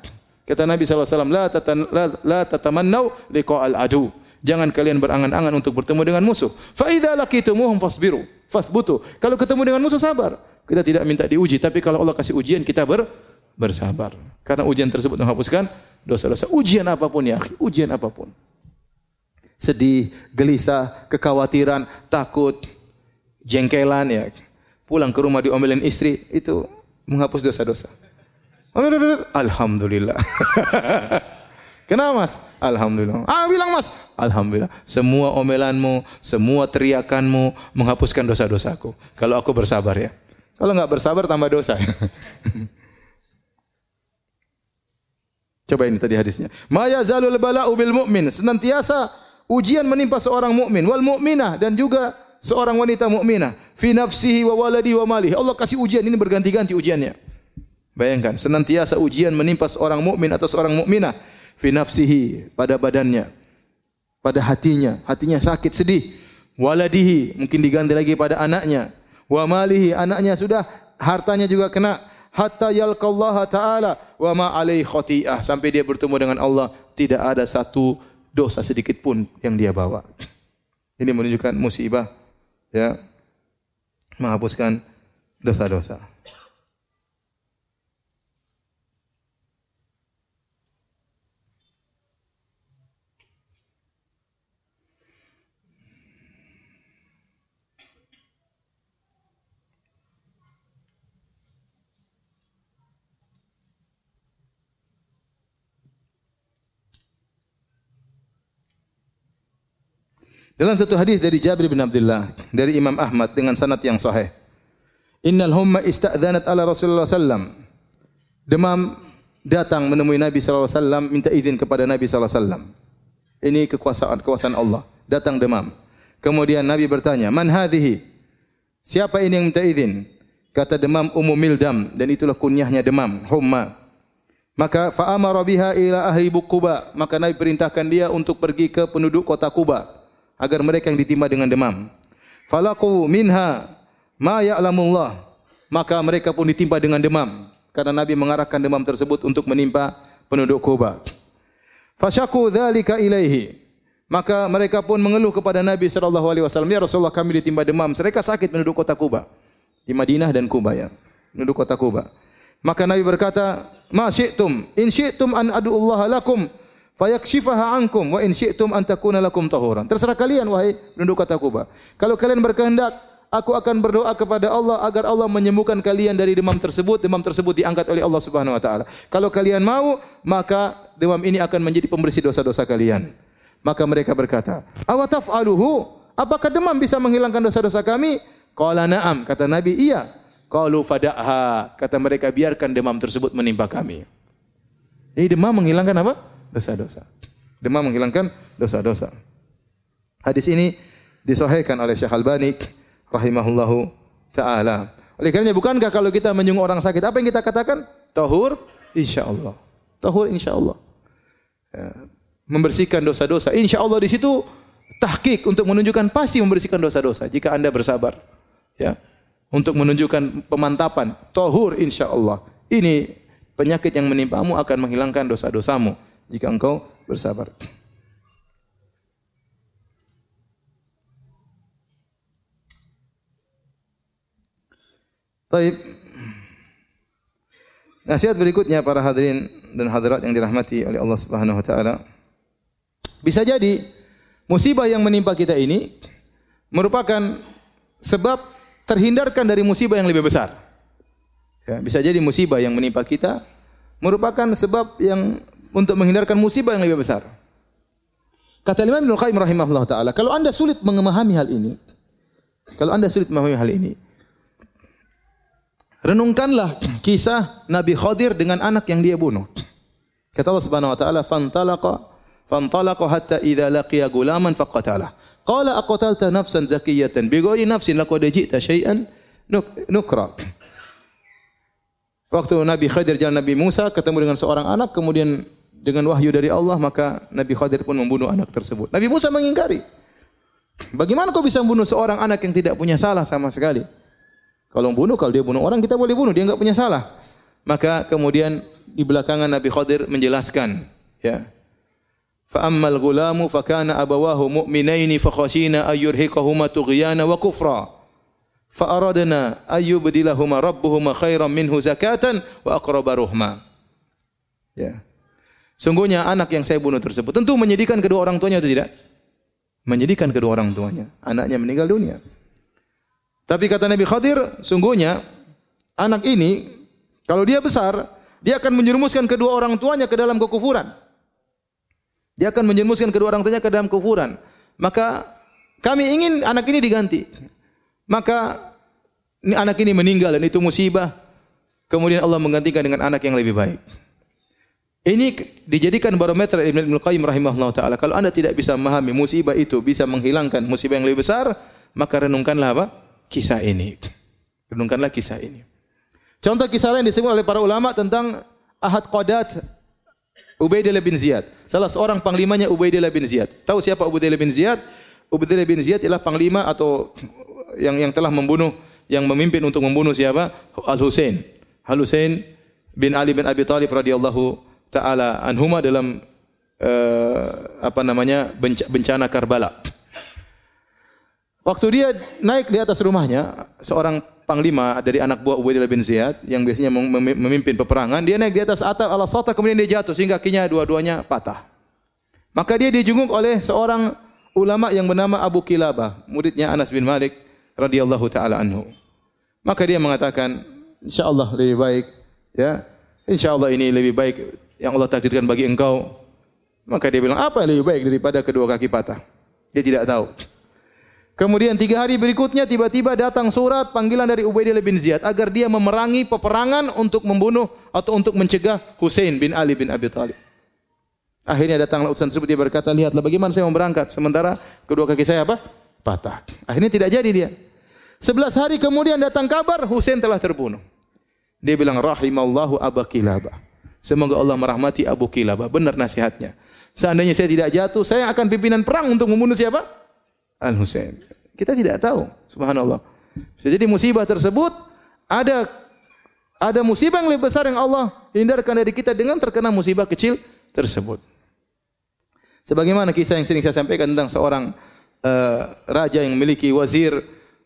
Kata 0.44 0.66
Nabi 0.66 0.82
SAW, 0.82 1.30
la, 1.30 1.46
tatan, 1.46 1.86
la, 1.94 2.04
la 2.26 2.40
tatamannau 2.42 3.14
liqa'al 3.30 3.78
adu. 3.78 4.10
Jangan 4.40 4.72
kalian 4.72 4.96
berangan-angan 4.96 5.52
untuk 5.52 5.76
bertemu 5.76 6.00
dengan 6.00 6.22
musuh. 6.24 6.48
Fa 6.72 6.88
idza 6.88 7.12
laqitumuhum 7.12 7.76
fasbiru, 7.76 8.24
fasbutu. 8.48 9.04
Kalau 9.20 9.36
ketemu 9.36 9.68
dengan 9.68 9.80
musuh 9.84 10.00
sabar. 10.00 10.40
Kita 10.64 10.86
tidak 10.86 11.02
minta 11.02 11.26
diuji, 11.26 11.58
tapi 11.58 11.82
kalau 11.82 11.98
Allah 11.98 12.14
kasih 12.14 12.30
ujian 12.30 12.62
kita 12.62 12.86
ber, 12.86 13.02
bersabar. 13.58 14.14
Karena 14.46 14.62
ujian 14.62 14.86
tersebut 14.86 15.18
menghapuskan 15.18 15.66
dosa-dosa. 16.06 16.46
Ujian 16.48 16.86
apa 16.86 17.10
pun 17.10 17.26
ya, 17.26 17.42
ujian 17.58 17.90
apa 17.90 18.06
pun. 18.06 18.30
Sedih, 19.60 20.14
gelisah, 20.32 21.10
kekhawatiran, 21.12 21.84
takut, 22.08 22.56
jengkelan 23.44 24.08
ya. 24.08 24.22
Pulang 24.86 25.12
ke 25.12 25.20
rumah 25.20 25.44
diomelin 25.44 25.84
istri 25.84 26.24
itu 26.30 26.64
menghapus 27.04 27.44
dosa-dosa. 27.44 27.90
Alhamdulillah. 29.34 30.16
Kenapa 31.90 32.22
mas? 32.22 32.38
Alhamdulillah. 32.62 33.26
Ah 33.26 33.50
bilang 33.50 33.74
mas. 33.74 33.90
Alhamdulillah. 34.14 34.70
Semua 34.86 35.34
omelanmu, 35.34 36.06
semua 36.22 36.70
teriakanmu 36.70 37.50
menghapuskan 37.74 38.22
dosa-dosaku. 38.22 38.94
Kalau 39.18 39.34
aku 39.34 39.50
bersabar 39.50 39.98
ya. 39.98 40.14
Kalau 40.54 40.70
nggak 40.70 40.86
bersabar 40.86 41.26
tambah 41.26 41.50
dosa. 41.50 41.74
Coba 45.66 45.90
ini 45.90 45.98
tadi 45.98 46.14
hadisnya. 46.14 46.46
Maya 46.70 47.02
zalul 47.02 47.34
bala'u 47.42 47.74
bil 47.74 47.90
mu'min. 47.90 48.30
Senantiasa 48.30 49.10
ujian 49.50 49.82
menimpa 49.82 50.22
seorang 50.22 50.54
mukmin 50.54 50.86
wal 50.86 51.02
mukminah 51.02 51.58
dan 51.58 51.74
juga 51.74 52.14
seorang 52.38 52.78
wanita 52.78 53.10
mukminah 53.10 53.50
fi 53.74 53.90
nafsihi 53.90 54.46
wa 54.46 54.54
waladi 54.54 54.94
wa 54.94 55.10
malihi. 55.10 55.34
Allah 55.34 55.58
kasih 55.58 55.82
ujian 55.82 56.06
ini 56.06 56.14
berganti-ganti 56.14 56.70
ujiannya. 56.70 57.18
Bayangkan, 57.98 58.38
senantiasa 58.38 58.94
ujian 58.94 59.34
menimpa 59.34 59.66
seorang 59.66 59.98
mukmin 59.98 60.30
atau 60.30 60.46
seorang 60.46 60.70
mukminah 60.70 61.18
fi 61.60 61.68
nafsihi 61.68 62.48
pada 62.56 62.80
badannya, 62.80 63.28
pada 64.24 64.40
hatinya, 64.40 65.04
hatinya 65.04 65.36
sakit, 65.36 65.72
sedih. 65.76 66.02
Waladihi 66.56 67.36
mungkin 67.40 67.60
diganti 67.60 67.92
lagi 67.92 68.16
pada 68.16 68.40
anaknya. 68.40 68.92
Wa 69.28 69.44
malihi 69.44 69.92
anaknya 69.92 70.36
sudah 70.36 70.64
hartanya 71.00 71.44
juga 71.44 71.68
kena 71.68 72.00
hatta 72.32 72.68
yalqallaha 72.72 73.46
taala 73.48 73.92
wa 74.20 74.32
ma 74.36 74.46
alaihi 74.56 74.84
khati'ah 74.84 75.40
sampai 75.40 75.72
dia 75.72 75.84
bertemu 75.86 76.14
dengan 76.16 76.38
Allah 76.42 76.68
tidak 76.98 77.20
ada 77.20 77.44
satu 77.46 77.96
dosa 78.34 78.60
sedikit 78.60 78.98
pun 79.00 79.24
yang 79.40 79.56
dia 79.56 79.72
bawa. 79.72 80.04
Ini 81.00 81.16
menunjukkan 81.16 81.56
musibah 81.56 82.12
ya 82.74 82.98
menghapuskan 84.20 84.84
dosa-dosa. 85.40 85.96
Dalam 110.60 110.76
satu 110.76 110.92
hadis 110.92 111.24
dari 111.24 111.40
Jabir 111.40 111.72
bin 111.72 111.80
Abdullah 111.80 112.36
dari 112.52 112.76
Imam 112.76 112.92
Ahmad 113.00 113.32
dengan 113.32 113.56
sanad 113.56 113.80
yang 113.80 113.96
sahih. 113.96 114.28
Innal 115.24 115.56
humma 115.56 115.80
ista'dhanat 115.80 116.44
ala 116.44 116.68
Rasulullah 116.68 117.08
sallam. 117.08 117.64
Demam 118.44 118.92
datang 119.40 119.88
menemui 119.88 120.20
Nabi 120.20 120.36
sallallahu 120.36 121.08
minta 121.08 121.32
izin 121.32 121.56
kepada 121.56 121.88
Nabi 121.88 122.04
sallallahu. 122.04 122.60
Ini 123.40 123.72
kekuasaan 123.72 124.20
kekuasaan 124.20 124.52
Allah. 124.52 124.84
Datang 125.08 125.40
demam. 125.40 125.72
Kemudian 126.20 126.60
Nabi 126.60 126.84
bertanya, 126.84 127.32
"Man 127.32 127.48
hadhihi?" 127.48 128.04
Siapa 128.84 129.24
ini 129.24 129.40
yang 129.40 129.48
minta 129.48 129.64
izin? 129.64 130.04
Kata 130.52 130.76
demam 130.76 131.08
Ummu 131.16 131.40
Mildam 131.40 131.96
dan 131.96 132.04
itulah 132.12 132.36
kunyahnya 132.36 132.84
demam, 132.84 133.24
humma. 133.32 133.80
Maka 134.60 134.92
fa 134.92 135.08
amara 135.16 135.40
biha 135.40 135.72
ila 135.72 136.12
ahli 136.12 136.28
Quba. 136.28 136.92
Maka 136.92 137.16
Nabi 137.16 137.32
perintahkan 137.32 137.86
dia 137.88 138.12
untuk 138.12 138.36
pergi 138.36 138.68
ke 138.68 138.84
penduduk 138.92 139.24
kota 139.24 139.48
Kuba 139.48 139.99
agar 140.40 140.64
mereka 140.64 140.88
yang 140.88 140.96
ditimpa 140.96 141.28
dengan 141.28 141.44
demam. 141.44 141.92
Falaku 142.48 143.04
minha 143.04 143.68
ma 144.16 144.40
ya'lamullah. 144.40 145.28
Maka 145.70 146.00
mereka 146.02 146.34
pun 146.34 146.48
ditimpa 146.48 146.82
dengan 146.82 146.98
demam 146.98 147.46
karena 147.70 148.02
Nabi 148.02 148.18
mengarahkan 148.18 148.58
demam 148.58 148.82
tersebut 148.82 149.22
untuk 149.22 149.46
menimpa 149.46 149.94
penduduk 150.26 150.58
Kuba. 150.58 150.98
Fasyaku 151.94 152.50
dzalika 152.50 152.98
ilaihi. 152.98 153.54
Maka 154.10 154.50
mereka 154.50 154.82
pun 154.82 154.98
mengeluh 154.98 155.30
kepada 155.30 155.62
Nabi 155.62 155.86
sallallahu 155.86 156.26
alaihi 156.26 156.42
wasallam, 156.42 156.66
"Ya 156.66 156.82
Rasulullah, 156.82 157.14
kami 157.14 157.38
ditimpa 157.38 157.62
demam." 157.62 157.94
Mereka 157.94 158.18
sakit 158.18 158.50
penduduk 158.50 158.82
kota 158.82 158.98
Kuba. 158.98 159.30
Di 159.86 159.94
Madinah 159.94 160.34
dan 160.34 160.50
Kuba 160.50 160.74
ya. 160.74 160.90
Penduduk 161.30 161.62
kota 161.62 161.78
Kuba. 161.78 162.10
Maka 162.58 162.90
Nabi 162.90 163.06
berkata, 163.06 163.70
"Ma 163.94 164.10
syi'tum, 164.10 164.66
in 164.74 164.90
syi'tum 164.90 165.30
an 165.38 165.54
ad'ullaha 165.54 166.10
lakum 166.10 166.50
fayakshifaha 167.00 167.80
ankum 167.80 168.12
wa 168.12 168.20
in 168.20 168.36
syi'tum 168.36 168.76
an 168.76 168.84
takuna 168.84 169.24
lakum 169.24 169.48
tahuran. 169.48 169.88
Terserah 169.88 170.12
kalian 170.12 170.44
wahai 170.52 170.76
penduduk 170.92 171.24
kota 171.24 171.40
Kuba. 171.40 171.64
Kalau 171.96 172.20
kalian 172.20 172.44
berkehendak, 172.44 172.92
aku 173.32 173.56
akan 173.56 173.80
berdoa 173.80 174.12
kepada 174.12 174.52
Allah 174.52 174.84
agar 174.84 175.08
Allah 175.08 175.24
menyembuhkan 175.24 175.80
kalian 175.80 176.12
dari 176.12 176.36
demam 176.36 176.60
tersebut. 176.60 177.00
Demam 177.00 177.24
tersebut 177.24 177.56
diangkat 177.56 177.88
oleh 177.88 178.04
Allah 178.04 178.20
Subhanahu 178.20 178.52
wa 178.52 178.60
taala. 178.60 178.84
Kalau 179.08 179.32
kalian 179.32 179.64
mau, 179.64 179.96
maka 180.20 180.76
demam 181.00 181.18
ini 181.24 181.40
akan 181.40 181.60
menjadi 181.64 181.88
pembersih 181.88 182.20
dosa-dosa 182.20 182.68
kalian. 182.68 183.16
Maka 183.64 183.80
mereka 183.88 184.12
berkata, 184.12 184.60
"Awataf'aluhu? 184.84 185.88
Apakah 186.12 186.52
demam 186.52 186.76
bisa 186.76 187.00
menghilangkan 187.00 187.40
dosa-dosa 187.40 187.80
kami?" 187.80 188.20
Qala 188.52 188.84
na'am, 188.84 189.24
kata 189.24 189.48
Nabi, 189.48 189.72
"Iya." 189.88 190.20
Qalu 190.50 190.82
fada'ha, 190.82 191.78
kata 191.78 191.96
mereka 192.02 192.26
biarkan 192.26 192.74
demam 192.74 192.98
tersebut 192.98 193.30
menimpa 193.30 193.70
kami. 193.70 194.02
Ini 195.14 195.30
demam 195.30 195.54
menghilangkan 195.54 195.94
apa? 196.02 196.18
Dosa-dosa. 196.50 197.06
Demam 197.60 197.86
menghilangkan 197.86 198.30
dosa-dosa. 198.56 199.12
Hadis 200.20 200.48
ini 200.52 200.76
disahihkan 201.24 201.76
oleh 201.80 201.96
Syekh 201.96 202.12
Albani 202.12 202.56
rahimahullahu 203.08 203.88
taala. 204.32 204.92
Oleh 205.20 205.30
karenanya 205.32 205.56
bukankah 205.56 205.92
kalau 205.92 206.08
kita 206.08 206.32
menyungguh 206.32 206.64
orang 206.64 206.80
sakit 206.80 207.00
apa 207.04 207.20
yang 207.20 207.28
kita 207.28 207.40
katakan? 207.44 207.84
Tahur 208.16 208.56
insyaallah. 208.96 209.52
Tahur 210.00 210.26
insyaallah. 210.28 210.76
Ya. 211.76 211.92
Membersihkan 212.50 213.04
dosa-dosa. 213.04 213.52
Insyaallah 213.54 214.00
di 214.00 214.10
situ 214.10 214.42
tahqiq 214.98 215.46
untuk 215.46 215.68
menunjukkan 215.68 216.10
pasti 216.10 216.40
membersihkan 216.40 216.80
dosa-dosa 216.80 217.28
jika 217.28 217.52
Anda 217.52 217.68
bersabar. 217.68 218.16
Ya. 218.80 218.96
Untuk 219.52 219.76
menunjukkan 219.76 220.48
pemantapan. 220.48 221.12
Tahur 221.36 221.76
insyaallah. 221.76 222.40
Ini 222.72 223.12
penyakit 223.60 223.92
yang 223.92 224.08
menimpamu 224.08 224.56
akan 224.56 224.88
menghilangkan 224.88 225.28
dosa-dosamu 225.28 226.09
jika 226.30 226.46
engkau 226.46 226.86
bersabar. 227.10 227.50
Baik. 235.50 235.74
Nasihat 238.06 238.38
berikutnya 238.38 238.86
para 238.86 239.02
hadirin 239.02 239.50
dan 239.74 239.90
hadirat 239.90 240.22
yang 240.22 240.30
dirahmati 240.30 240.86
oleh 240.86 241.02
Allah 241.02 241.18
Subhanahu 241.18 241.58
wa 241.58 241.64
taala. 241.66 241.94
Bisa 243.20 243.42
jadi 243.42 243.82
musibah 244.46 244.86
yang 244.86 245.02
menimpa 245.02 245.34
kita 245.34 245.58
ini 245.58 245.90
merupakan 246.70 247.18
sebab 247.98 248.38
terhindarkan 248.86 249.42
dari 249.42 249.66
musibah 249.66 249.98
yang 249.98 250.06
lebih 250.06 250.24
besar. 250.30 250.54
Ya, 251.66 251.82
bisa 251.82 251.98
jadi 251.98 252.22
musibah 252.22 252.62
yang 252.62 252.72
menimpa 252.72 253.02
kita 253.02 253.42
merupakan 254.00 254.48
sebab 254.54 254.96
yang 255.02 255.42
untuk 255.70 255.94
menghindarkan 255.94 256.36
musibah 256.38 256.74
yang 256.74 256.84
lebih 256.86 257.02
besar. 257.02 257.22
Kata 258.60 258.84
Imam 258.84 259.00
Ibnu 259.00 259.16
Qayyim 259.16 259.38
rahimahullah 259.40 259.84
taala, 259.88 260.10
kalau 260.12 260.36
Anda 260.36 260.52
sulit 260.52 260.84
memahami 260.84 261.34
hal 261.34 261.48
ini, 261.48 261.74
kalau 262.76 262.92
Anda 262.92 263.08
sulit 263.08 263.32
memahami 263.32 263.56
hal 263.56 263.70
ini, 263.72 263.92
renungkanlah 266.04 266.76
kisah 267.00 267.64
Nabi 267.72 267.96
Khadir 267.96 268.36
dengan 268.36 268.60
anak 268.60 268.84
yang 268.92 269.00
dia 269.00 269.16
bunuh. 269.16 269.48
Kata 270.36 270.52
Allah 270.52 270.64
Subhanahu 270.64 270.92
wa 270.92 270.98
taala, 270.98 271.20
"Fantalaqa 271.24 271.92
fantalaqa 272.46 273.04
hatta 273.08 273.36
idza 273.40 273.72
laqiya 273.72 274.12
gulaman 274.12 274.52
faqatala." 274.52 275.16
Qala 275.40 275.80
aqtalta 275.80 276.28
nafsan 276.28 276.68
zakiyatan 276.68 277.32
bighairi 277.32 277.64
nafsin 277.64 277.96
laqad 277.96 278.22
ji'ta 278.28 278.60
syai'an 278.60 279.08
nukra. 279.88 280.36
Waktu 282.30 282.62
Nabi 282.62 282.86
Khadir 282.86 283.18
jalan 283.18 283.42
Nabi 283.42 283.58
Musa 283.58 283.90
ketemu 283.90 284.28
dengan 284.28 284.36
seorang 284.38 284.62
anak 284.62 284.94
kemudian 284.94 285.42
dengan 285.80 286.04
wahyu 286.12 286.28
dari 286.28 286.52
Allah 286.52 286.76
maka 286.76 287.24
Nabi 287.32 287.56
Khadir 287.56 287.82
pun 287.82 287.96
membunuh 287.96 288.28
anak 288.28 288.52
tersebut. 288.52 288.92
Nabi 288.92 289.08
Musa 289.08 289.32
mengingkari. 289.32 289.80
Bagaimana 290.92 291.32
kau 291.32 291.44
bisa 291.44 291.60
membunuh 291.60 291.84
seorang 291.84 292.20
anak 292.20 292.40
yang 292.40 292.54
tidak 292.56 292.74
punya 292.76 292.96
salah 292.96 293.24
sama 293.24 293.52
sekali? 293.52 293.84
Kalau 294.70 294.94
bunuh, 294.94 295.18
kalau 295.18 295.32
dia 295.34 295.42
bunuh 295.44 295.60
orang 295.60 295.82
kita 295.82 295.98
boleh 295.98 296.14
bunuh, 296.14 296.30
dia 296.30 296.46
enggak 296.46 296.60
punya 296.60 296.72
salah. 296.72 297.10
Maka 297.66 298.06
kemudian 298.06 298.62
di 298.86 299.02
belakangan 299.02 299.50
Nabi 299.50 299.68
Khadir 299.68 300.06
menjelaskan, 300.06 300.86
ya. 301.20 301.44
Fa 302.50 302.66
ammal 302.66 302.98
gulamu 302.98 303.46
fa 303.46 303.62
kana 303.62 303.98
abawahu 303.98 304.50
mu'minaini 304.62 305.22
fa 305.22 305.30
khashina 305.30 305.86
ayyurhiqahuma 305.86 306.70
tughyana 306.70 307.22
wa 307.26 307.36
kufra. 307.38 307.90
Fa 308.70 308.94
aradna 308.94 309.58
ayyubdilahuma 309.66 310.62
rabbuhuma 310.62 311.14
khairan 311.14 311.50
minhu 311.50 311.78
zakatan 311.82 312.42
wa 312.62 312.78
aqraba 312.78 313.18
ruhma. 313.18 313.62
Ya. 314.78 315.02
Sungguhnya 315.80 316.28
anak 316.28 316.52
yang 316.52 316.60
saya 316.60 316.76
bunuh 316.76 317.00
tersebut 317.00 317.32
tentu 317.32 317.56
menyedihkan 317.56 318.04
kedua 318.04 318.28
orang 318.28 318.36
tuanya 318.36 318.60
atau 318.60 318.68
tidak? 318.68 318.92
Menyedihkan 319.88 320.28
kedua 320.28 320.52
orang 320.52 320.76
tuanya. 320.76 321.08
Anaknya 321.24 321.56
meninggal 321.56 321.88
dunia. 321.88 322.20
Tapi 323.48 323.64
kata 323.64 323.88
Nabi 323.88 324.04
Khadir, 324.04 324.60
sungguhnya 324.60 325.24
anak 325.96 326.20
ini 326.28 326.68
kalau 327.24 327.48
dia 327.48 327.64
besar, 327.64 327.96
dia 328.44 328.60
akan 328.60 328.76
menjerumuskan 328.76 329.24
kedua 329.24 329.56
orang 329.56 329.80
tuanya 329.80 330.04
ke 330.04 330.20
dalam 330.20 330.36
kekufuran. 330.36 330.92
Dia 332.36 332.52
akan 332.52 332.64
menjerumuskan 332.68 333.08
kedua 333.08 333.32
orang 333.32 333.40
tuanya 333.40 333.64
ke 333.64 333.72
dalam 333.72 333.88
kekufuran. 333.88 334.36
Maka 334.76 335.24
kami 335.80 336.12
ingin 336.12 336.44
anak 336.44 336.68
ini 336.68 336.78
diganti. 336.84 337.24
Maka 338.04 338.68
anak 339.40 339.80
ini 339.80 339.96
meninggal 339.96 340.36
dan 340.36 340.44
itu 340.44 340.60
musibah. 340.60 341.08
Kemudian 341.88 342.20
Allah 342.20 342.36
menggantikan 342.36 342.84
dengan 342.84 343.08
anak 343.08 343.24
yang 343.24 343.32
lebih 343.32 343.56
baik. 343.56 343.80
Ini 345.00 345.32
dijadikan 345.64 346.12
barometer 346.20 346.60
Ibn 346.60 347.00
Qayyim 347.00 347.24
rahimahullah 347.24 347.72
taala. 347.72 347.96
Kalau 347.96 348.12
Anda 348.12 348.28
tidak 348.28 348.52
bisa 348.52 348.76
memahami 348.76 349.16
musibah 349.16 349.56
itu 349.56 349.80
bisa 349.80 350.04
menghilangkan 350.04 350.60
musibah 350.60 351.00
yang 351.00 351.08
lebih 351.08 351.24
besar, 351.24 351.56
maka 351.96 352.28
renungkanlah 352.28 352.76
apa? 352.76 352.84
Kisah 353.32 353.64
ini. 353.64 353.96
Renungkanlah 354.68 355.08
kisah 355.08 355.40
ini. 355.40 355.64
Contoh 356.44 356.68
kisah 356.68 356.92
lain 356.92 357.08
disebut 357.08 357.32
oleh 357.32 357.40
para 357.40 357.64
ulama 357.64 357.96
tentang 357.96 358.44
Ahad 358.76 359.08
Qadat 359.08 359.60
Ubaidillah 360.60 361.00
bin 361.00 361.16
Ziyad. 361.16 361.48
Salah 361.64 361.88
seorang 361.88 362.20
panglimanya 362.20 362.68
Ubaidillah 362.68 363.08
bin 363.08 363.24
Ziyad. 363.24 363.48
Tahu 363.64 363.80
siapa 363.80 364.04
Ubaidillah 364.04 364.36
bin 364.36 364.52
Ziyad? 364.52 364.84
Ubaidillah 365.32 365.64
bin 365.64 365.80
Ziyad 365.80 366.04
ialah 366.04 366.20
panglima 366.20 366.68
atau 366.68 367.16
yang 367.80 367.96
yang 367.96 368.12
telah 368.12 368.28
membunuh 368.28 368.76
yang 369.08 369.24
memimpin 369.24 369.64
untuk 369.64 369.80
membunuh 369.80 370.12
siapa? 370.12 370.52
Al 370.84 371.00
Husain. 371.00 371.40
Al 371.88 372.04
Husain 372.04 372.44
bin 372.92 373.16
Ali 373.16 373.32
bin 373.32 373.48
Abi 373.48 373.64
Thalib 373.64 373.88
radhiyallahu 373.88 374.69
taala 374.90 375.40
anhuma 375.46 375.78
dalam 375.78 376.20
uh, 376.82 377.44
apa 377.80 378.02
namanya 378.02 378.50
bencana 378.90 379.30
Karbala. 379.30 379.70
Waktu 381.60 381.86
dia 381.92 382.08
naik 382.40 382.72
di 382.72 382.78
atas 382.80 382.98
rumahnya, 383.04 383.68
seorang 383.78 384.18
panglima 384.48 384.98
dari 385.04 385.22
anak 385.22 385.44
buah 385.44 385.60
Ubaidillah 385.60 385.86
bin 385.86 386.02
Ziyad 386.02 386.42
yang 386.42 386.66
biasanya 386.66 386.90
memimpin 387.36 387.78
peperangan, 387.78 388.24
dia 388.24 388.40
naik 388.40 388.56
di 388.56 388.62
atas 388.64 388.82
atap 388.82 389.06
ala 389.06 389.28
sota 389.28 389.54
kemudian 389.54 389.78
dia 389.78 390.00
jatuh 390.00 390.16
sehingga 390.16 390.40
kakinya 390.40 390.66
dua-duanya 390.66 391.22
patah. 391.22 391.68
Maka 392.50 392.74
dia 392.80 392.90
dijunguk 392.90 393.30
oleh 393.30 393.62
seorang 393.62 394.10
ulama 394.56 394.90
yang 394.90 395.06
bernama 395.06 395.38
Abu 395.44 395.62
Kilabah, 395.62 396.26
muridnya 396.26 396.72
Anas 396.74 396.90
bin 396.90 397.06
Malik 397.06 397.38
radhiyallahu 397.78 398.26
taala 398.32 398.58
anhu. 398.58 398.90
Maka 399.62 399.84
dia 399.84 400.00
mengatakan, 400.00 400.64
insyaallah 401.04 401.54
lebih 401.54 401.76
baik 401.76 402.06
ya. 402.56 402.82
Insyaallah 403.28 403.70
ini 403.70 403.92
lebih 403.94 404.16
baik 404.16 404.36
yang 404.80 404.96
Allah 404.96 405.12
takdirkan 405.12 405.44
bagi 405.44 405.68
engkau. 405.68 406.16
Maka 406.88 407.12
dia 407.12 407.20
bilang, 407.20 407.36
apa 407.36 407.62
yang 407.62 407.76
lebih 407.76 407.86
baik 407.86 408.02
daripada 408.08 408.38
kedua 408.40 408.64
kaki 408.64 408.88
patah? 408.88 409.20
Dia 409.70 409.84
tidak 409.84 410.08
tahu. 410.08 410.32
Kemudian 411.36 411.72
tiga 411.72 412.04
hari 412.04 412.20
berikutnya 412.20 412.68
tiba-tiba 412.68 413.16
datang 413.16 413.48
surat 413.48 413.96
panggilan 413.96 414.28
dari 414.28 414.44
Ubaidillah 414.44 414.84
bin 414.84 415.00
Ziyad 415.00 415.24
agar 415.24 415.48
dia 415.48 415.72
memerangi 415.72 416.28
peperangan 416.28 416.92
untuk 417.00 417.24
membunuh 417.24 417.64
atau 417.96 418.16
untuk 418.16 418.36
mencegah 418.36 418.76
Hussein 419.00 419.40
bin 419.40 419.56
Ali 419.56 419.72
bin 419.72 419.88
Abi 419.88 420.12
Thalib. 420.12 420.36
Akhirnya 421.40 421.80
datanglah 421.80 422.12
utusan 422.12 422.28
tersebut 422.28 422.44
dia 422.44 422.60
berkata, 422.60 422.92
lihatlah 422.92 423.24
bagaimana 423.24 423.56
saya 423.56 423.64
mau 423.64 423.72
berangkat 423.72 424.12
sementara 424.12 424.60
kedua 424.84 425.08
kaki 425.08 425.24
saya 425.24 425.48
apa? 425.48 425.56
Patah. 426.04 426.44
Akhirnya 426.68 426.92
tidak 426.92 427.08
jadi 427.08 427.30
dia. 427.32 427.48
Sebelas 428.20 428.52
hari 428.52 428.76
kemudian 428.76 429.16
datang 429.16 429.48
kabar 429.48 429.88
Hussein 429.88 430.20
telah 430.20 430.36
terbunuh. 430.36 430.80
Dia 431.56 431.72
bilang 431.72 431.96
rahimallahu 432.04 432.76
Abu 432.76 433.00
Kilabah. 433.08 433.69
Semoga 434.00 434.40
Allah 434.40 434.56
merahmati 434.56 435.04
Abu 435.04 435.28
Kilabah. 435.28 435.68
Benar 435.68 435.94
nasihatnya. 435.94 436.56
Seandainya 436.96 437.36
saya 437.36 437.48
tidak 437.48 437.68
jatuh, 437.70 438.02
saya 438.02 438.26
akan 438.32 438.48
pimpinan 438.50 438.82
perang 438.82 439.12
untuk 439.12 439.28
membunuh 439.28 439.54
siapa? 439.54 439.84
Al 440.58 440.74
Husain. 440.76 441.20
Kita 441.54 441.76
tidak 441.76 442.00
tahu, 442.00 442.24
subhanallah. 442.48 442.98
Bisa 443.54 443.68
jadi 443.68 443.84
musibah 443.84 444.24
tersebut 444.24 444.72
ada 445.30 445.68
ada 446.60 446.80
musibah 446.84 447.22
yang 447.22 447.30
lebih 447.32 447.46
besar 447.48 447.64
yang 447.68 447.78
Allah 447.78 448.12
hindarkan 448.36 448.80
dari 448.80 448.92
kita 448.92 449.14
dengan 449.16 449.38
terkena 449.40 449.72
musibah 449.72 450.04
kecil 450.04 450.36
tersebut. 450.74 451.20
Sebagaimana 452.64 453.16
kisah 453.16 453.40
yang 453.40 453.48
sering 453.48 453.64
saya 453.64 453.76
sampaikan 453.80 454.12
tentang 454.12 454.28
seorang 454.28 454.76
uh, 455.24 455.60
raja 455.88 456.20
yang 456.20 456.36
memiliki 456.36 456.68
wazir 456.72 457.16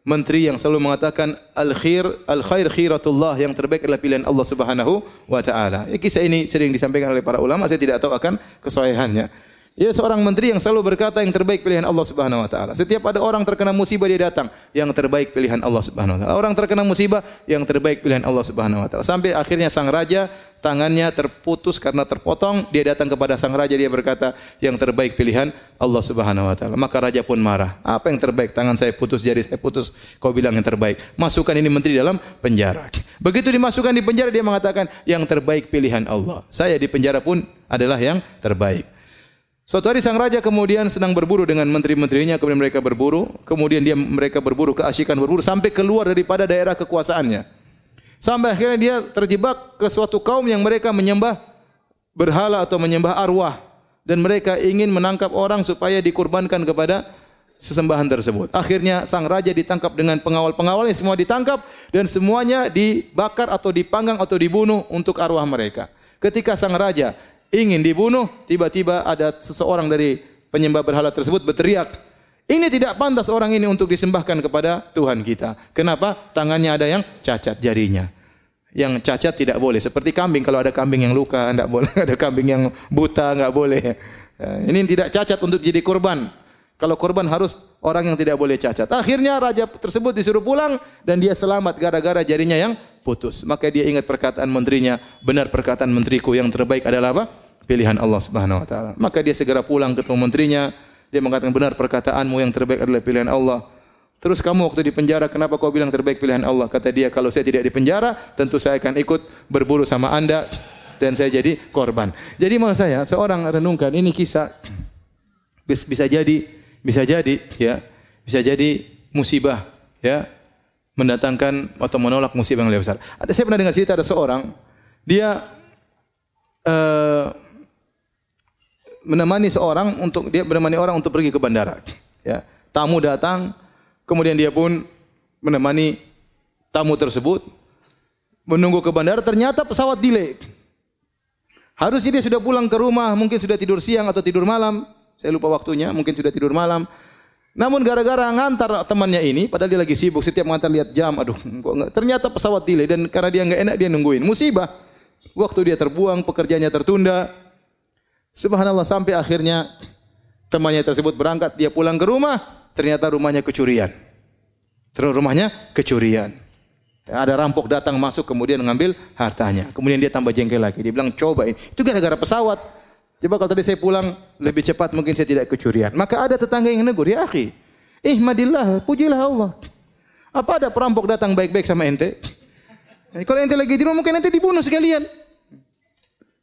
menteri 0.05 0.45
yang 0.45 0.61
selalu 0.61 0.85
mengatakan 0.85 1.33
al 1.57 1.73
khair 1.73 2.05
al 2.29 2.45
khair 2.45 2.69
khiratullah 2.69 3.41
yang 3.41 3.57
terbaik 3.57 3.89
adalah 3.89 3.97
pilihan 3.97 4.25
Allah 4.29 4.45
Subhanahu 4.45 5.01
wa 5.25 5.41
taala. 5.41 5.89
Ya, 5.89 5.97
kisah 5.97 6.21
ini 6.21 6.45
sering 6.45 6.71
disampaikan 6.77 7.09
oleh 7.09 7.25
para 7.25 7.41
ulama, 7.41 7.65
saya 7.65 7.81
tidak 7.81 8.05
tahu 8.05 8.13
akan 8.13 8.37
kesahihannya. 8.61 9.33
Ia 9.75 9.91
seorang 9.91 10.23
menteri 10.23 10.55
yang 10.55 10.63
selalu 10.63 10.95
berkata 10.95 11.19
yang 11.19 11.35
terbaik 11.35 11.67
pilihan 11.67 11.83
Allah 11.83 12.07
Subhanahu 12.07 12.47
wa 12.47 12.51
taala. 12.51 12.79
Setiap 12.79 13.11
ada 13.11 13.19
orang 13.19 13.43
terkena 13.43 13.75
musibah 13.75 14.07
dia 14.07 14.31
datang, 14.31 14.47
yang 14.71 14.87
terbaik 14.95 15.35
pilihan 15.35 15.59
Allah 15.67 15.83
Subhanahu 15.83 16.15
wa 16.15 16.21
taala. 16.23 16.35
Orang 16.39 16.55
terkena 16.55 16.87
musibah, 16.87 17.27
yang 17.51 17.67
terbaik 17.67 17.99
pilihan 17.99 18.23
Allah 18.23 18.47
Subhanahu 18.47 18.87
wa 18.87 18.89
taala. 18.89 19.03
Sampai 19.03 19.35
akhirnya 19.35 19.67
sang 19.75 19.91
raja 19.91 20.31
tangannya 20.63 21.11
terputus 21.11 21.83
karena 21.83 22.07
terpotong, 22.07 22.71
dia 22.71 22.95
datang 22.95 23.11
kepada 23.11 23.35
sang 23.35 23.51
raja 23.51 23.75
dia 23.75 23.91
berkata, 23.91 24.39
yang 24.63 24.79
terbaik 24.79 25.19
pilihan 25.19 25.51
Allah 25.75 26.03
Subhanahu 26.07 26.47
wa 26.47 26.55
taala. 26.55 26.79
Maka 26.79 27.11
raja 27.11 27.27
pun 27.27 27.43
marah. 27.43 27.75
Apa 27.83 28.15
yang 28.15 28.23
terbaik? 28.23 28.55
Tangan 28.55 28.79
saya 28.79 28.95
putus, 28.95 29.27
jari 29.27 29.43
saya 29.43 29.59
putus. 29.59 29.91
Kau 30.23 30.31
bilang 30.31 30.55
yang 30.55 30.63
terbaik. 30.63 31.03
Masukkan 31.19 31.51
ini 31.59 31.67
menteri 31.67 31.99
dalam 31.99 32.23
penjara. 32.39 32.87
Begitu 33.19 33.51
dimasukkan 33.51 33.91
di 33.91 34.07
penjara 34.07 34.31
dia 34.31 34.47
mengatakan, 34.47 34.87
yang 35.03 35.27
terbaik 35.27 35.67
pilihan 35.67 36.07
Allah. 36.07 36.47
Saya 36.47 36.79
di 36.79 36.87
penjara 36.87 37.19
pun 37.19 37.43
adalah 37.67 37.99
yang 37.99 38.23
terbaik. 38.39 38.94
Suatu 39.65 39.89
hari 39.89 40.05
sang 40.05 40.21
raja 40.21 40.45
kemudian 40.45 40.93
sedang 40.93 41.17
berburu 41.17 41.49
dengan 41.49 41.65
menteri-menterinya, 41.65 42.37
kemudian 42.37 42.61
mereka 42.61 42.85
berburu, 42.85 43.33
kemudian 43.49 43.81
dia 43.81 43.97
mereka 43.97 44.37
berburu 44.45 44.77
keasikan 44.77 45.17
berburu 45.17 45.41
sampai 45.41 45.73
keluar 45.73 46.05
daripada 46.05 46.45
daerah 46.45 46.77
kekuasaannya. 46.77 47.49
Sampai 48.21 48.53
akhirnya 48.53 48.77
dia 48.77 48.97
terjebak 49.01 49.81
ke 49.81 49.89
suatu 49.89 50.21
kaum 50.21 50.45
yang 50.45 50.61
mereka 50.61 50.93
menyembah 50.93 51.41
berhala 52.13 52.61
atau 52.61 52.77
menyembah 52.77 53.17
arwah 53.17 53.57
dan 54.05 54.21
mereka 54.21 54.61
ingin 54.61 54.93
menangkap 54.93 55.33
orang 55.33 55.65
supaya 55.65 55.97
dikurbankan 56.05 56.61
kepada 56.69 57.09
sesembahan 57.57 58.05
tersebut. 58.05 58.53
Akhirnya 58.53 59.09
sang 59.09 59.25
raja 59.25 59.49
ditangkap 59.49 59.97
dengan 59.97 60.21
pengawal-pengawalnya 60.21 60.93
semua 60.93 61.17
ditangkap 61.17 61.65
dan 61.89 62.05
semuanya 62.05 62.69
dibakar 62.69 63.49
atau 63.49 63.73
dipanggang 63.73 64.21
atau 64.21 64.37
dibunuh 64.37 64.85
untuk 64.93 65.17
arwah 65.25 65.45
mereka. 65.49 65.89
Ketika 66.21 66.53
sang 66.53 66.77
raja 66.77 67.17
ingin 67.55 67.81
dibunuh, 67.87 68.27
tiba-tiba 68.51 69.07
ada 69.07 69.31
seseorang 69.39 69.87
dari 69.87 70.19
penyembah 70.51 70.83
berhala 70.83 71.15
tersebut 71.15 71.47
berteriak, 71.47 71.95
ini 72.45 72.69
tidak 72.69 73.01
pantas 73.01 73.33
orang 73.33 73.57
ini 73.57 73.65
untuk 73.65 73.89
disembahkan 73.89 74.45
kepada 74.45 74.85
Tuhan 74.93 75.25
kita. 75.25 75.73
Kenapa? 75.73 76.13
Tangannya 76.37 76.77
ada 76.77 76.85
yang 76.85 77.01
cacat 77.25 77.57
jarinya. 77.57 78.13
Yang 78.75 79.01
cacat 79.01 79.33
tidak 79.33 79.57
boleh. 79.57 79.81
Seperti 79.81 80.13
kambing, 80.13 80.45
kalau 80.45 80.61
ada 80.61 80.69
kambing 80.69 81.09
yang 81.09 81.17
luka, 81.17 81.49
tidak 81.55 81.71
boleh. 81.71 81.89
Ada 82.05 82.15
kambing 82.19 82.49
yang 82.51 82.63
buta, 82.91 83.33
nggak 83.33 83.53
boleh. 83.55 83.85
Ya, 84.35 84.51
ini 84.67 84.83
tidak 84.85 85.15
cacat 85.15 85.39
untuk 85.41 85.63
jadi 85.63 85.79
korban. 85.79 86.27
Kalau 86.75 86.99
korban 86.99 87.23
harus 87.31 87.71
orang 87.81 88.13
yang 88.13 88.19
tidak 88.19 88.35
boleh 88.35 88.59
cacat. 88.59 88.91
Akhirnya 88.91 89.39
raja 89.39 89.65
tersebut 89.65 90.11
disuruh 90.11 90.43
pulang 90.43 90.77
dan 91.07 91.23
dia 91.23 91.33
selamat 91.33 91.79
gara-gara 91.79 92.27
jarinya 92.27 92.59
yang 92.59 92.75
putus. 93.07 93.47
Maka 93.47 93.71
dia 93.71 93.87
ingat 93.87 94.05
perkataan 94.11 94.51
menterinya, 94.51 94.99
benar 95.23 95.55
perkataan 95.55 95.89
menteriku 95.89 96.35
yang 96.35 96.51
terbaik 96.51 96.83
adalah 96.83 97.15
apa? 97.15 97.25
Pilihan 97.65 97.97
Allah 97.99 98.21
Subhanahu 98.21 98.63
wa 98.63 98.67
taala. 98.69 98.91
Maka 98.97 99.25
dia 99.25 99.35
segera 99.37 99.65
pulang 99.65 99.97
ketemu 99.97 100.17
menterinya, 100.17 100.63
dia 101.09 101.21
mengatakan 101.25 101.53
benar 101.53 101.73
perkataanmu 101.75 102.37
yang 102.41 102.53
terbaik 102.53 102.85
adalah 102.85 103.03
pilihan 103.03 103.29
Allah. 103.29 103.65
Terus 104.25 104.41
kamu 104.41 104.73
waktu 104.73 104.89
di 104.89 104.93
penjara 104.93 105.29
kenapa 105.29 105.61
kau 105.61 105.69
bilang 105.69 105.93
terbaik 105.93 106.17
pilihan 106.17 106.49
Allah? 106.49 106.65
Kata 106.65 106.89
dia, 106.89 107.13
kalau 107.13 107.29
saya 107.29 107.45
tidak 107.45 107.61
di 107.61 107.69
penjara, 107.69 108.17
tentu 108.33 108.57
saya 108.57 108.81
akan 108.81 108.97
ikut 108.97 109.21
berburu 109.53 109.85
sama 109.85 110.17
Anda 110.17 110.49
dan 110.97 111.13
saya 111.13 111.29
jadi 111.29 111.61
korban. 111.69 112.15
Jadi 112.41 112.55
mau 112.57 112.73
saya 112.73 113.05
seorang 113.05 113.45
renungkan 113.53 113.93
ini 113.93 114.17
kisah 114.17 114.49
bisa 115.69 116.09
jadi 116.09 116.37
bisa 116.81 117.05
jadi 117.05 117.35
ya, 117.61 117.85
bisa 118.25 118.41
jadi 118.41 118.85
musibah 119.13 119.69
ya 120.01 120.29
mendatangkan 120.95 121.77
atau 121.77 121.99
menolak 122.01 122.33
musibah 122.33 122.65
yang 122.65 122.73
lebih 122.73 122.87
besar. 122.87 122.97
Ada 123.21 123.33
saya 123.35 123.45
pernah 123.45 123.61
dengar 123.61 123.75
cerita 123.77 123.93
ada 123.93 124.07
seorang 124.07 124.55
dia 125.05 125.43
uh, 126.65 127.29
menemani 129.05 129.53
seorang 129.53 130.01
untuk 130.01 130.33
dia 130.33 130.43
menemani 130.43 130.77
orang 130.81 130.97
untuk 130.99 131.13
pergi 131.13 131.31
ke 131.31 131.39
bandara. 131.39 131.79
Ya, 132.25 132.43
tamu 132.73 132.99
datang, 132.99 133.53
kemudian 134.09 134.35
dia 134.35 134.49
pun 134.49 134.83
menemani 135.45 136.01
tamu 136.73 136.97
tersebut 136.97 137.45
menunggu 138.49 138.81
ke 138.81 138.91
bandara. 138.91 139.21
Ternyata 139.21 139.63
pesawat 139.63 140.01
delay. 140.01 140.37
Harusnya 141.75 142.19
dia 142.19 142.25
sudah 142.25 142.39
pulang 142.39 142.71
ke 142.71 142.77
rumah, 142.79 143.13
mungkin 143.19 143.37
sudah 143.37 143.59
tidur 143.59 143.83
siang 143.83 144.09
atau 144.09 144.23
tidur 144.23 144.47
malam. 144.47 144.87
Saya 145.19 145.35
lupa 145.35 145.51
waktunya, 145.51 145.91
mungkin 145.91 146.15
sudah 146.15 146.31
tidur 146.31 146.55
malam. 146.55 146.87
Namun 147.55 147.87
gara-gara 147.87 148.35
ngantar 148.35 148.83
temannya 148.87 149.23
ini, 149.23 149.43
padahal 149.47 149.71
dia 149.71 149.81
lagi 149.83 149.95
sibuk, 149.95 150.23
setiap 150.27 150.43
ngantar 150.43 150.67
lihat 150.71 150.91
jam, 150.91 151.15
aduh, 151.15 151.39
ternyata 151.95 152.27
pesawat 152.27 152.67
delay 152.67 152.91
dan 152.91 153.07
karena 153.07 153.31
dia 153.31 153.43
nggak 153.47 153.61
enak 153.63 153.75
dia 153.79 153.89
nungguin. 153.91 154.23
Musibah. 154.27 154.67
Waktu 155.35 155.71
dia 155.71 155.77
terbuang, 155.79 156.23
pekerjaannya 156.23 156.71
tertunda. 156.71 157.31
Subhanallah 158.35 158.83
sampai 158.83 159.15
akhirnya 159.15 159.71
temannya 160.51 160.83
tersebut 160.83 161.15
berangkat, 161.15 161.55
dia 161.55 161.71
pulang 161.71 161.95
ke 161.95 162.03
rumah, 162.03 162.35
ternyata 162.75 163.07
rumahnya 163.15 163.47
kecurian. 163.47 163.95
Terus 164.91 165.15
rumahnya 165.15 165.55
kecurian. 165.71 166.35
Ada 167.07 167.37
rampok 167.39 167.71
datang 167.71 167.95
masuk 167.95 168.27
kemudian 168.27 168.59
mengambil 168.59 168.97
hartanya. 169.15 169.71
Kemudian 169.71 170.01
dia 170.01 170.09
tambah 170.09 170.35
jengkel 170.35 170.59
lagi. 170.59 170.81
Dia 170.81 170.89
bilang 170.89 171.13
coba 171.13 171.45
ini. 171.45 171.55
Itu 171.55 171.85
gara-gara 171.85 172.17
pesawat. 172.17 172.59
Coba 173.21 173.35
kalau 173.39 173.51
tadi 173.53 173.63
saya 173.63 173.79
pulang 173.79 174.17
lebih 174.41 174.65
cepat 174.65 174.97
mungkin 174.97 175.13
saya 175.13 175.29
tidak 175.29 175.47
kecurian. 175.53 175.93
Maka 175.93 176.25
ada 176.25 176.35
tetangga 176.41 176.73
yang 176.73 176.83
negur, 176.83 177.07
ya 177.07 177.29
akhi. 177.29 177.53
Ihmadillah, 178.01 178.83
pujilah 178.89 179.21
Allah. 179.21 179.51
Apa 180.35 180.59
ada 180.59 180.69
perampok 180.73 181.07
datang 181.07 181.37
baik-baik 181.37 181.69
sama 181.69 181.87
ente? 181.87 182.19
Kalau 183.15 183.39
ente 183.39 183.55
lagi 183.55 183.79
di 183.79 183.85
rumah 183.87 184.03
mungkin 184.03 184.19
ente 184.19 184.33
dibunuh 184.33 184.65
sekalian. 184.65 185.05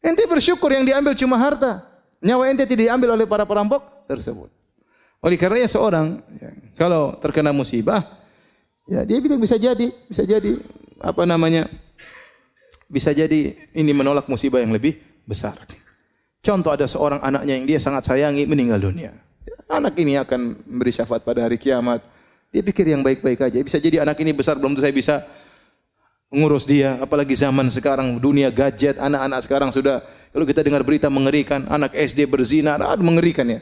Ente 0.01 0.25
bersyukur 0.25 0.73
yang 0.73 0.81
diambil 0.81 1.13
cuma 1.13 1.37
harta. 1.37 1.85
Nyawa 2.21 2.49
ente 2.49 2.65
tidak 2.65 2.89
diambil 2.89 3.13
oleh 3.13 3.25
para 3.29 3.45
perampok 3.45 4.05
tersebut. 4.09 4.49
Oleh 5.21 5.37
karenanya 5.37 5.69
seorang 5.69 6.17
ya, 6.41 6.49
kalau 6.73 7.13
terkena 7.21 7.53
musibah, 7.53 8.01
ya 8.89 9.05
dia 9.05 9.21
bisa 9.21 9.57
jadi, 9.61 9.93
bisa 10.09 10.25
jadi 10.25 10.57
apa 10.97 11.25
namanya? 11.29 11.69
Bisa 12.89 13.13
jadi 13.13 13.53
ini 13.77 13.93
menolak 13.93 14.25
musibah 14.25 14.57
yang 14.57 14.73
lebih 14.73 14.97
besar. 15.29 15.55
Contoh 16.41 16.73
ada 16.73 16.89
seorang 16.89 17.21
anaknya 17.21 17.53
yang 17.61 17.65
dia 17.69 17.77
sangat 17.77 18.09
sayangi 18.09 18.49
meninggal 18.49 18.81
dunia. 18.81 19.13
Anak 19.69 19.93
ini 20.01 20.17
akan 20.17 20.65
memberi 20.65 20.91
syafaat 20.91 21.21
pada 21.21 21.45
hari 21.45 21.61
kiamat. 21.61 22.01
Dia 22.51 22.65
pikir 22.65 22.83
yang 22.89 23.05
baik-baik 23.05 23.39
aja. 23.45 23.61
Bisa 23.61 23.77
jadi 23.77 24.03
anak 24.03 24.19
ini 24.19 24.33
besar 24.33 24.57
belum 24.57 24.75
tentu 24.75 24.83
saya 24.83 24.91
bisa 24.91 25.15
ngurus 26.31 26.63
dia. 26.63 26.97
Apalagi 27.03 27.35
zaman 27.35 27.67
sekarang 27.67 28.17
dunia 28.17 28.47
gadget, 28.49 28.97
anak-anak 28.97 29.39
sekarang 29.43 29.69
sudah 29.69 29.99
kalau 30.31 30.47
kita 30.47 30.63
dengar 30.63 30.81
berita 30.87 31.11
mengerikan, 31.11 31.67
anak 31.67 31.91
SD 31.91 32.23
berzina, 32.25 32.79
aduh 32.79 33.03
mengerikan 33.03 33.43
ya. 33.45 33.59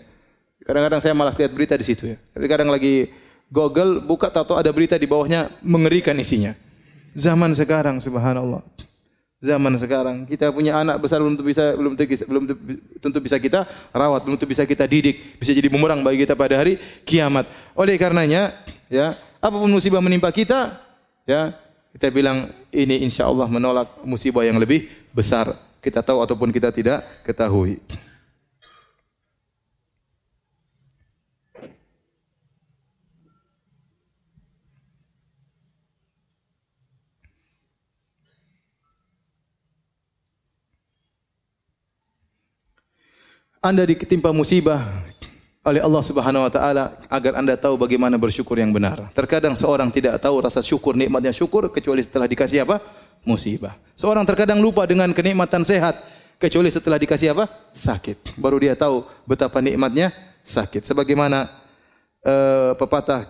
Kadang-kadang 0.62 1.02
saya 1.02 1.18
malas 1.18 1.34
lihat 1.34 1.50
berita 1.50 1.74
di 1.74 1.82
situ 1.82 2.14
ya. 2.14 2.18
Tapi 2.30 2.46
kadang 2.46 2.70
lagi 2.70 3.10
Google 3.50 4.06
buka 4.06 4.30
tato 4.30 4.54
ada 4.54 4.70
berita 4.70 4.94
di 4.94 5.10
bawahnya 5.10 5.50
mengerikan 5.66 6.14
isinya. 6.22 6.54
Zaman 7.18 7.58
sekarang 7.58 7.98
subhanallah. 7.98 8.62
Zaman 9.40 9.72
sekarang 9.80 10.28
kita 10.28 10.52
punya 10.52 10.78
anak 10.78 11.00
besar 11.00 11.24
belum 11.24 11.40
tentu 11.40 11.48
bisa 11.48 11.74
belum 11.74 11.96
tentu, 11.96 12.28
belum 12.28 12.44
tentu 13.00 13.20
bisa 13.24 13.40
kita 13.40 13.66
rawat, 13.96 14.28
belum 14.28 14.36
tentu 14.36 14.52
bisa 14.52 14.68
kita 14.68 14.84
didik, 14.84 15.40
bisa 15.40 15.56
jadi 15.56 15.72
bumerang 15.72 16.04
bagi 16.06 16.22
kita 16.22 16.36
pada 16.36 16.60
hari 16.60 16.76
kiamat. 17.08 17.48
Oleh 17.72 17.96
karenanya, 17.96 18.52
ya, 18.92 19.16
apa 19.40 19.56
pun 19.56 19.72
musibah 19.72 20.04
menimpa 20.04 20.28
kita, 20.30 20.76
ya, 21.24 21.56
kita 22.00 22.16
bilang 22.16 22.48
ini 22.72 23.04
insya 23.04 23.28
Allah 23.28 23.52
menolak 23.52 24.08
musibah 24.08 24.48
yang 24.48 24.56
lebih 24.56 24.88
besar. 25.12 25.52
Kita 25.84 26.00
tahu 26.00 26.24
ataupun 26.24 26.48
kita 26.48 26.72
tidak 26.72 27.04
ketahui. 27.28 27.76
Anda 43.60 43.84
ditimpa 43.84 44.32
musibah, 44.32 44.88
oleh 45.60 45.84
Allah 45.84 46.04
Subhanahu 46.04 46.48
wa 46.48 46.52
taala 46.52 46.96
agar 47.12 47.36
Anda 47.36 47.60
tahu 47.60 47.76
bagaimana 47.76 48.16
bersyukur 48.16 48.56
yang 48.56 48.72
benar. 48.72 49.12
Terkadang 49.12 49.60
seorang 49.60 49.92
tidak 49.92 50.16
tahu 50.24 50.40
rasa 50.40 50.64
syukur, 50.64 50.96
nikmatnya 50.96 51.36
syukur 51.36 51.68
kecuali 51.68 52.00
setelah 52.00 52.28
dikasih 52.32 52.64
apa? 52.64 52.80
Musibah. 53.28 53.76
Seorang 54.00 54.24
terkadang 54.24 54.64
lupa 54.64 54.88
dengan 54.88 55.12
kenikmatan 55.12 55.68
sehat 55.68 56.00
kecuali 56.40 56.72
setelah 56.72 56.96
dikasih 56.96 57.36
apa? 57.36 57.52
Sakit. 57.76 58.40
Baru 58.40 58.56
dia 58.64 58.74
tahu 58.80 59.04
betapa 59.28 59.60
nikmatnya 59.60 60.16
sakit. 60.48 60.88
Sebagaimana 60.88 61.52
uh, 62.24 62.72
pepatah 62.80 63.28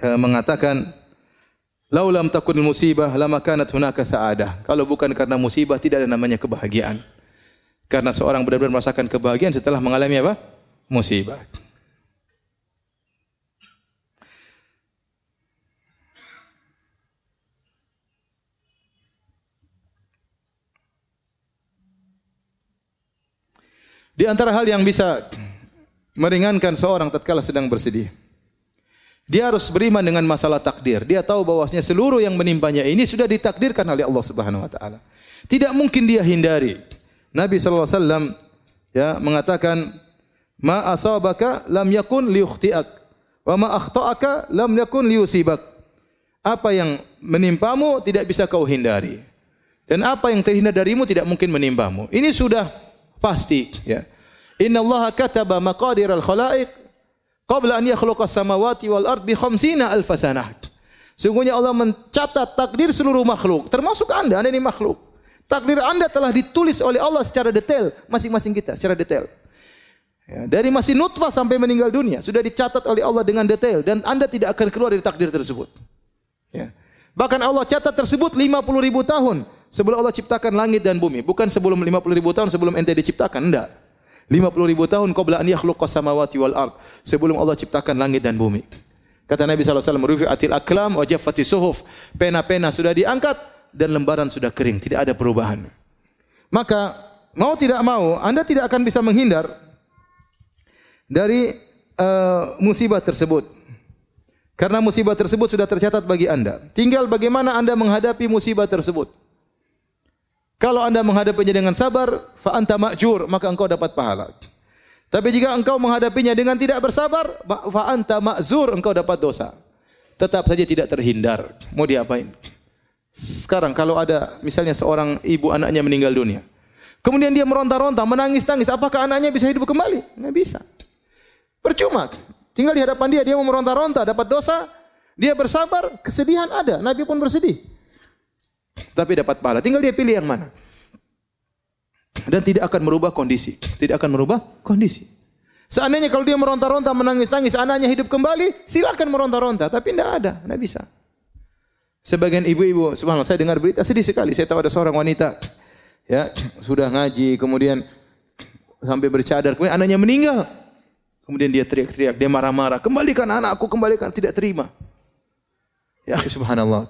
uh, 0.00 0.16
mengatakan 0.16 1.04
Laulam 1.92 2.26
takun 2.26 2.58
musibah 2.58 3.12
lama 3.14 3.38
kanat 3.38 3.70
hunaka 3.70 4.02
sa'adah. 4.02 4.66
Kalau 4.66 4.82
bukan 4.82 5.12
karena 5.14 5.38
musibah 5.38 5.78
tidak 5.78 6.02
ada 6.02 6.08
namanya 6.10 6.34
kebahagiaan. 6.34 6.98
Karena 7.86 8.10
seorang 8.10 8.42
benar-benar 8.42 8.80
merasakan 8.80 9.06
kebahagiaan 9.06 9.54
setelah 9.54 9.78
mengalami 9.78 10.18
apa? 10.18 10.34
Musibah. 10.88 11.40
Di 24.14 24.30
antara 24.30 24.54
hal 24.54 24.62
yang 24.62 24.86
bisa 24.86 25.26
meringankan 26.14 26.78
seorang 26.78 27.10
tatkala 27.10 27.42
sedang 27.42 27.66
bersedih. 27.66 28.06
Dia 29.26 29.50
harus 29.50 29.66
beriman 29.74 30.04
dengan 30.04 30.22
masalah 30.22 30.62
takdir. 30.62 31.02
Dia 31.02 31.24
tahu 31.24 31.42
bahwasanya 31.42 31.82
seluruh 31.82 32.22
yang 32.22 32.38
menimpanya 32.38 32.86
ini 32.86 33.02
sudah 33.08 33.26
ditakdirkan 33.26 33.82
oleh 33.88 34.06
Allah 34.06 34.22
Subhanahu 34.22 34.62
wa 34.62 34.70
taala. 34.70 34.98
Tidak 35.50 35.74
mungkin 35.74 36.06
dia 36.06 36.22
hindari. 36.22 36.78
Nabi 37.34 37.58
sallallahu 37.58 37.88
alaihi 37.88 37.98
wasallam 37.98 38.24
ya 38.94 39.08
mengatakan 39.18 39.76
Ma 40.64 40.80
asabaka 40.96 41.68
lam 41.68 41.84
yakun 41.92 42.24
liukhtiak 42.32 42.88
wa 43.44 43.54
ma 43.60 43.68
akhta'aka 43.76 44.48
lam 44.48 44.72
yakun 44.72 45.04
liusibak. 45.04 45.60
Apa 46.40 46.72
yang 46.72 46.96
menimpamu 47.20 48.00
tidak 48.00 48.24
bisa 48.24 48.48
kau 48.48 48.64
hindari. 48.64 49.20
Dan 49.84 50.00
apa 50.00 50.32
yang 50.32 50.40
terhindar 50.40 50.72
darimu 50.72 51.04
tidak 51.04 51.28
mungkin 51.28 51.52
menimpamu. 51.52 52.08
Ini 52.08 52.32
sudah 52.32 52.64
pasti 53.20 53.68
ya. 53.84 54.08
Inna 54.56 54.80
Allah 54.80 55.12
kataba 55.12 55.60
maqadir 55.60 56.08
al-khalaiq 56.08 56.72
qabla 57.44 57.76
an 57.76 57.84
yakhluqa 57.84 58.24
samawati 58.24 58.88
wal 58.88 59.04
ard 59.04 59.20
bi 59.28 59.36
khamsina 59.36 59.92
alf 59.92 60.08
sanah. 60.16 60.48
Sungguhnya 61.12 61.52
Allah 61.52 61.76
mencatat 61.76 62.56
takdir 62.56 62.90
seluruh 62.90 63.22
makhluk, 63.22 63.70
termasuk 63.70 64.08
Anda, 64.10 64.40
Anda 64.40 64.50
ini 64.50 64.64
makhluk. 64.64 64.98
Takdir 65.44 65.78
Anda 65.78 66.08
telah 66.08 66.32
ditulis 66.32 66.80
oleh 66.80 66.98
Allah 66.98 67.22
secara 67.22 67.52
detail, 67.52 67.92
masing-masing 68.08 68.56
kita 68.56 68.74
secara 68.74 68.96
detail. 68.96 69.28
Ya, 70.24 70.48
dari 70.48 70.72
masih 70.72 70.96
nutfah 70.96 71.28
sampai 71.28 71.60
meninggal 71.60 71.92
dunia 71.92 72.24
sudah 72.24 72.40
dicatat 72.40 72.80
oleh 72.88 73.04
Allah 73.04 73.20
dengan 73.20 73.44
detail 73.44 73.84
dan 73.84 74.00
Anda 74.08 74.24
tidak 74.24 74.56
akan 74.56 74.72
keluar 74.72 74.88
dari 74.96 75.04
takdir 75.04 75.28
tersebut. 75.28 75.68
Ya. 76.48 76.72
Bahkan 77.12 77.40
Allah 77.44 77.68
catat 77.68 77.92
tersebut 77.92 78.32
50 78.32 78.40
ribu 78.80 79.04
tahun 79.04 79.44
sebelum 79.68 80.00
Allah 80.00 80.16
ciptakan 80.16 80.56
langit 80.56 80.80
dan 80.80 80.96
bumi. 80.96 81.20
Bukan 81.20 81.52
sebelum 81.52 81.76
50 81.76 82.18
ribu 82.18 82.32
tahun 82.32 82.48
sebelum 82.48 82.72
ente 82.74 82.96
diciptakan. 82.96 83.52
Enggak. 83.52 83.68
50 84.32 84.70
ribu 84.72 84.88
tahun 84.88 85.12
qabla 85.12 85.44
an 85.44 85.46
yakhluqa 85.46 85.84
samawati 85.84 86.40
wal 86.40 86.56
ard. 86.56 86.72
Sebelum 87.04 87.36
Allah 87.36 87.54
ciptakan 87.54 87.94
langit 88.00 88.24
dan 88.24 88.40
bumi. 88.40 88.64
Kata 89.28 89.44
Nabi 89.44 89.60
SAW, 89.60 89.84
Rufi'atil 90.04 90.52
aklam 90.56 90.96
wa 90.96 91.04
jaffati 91.04 91.44
suhuf. 91.44 91.84
Pena-pena 92.16 92.72
sudah 92.72 92.96
diangkat 92.96 93.36
dan 93.76 93.92
lembaran 93.92 94.32
sudah 94.32 94.48
kering. 94.48 94.80
Tidak 94.80 94.98
ada 95.04 95.12
perubahan. 95.12 95.68
Maka 96.48 96.96
mau 97.36 97.52
tidak 97.54 97.82
mau 97.84 98.16
Anda 98.24 98.46
tidak 98.46 98.72
akan 98.72 98.80
bisa 98.86 99.02
menghindar 99.02 99.48
dari 101.08 101.54
uh, 101.98 102.56
musibah 102.60 103.00
tersebut. 103.00 103.46
Karena 104.54 104.78
musibah 104.78 105.18
tersebut 105.18 105.50
sudah 105.50 105.66
tercatat 105.66 106.06
bagi 106.06 106.30
Anda. 106.30 106.62
Tinggal 106.70 107.10
bagaimana 107.10 107.58
Anda 107.58 107.74
menghadapi 107.74 108.30
musibah 108.30 108.70
tersebut. 108.70 109.10
Kalau 110.62 110.80
Anda 110.80 111.02
menghadapinya 111.02 111.50
dengan 111.50 111.74
sabar, 111.74 112.30
fa 112.38 112.54
anta 112.54 112.78
ma'jur, 112.78 113.26
maka 113.26 113.50
engkau 113.50 113.66
dapat 113.66 113.92
pahala. 113.92 114.30
Tapi 115.10 115.28
jika 115.30 115.54
engkau 115.54 115.78
menghadapinya 115.78 116.34
dengan 116.34 116.58
tidak 116.58 116.82
bersabar, 116.82 117.38
fa 117.46 117.82
anta 117.90 118.18
ma'zur, 118.22 118.74
engkau 118.74 118.94
dapat 118.94 119.18
dosa. 119.18 119.54
Tetap 120.14 120.46
saja 120.46 120.64
tidak 120.66 120.86
terhindar. 120.90 121.54
Mau 121.74 121.86
diapain? 121.86 122.30
Sekarang 123.14 123.70
kalau 123.74 123.94
ada 123.94 124.38
misalnya 124.42 124.74
seorang 124.74 125.22
ibu 125.22 125.54
anaknya 125.54 125.82
meninggal 125.86 126.10
dunia. 126.10 126.42
Kemudian 126.98 127.30
dia 127.30 127.46
meronta-ronta, 127.46 128.02
menangis-nangis. 128.02 128.66
Apakah 128.66 129.06
anaknya 129.06 129.30
bisa 129.30 129.46
hidup 129.46 129.62
kembali? 129.68 130.18
Nggak 130.18 130.34
bisa. 130.34 130.58
Percuma. 131.64 132.12
Tinggal 132.52 132.76
di 132.76 132.82
hadapan 132.84 133.08
dia, 133.08 133.22
dia 133.24 133.34
mau 133.40 133.48
meronta-ronta, 133.48 134.04
dapat 134.04 134.28
dosa. 134.28 134.68
Dia 135.16 135.32
bersabar, 135.32 135.96
kesedihan 136.04 136.46
ada. 136.52 136.84
Nabi 136.84 137.08
pun 137.08 137.16
bersedih. 137.16 137.56
Tapi 138.92 139.16
dapat 139.16 139.40
pahala. 139.40 139.64
Tinggal 139.64 139.80
dia 139.80 139.96
pilih 139.96 140.20
yang 140.20 140.28
mana. 140.28 140.52
Dan 142.28 142.44
tidak 142.44 142.68
akan 142.68 142.84
merubah 142.84 143.10
kondisi. 143.16 143.56
Tidak 143.56 143.96
akan 143.96 144.10
merubah 144.12 144.38
kondisi. 144.60 145.08
Seandainya 145.66 146.12
kalau 146.12 146.22
dia 146.22 146.36
meronta-ronta, 146.36 146.92
menangis-nangis, 146.92 147.56
anaknya 147.56 147.88
hidup 147.88 148.06
kembali, 148.06 148.68
silakan 148.68 149.08
meronta-ronta. 149.10 149.66
Tapi 149.72 149.96
tidak 149.96 150.08
ada, 150.20 150.32
tidak 150.44 150.58
bisa. 150.60 150.82
Sebagian 152.04 152.44
ibu-ibu, 152.44 152.92
subhanallah 152.92 153.24
saya 153.24 153.40
dengar 153.40 153.56
berita 153.56 153.80
sedih 153.80 154.04
sekali. 154.04 154.36
Saya 154.36 154.44
tahu 154.44 154.60
ada 154.60 154.70
seorang 154.70 154.92
wanita 154.92 155.40
ya 156.04 156.28
sudah 156.60 156.92
ngaji, 156.92 157.40
kemudian 157.40 157.80
sampai 158.84 159.08
bercadar, 159.08 159.56
kemudian 159.56 159.72
anaknya 159.72 159.96
meninggal. 159.96 160.44
Kemudian 161.24 161.48
dia 161.48 161.64
teriak-teriak, 161.64 162.20
dia 162.20 162.28
marah-marah, 162.28 162.76
kembalikan 162.78 163.24
anakku, 163.24 163.64
kembalikan, 163.64 164.12
tidak 164.12 164.36
terima. 164.36 164.68
Ya 166.04 166.20
subhanallah. 166.20 166.84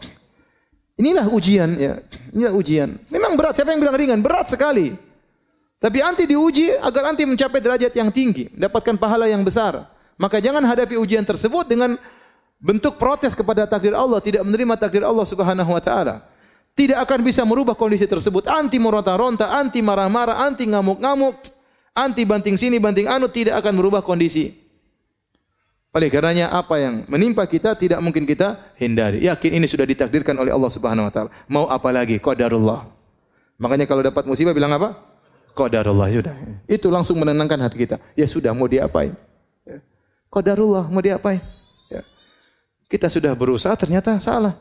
Inilah 0.98 1.26
ujian 1.30 1.70
ya. 1.78 2.02
Inilah 2.34 2.54
ujian. 2.54 2.98
Memang 3.10 3.38
berat, 3.38 3.54
siapa 3.54 3.70
yang 3.70 3.82
bilang 3.82 3.94
ringan? 3.94 4.18
Berat 4.18 4.50
sekali. 4.50 4.94
Tapi 5.78 5.98
anti 6.02 6.26
diuji 6.26 6.74
agar 6.82 7.14
anti 7.14 7.22
mencapai 7.22 7.62
derajat 7.62 7.94
yang 7.94 8.10
tinggi, 8.10 8.50
mendapatkan 8.54 8.98
pahala 8.98 9.30
yang 9.30 9.42
besar. 9.46 9.86
Maka 10.18 10.42
jangan 10.42 10.62
hadapi 10.66 10.98
ujian 10.98 11.22
tersebut 11.22 11.66
dengan 11.70 11.94
bentuk 12.58 12.98
protes 12.98 13.34
kepada 13.38 13.66
takdir 13.70 13.94
Allah, 13.94 14.18
tidak 14.18 14.42
menerima 14.46 14.74
takdir 14.78 15.04
Allah 15.06 15.26
Subhanahu 15.26 15.70
wa 15.70 15.82
taala. 15.82 16.24
Tidak 16.74 16.98
akan 16.98 17.22
bisa 17.22 17.46
merubah 17.46 17.78
kondisi 17.78 18.02
tersebut. 18.02 18.50
Anti 18.50 18.82
meronta-ronta, 18.82 19.46
anti 19.54 19.78
marah-marah, 19.78 20.42
anti 20.42 20.66
ngamuk-ngamuk, 20.66 21.53
anti 21.94 22.26
banting 22.26 22.58
sini, 22.58 22.82
banting 22.82 23.08
anu 23.08 23.30
tidak 23.30 23.62
akan 23.62 23.78
merubah 23.78 24.02
kondisi. 24.04 24.52
Oleh 25.94 26.10
karenanya 26.10 26.50
apa 26.50 26.82
yang 26.82 27.06
menimpa 27.06 27.46
kita 27.46 27.78
tidak 27.78 28.02
mungkin 28.02 28.26
kita 28.26 28.74
hindari. 28.82 29.22
Yakin 29.22 29.62
ini 29.62 29.66
sudah 29.70 29.86
ditakdirkan 29.86 30.34
oleh 30.34 30.50
Allah 30.50 30.66
Subhanahu 30.66 31.06
wa 31.06 31.12
taala. 31.14 31.30
Mau 31.46 31.70
apa 31.70 31.94
lagi? 31.94 32.18
Qadarullah. 32.18 32.90
Makanya 33.62 33.86
kalau 33.86 34.02
dapat 34.02 34.26
musibah 34.26 34.50
bilang 34.50 34.74
apa? 34.74 34.90
Qadarullah 35.54 36.10
sudah. 36.10 36.34
Itu 36.66 36.90
langsung 36.90 37.22
menenangkan 37.22 37.62
hati 37.62 37.86
kita. 37.86 38.02
Ya 38.18 38.26
sudah 38.26 38.50
mau 38.50 38.66
diapain? 38.66 39.14
Ya. 39.62 39.78
Qadarullah 40.34 40.90
mau 40.90 40.98
diapain? 40.98 41.38
Kita 42.94 43.10
sudah 43.10 43.34
berusaha 43.34 43.74
ternyata 43.74 44.14
salah. 44.22 44.54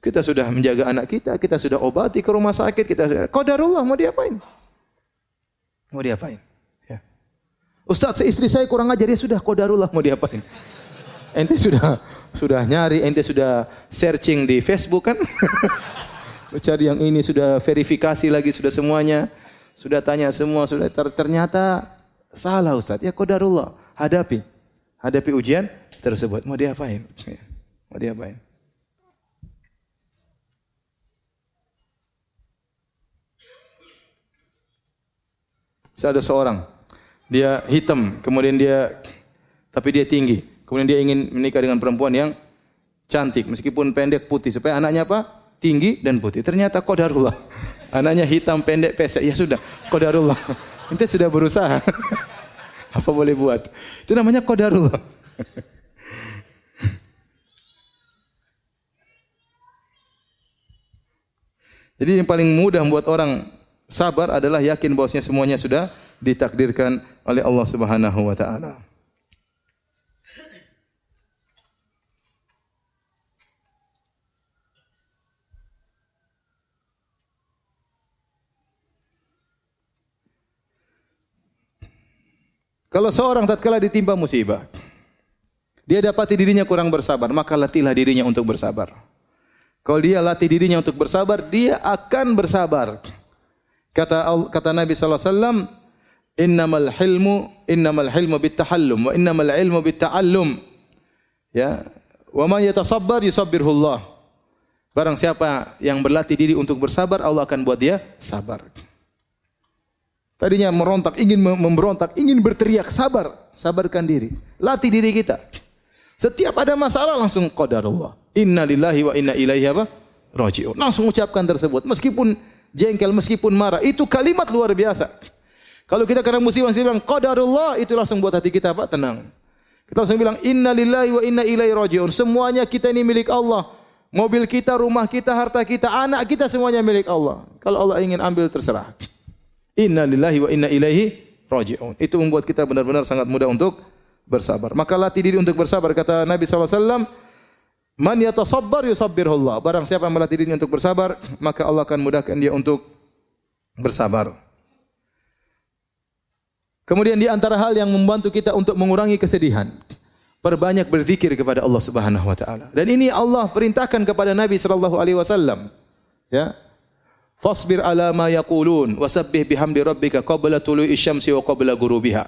Kita 0.00 0.24
sudah 0.24 0.48
menjaga 0.50 0.88
anak 0.90 1.06
kita, 1.12 1.36
kita 1.36 1.60
sudah 1.60 1.76
obati 1.76 2.24
ke 2.24 2.30
rumah 2.32 2.50
sakit, 2.50 2.82
kita 2.88 3.04
qadarullah 3.28 3.84
mau 3.84 3.94
diapain? 3.94 4.40
Mau 5.92 6.00
diapain? 6.00 6.40
Ustaz, 7.88 8.22
istri 8.22 8.46
saya 8.46 8.68
kurang 8.68 8.88
ajar, 8.92 9.08
ya 9.08 9.18
sudah 9.18 9.40
qadarullah 9.40 9.90
mau 9.90 10.04
diapain? 10.04 10.44
Ente 11.34 11.54
sudah 11.54 12.02
sudah 12.34 12.62
nyari, 12.66 13.02
ente 13.02 13.22
sudah 13.22 13.66
searching 13.90 14.46
di 14.46 14.58
Facebook 14.62 15.10
kan? 15.10 15.18
Cari 16.66 16.90
yang 16.90 16.98
ini 16.98 17.22
sudah 17.22 17.62
verifikasi 17.62 18.26
lagi 18.26 18.50
sudah 18.50 18.74
semuanya. 18.74 19.30
Sudah 19.78 20.02
tanya 20.02 20.28
semua, 20.34 20.66
sudah 20.66 20.90
ter 20.90 21.06
ternyata 21.14 21.86
salah 22.34 22.74
Ustaz. 22.74 22.98
Ya 23.00 23.14
qadarullah, 23.14 23.72
hadapi. 23.94 24.42
Hadapi 24.98 25.30
ujian 25.32 25.70
tersebut. 26.02 26.42
Mau 26.44 26.58
diapain? 26.58 27.06
Mau 27.88 27.96
diapain? 27.96 28.36
Bisa 35.94 36.16
ada 36.16 36.24
seorang, 36.24 36.64
dia 37.30 37.62
hitam, 37.70 38.18
kemudian 38.26 38.58
dia 38.58 38.90
tapi 39.70 39.94
dia 39.94 40.02
tinggi. 40.02 40.42
Kemudian 40.66 40.86
dia 40.86 40.98
ingin 40.98 41.30
menikah 41.30 41.62
dengan 41.62 41.78
perempuan 41.78 42.10
yang 42.10 42.30
cantik, 43.06 43.46
meskipun 43.46 43.94
pendek 43.94 44.26
putih 44.26 44.50
supaya 44.50 44.82
anaknya 44.82 45.06
apa? 45.06 45.26
Tinggi 45.62 46.02
dan 46.02 46.18
putih. 46.18 46.42
Ternyata 46.42 46.82
kodarullah. 46.82 47.34
Anaknya 47.94 48.22
hitam, 48.26 48.62
pendek, 48.62 48.94
pesek. 48.98 49.22
Ya 49.22 49.34
sudah, 49.34 49.58
kodarullah. 49.90 50.38
Ente 50.90 51.06
sudah 51.06 51.30
berusaha. 51.30 51.82
apa 52.98 53.10
boleh 53.10 53.34
buat? 53.34 53.70
Itu 54.02 54.14
namanya 54.18 54.42
kodarullah. 54.42 54.98
Jadi 62.00 62.22
yang 62.22 62.26
paling 62.26 62.48
mudah 62.56 62.80
membuat 62.80 63.06
orang 63.12 63.52
sabar 63.84 64.40
adalah 64.40 64.64
yakin 64.64 64.96
bahwasanya 64.96 65.20
semuanya 65.20 65.60
sudah 65.60 65.92
ditakdirkan 66.20 67.00
oleh 67.24 67.42
Allah 67.42 67.66
Subhanahu 67.66 68.20
wa 68.28 68.36
taala. 68.36 68.76
Kalau 82.90 83.06
seorang 83.14 83.46
tatkala 83.46 83.78
ditimpa 83.78 84.18
musibah, 84.18 84.66
dia 85.86 86.02
dapati 86.02 86.34
dirinya 86.34 86.66
kurang 86.66 86.90
bersabar, 86.90 87.30
maka 87.30 87.54
latihlah 87.54 87.94
dirinya 87.94 88.26
untuk 88.26 88.42
bersabar. 88.50 88.90
Kalau 89.86 90.02
dia 90.02 90.18
latih 90.18 90.50
dirinya 90.50 90.82
untuk 90.82 90.98
bersabar, 90.98 91.38
dia 91.38 91.78
akan 91.80 92.34
bersabar. 92.34 92.98
Kata 93.94 94.26
kata 94.50 94.70
Nabi 94.74 94.98
sallallahu 94.98 95.22
alaihi 95.22 95.30
wasallam, 95.34 95.56
"Innamal 96.40 96.88
hilmu 96.88 97.52
innamal 97.68 98.08
hilmu 98.08 98.40
bitahallum 98.40 99.00
wa 99.06 99.12
innamal 99.12 99.52
ilmu 99.52 99.84
bitta'allum." 99.84 100.56
Ya, 101.52 101.84
wa 102.32 102.48
man 102.48 102.64
yatasabbar 102.64 103.20
yusabbirhu 103.28 103.68
Allah. 103.68 104.00
Barang 104.96 105.14
siapa 105.14 105.76
yang 105.78 106.00
berlatih 106.00 106.34
diri 106.34 106.54
untuk 106.56 106.80
bersabar, 106.80 107.22
Allah 107.22 107.46
akan 107.46 107.62
buat 107.62 107.78
dia 107.78 108.02
sabar. 108.18 108.64
Tadinya 110.40 110.72
merontak, 110.72 111.20
ingin 111.20 111.36
memberontak, 111.36 112.16
ingin 112.16 112.40
berteriak, 112.40 112.88
sabar, 112.88 113.28
sabarkan 113.52 114.08
diri. 114.08 114.32
Latih 114.56 114.88
diri 114.88 115.12
kita. 115.12 115.36
Setiap 116.16 116.56
ada 116.56 116.72
masalah 116.74 117.20
langsung 117.20 117.46
qadarullah. 117.52 118.16
Inna 118.32 118.64
lillahi 118.64 119.00
wa 119.04 119.12
inna 119.12 119.32
ilaihi 119.36 119.68
apa? 119.68 119.84
Raji'un. 120.32 120.74
Langsung 120.80 121.06
ucapkan 121.06 121.44
tersebut. 121.44 121.84
Meskipun 121.84 122.34
jengkel, 122.72 123.12
meskipun 123.12 123.52
marah. 123.52 123.84
Itu 123.84 124.08
kalimat 124.08 124.48
luar 124.48 124.72
biasa. 124.72 125.12
Kalau 125.90 126.06
kita 126.06 126.22
kena 126.22 126.38
musibah, 126.38 126.70
kita 126.70 126.86
bilang 126.86 127.02
qadarullah, 127.02 127.74
itu 127.82 127.90
langsung 127.98 128.22
buat 128.22 128.30
hati 128.30 128.54
kita 128.54 128.70
apa? 128.70 128.86
Tenang. 128.86 129.26
Kita 129.90 130.06
langsung 130.06 130.22
bilang 130.22 130.38
inna 130.46 130.70
lillahi 130.70 131.10
wa 131.10 131.22
inna 131.26 131.42
ilaihi 131.42 131.74
raji'un. 131.74 132.14
Semuanya 132.14 132.62
kita 132.62 132.94
ini 132.94 133.02
milik 133.02 133.26
Allah. 133.26 133.66
Mobil 134.14 134.46
kita, 134.46 134.78
rumah 134.78 135.10
kita, 135.10 135.34
harta 135.34 135.58
kita, 135.66 135.90
anak 135.90 136.30
kita 136.30 136.46
semuanya 136.46 136.78
milik 136.78 137.10
Allah. 137.10 137.42
Kalau 137.58 137.90
Allah 137.90 137.98
ingin 138.06 138.22
ambil 138.22 138.46
terserah. 138.46 138.86
Inna 139.74 140.06
lillahi 140.06 140.38
wa 140.38 140.48
inna 140.54 140.70
ilaihi 140.70 141.26
raji'un. 141.50 141.98
Itu 141.98 142.22
membuat 142.22 142.46
kita 142.46 142.62
benar-benar 142.62 143.02
sangat 143.02 143.26
mudah 143.26 143.50
untuk 143.50 143.82
bersabar. 144.30 144.70
Maka 144.78 144.94
latih 144.94 145.26
diri 145.26 145.36
untuk 145.42 145.58
bersabar. 145.58 145.90
Kata 145.90 146.22
Nabi 146.22 146.46
SAW, 146.46 147.02
Man 148.00 148.16
yatasabbar 148.16 148.86
yusabbirullah. 148.88 149.60
Barang 149.60 149.84
siapa 149.84 150.08
melatih 150.08 150.40
dirinya 150.40 150.56
untuk 150.56 150.72
bersabar, 150.72 151.20
maka 151.36 151.68
Allah 151.68 151.84
akan 151.84 152.00
mudahkan 152.00 152.32
dia 152.38 152.48
untuk 152.48 152.80
bersabar. 153.76 154.32
Kemudian 156.90 157.14
di 157.14 157.30
antara 157.30 157.54
hal 157.54 157.70
yang 157.70 157.86
membantu 157.86 158.34
kita 158.34 158.50
untuk 158.50 158.74
mengurangi 158.74 159.14
kesedihan, 159.14 159.70
perbanyak 160.42 160.90
berzikir 160.90 161.30
kepada 161.38 161.62
Allah 161.62 161.78
Subhanahu 161.78 162.26
wa 162.26 162.34
taala. 162.34 162.66
Dan 162.74 162.90
ini 162.90 163.06
Allah 163.06 163.46
perintahkan 163.46 164.02
kepada 164.02 164.34
Nabi 164.34 164.58
sallallahu 164.58 164.98
alaihi 164.98 165.14
wasallam. 165.14 165.70
Ya. 166.34 166.50
Fasbir 167.38 167.78
ala 167.78 168.10
ma 168.10 168.26
yaqulun 168.26 168.98
wasabbih 168.98 169.46
bihamdi 169.46 169.86
rabbika 169.86 170.18
qabla 170.18 170.58
tulu'i 170.58 170.98
syamsi 170.98 171.30
wa 171.30 171.46
qabla 171.46 171.78
ghurubiha. 171.78 172.26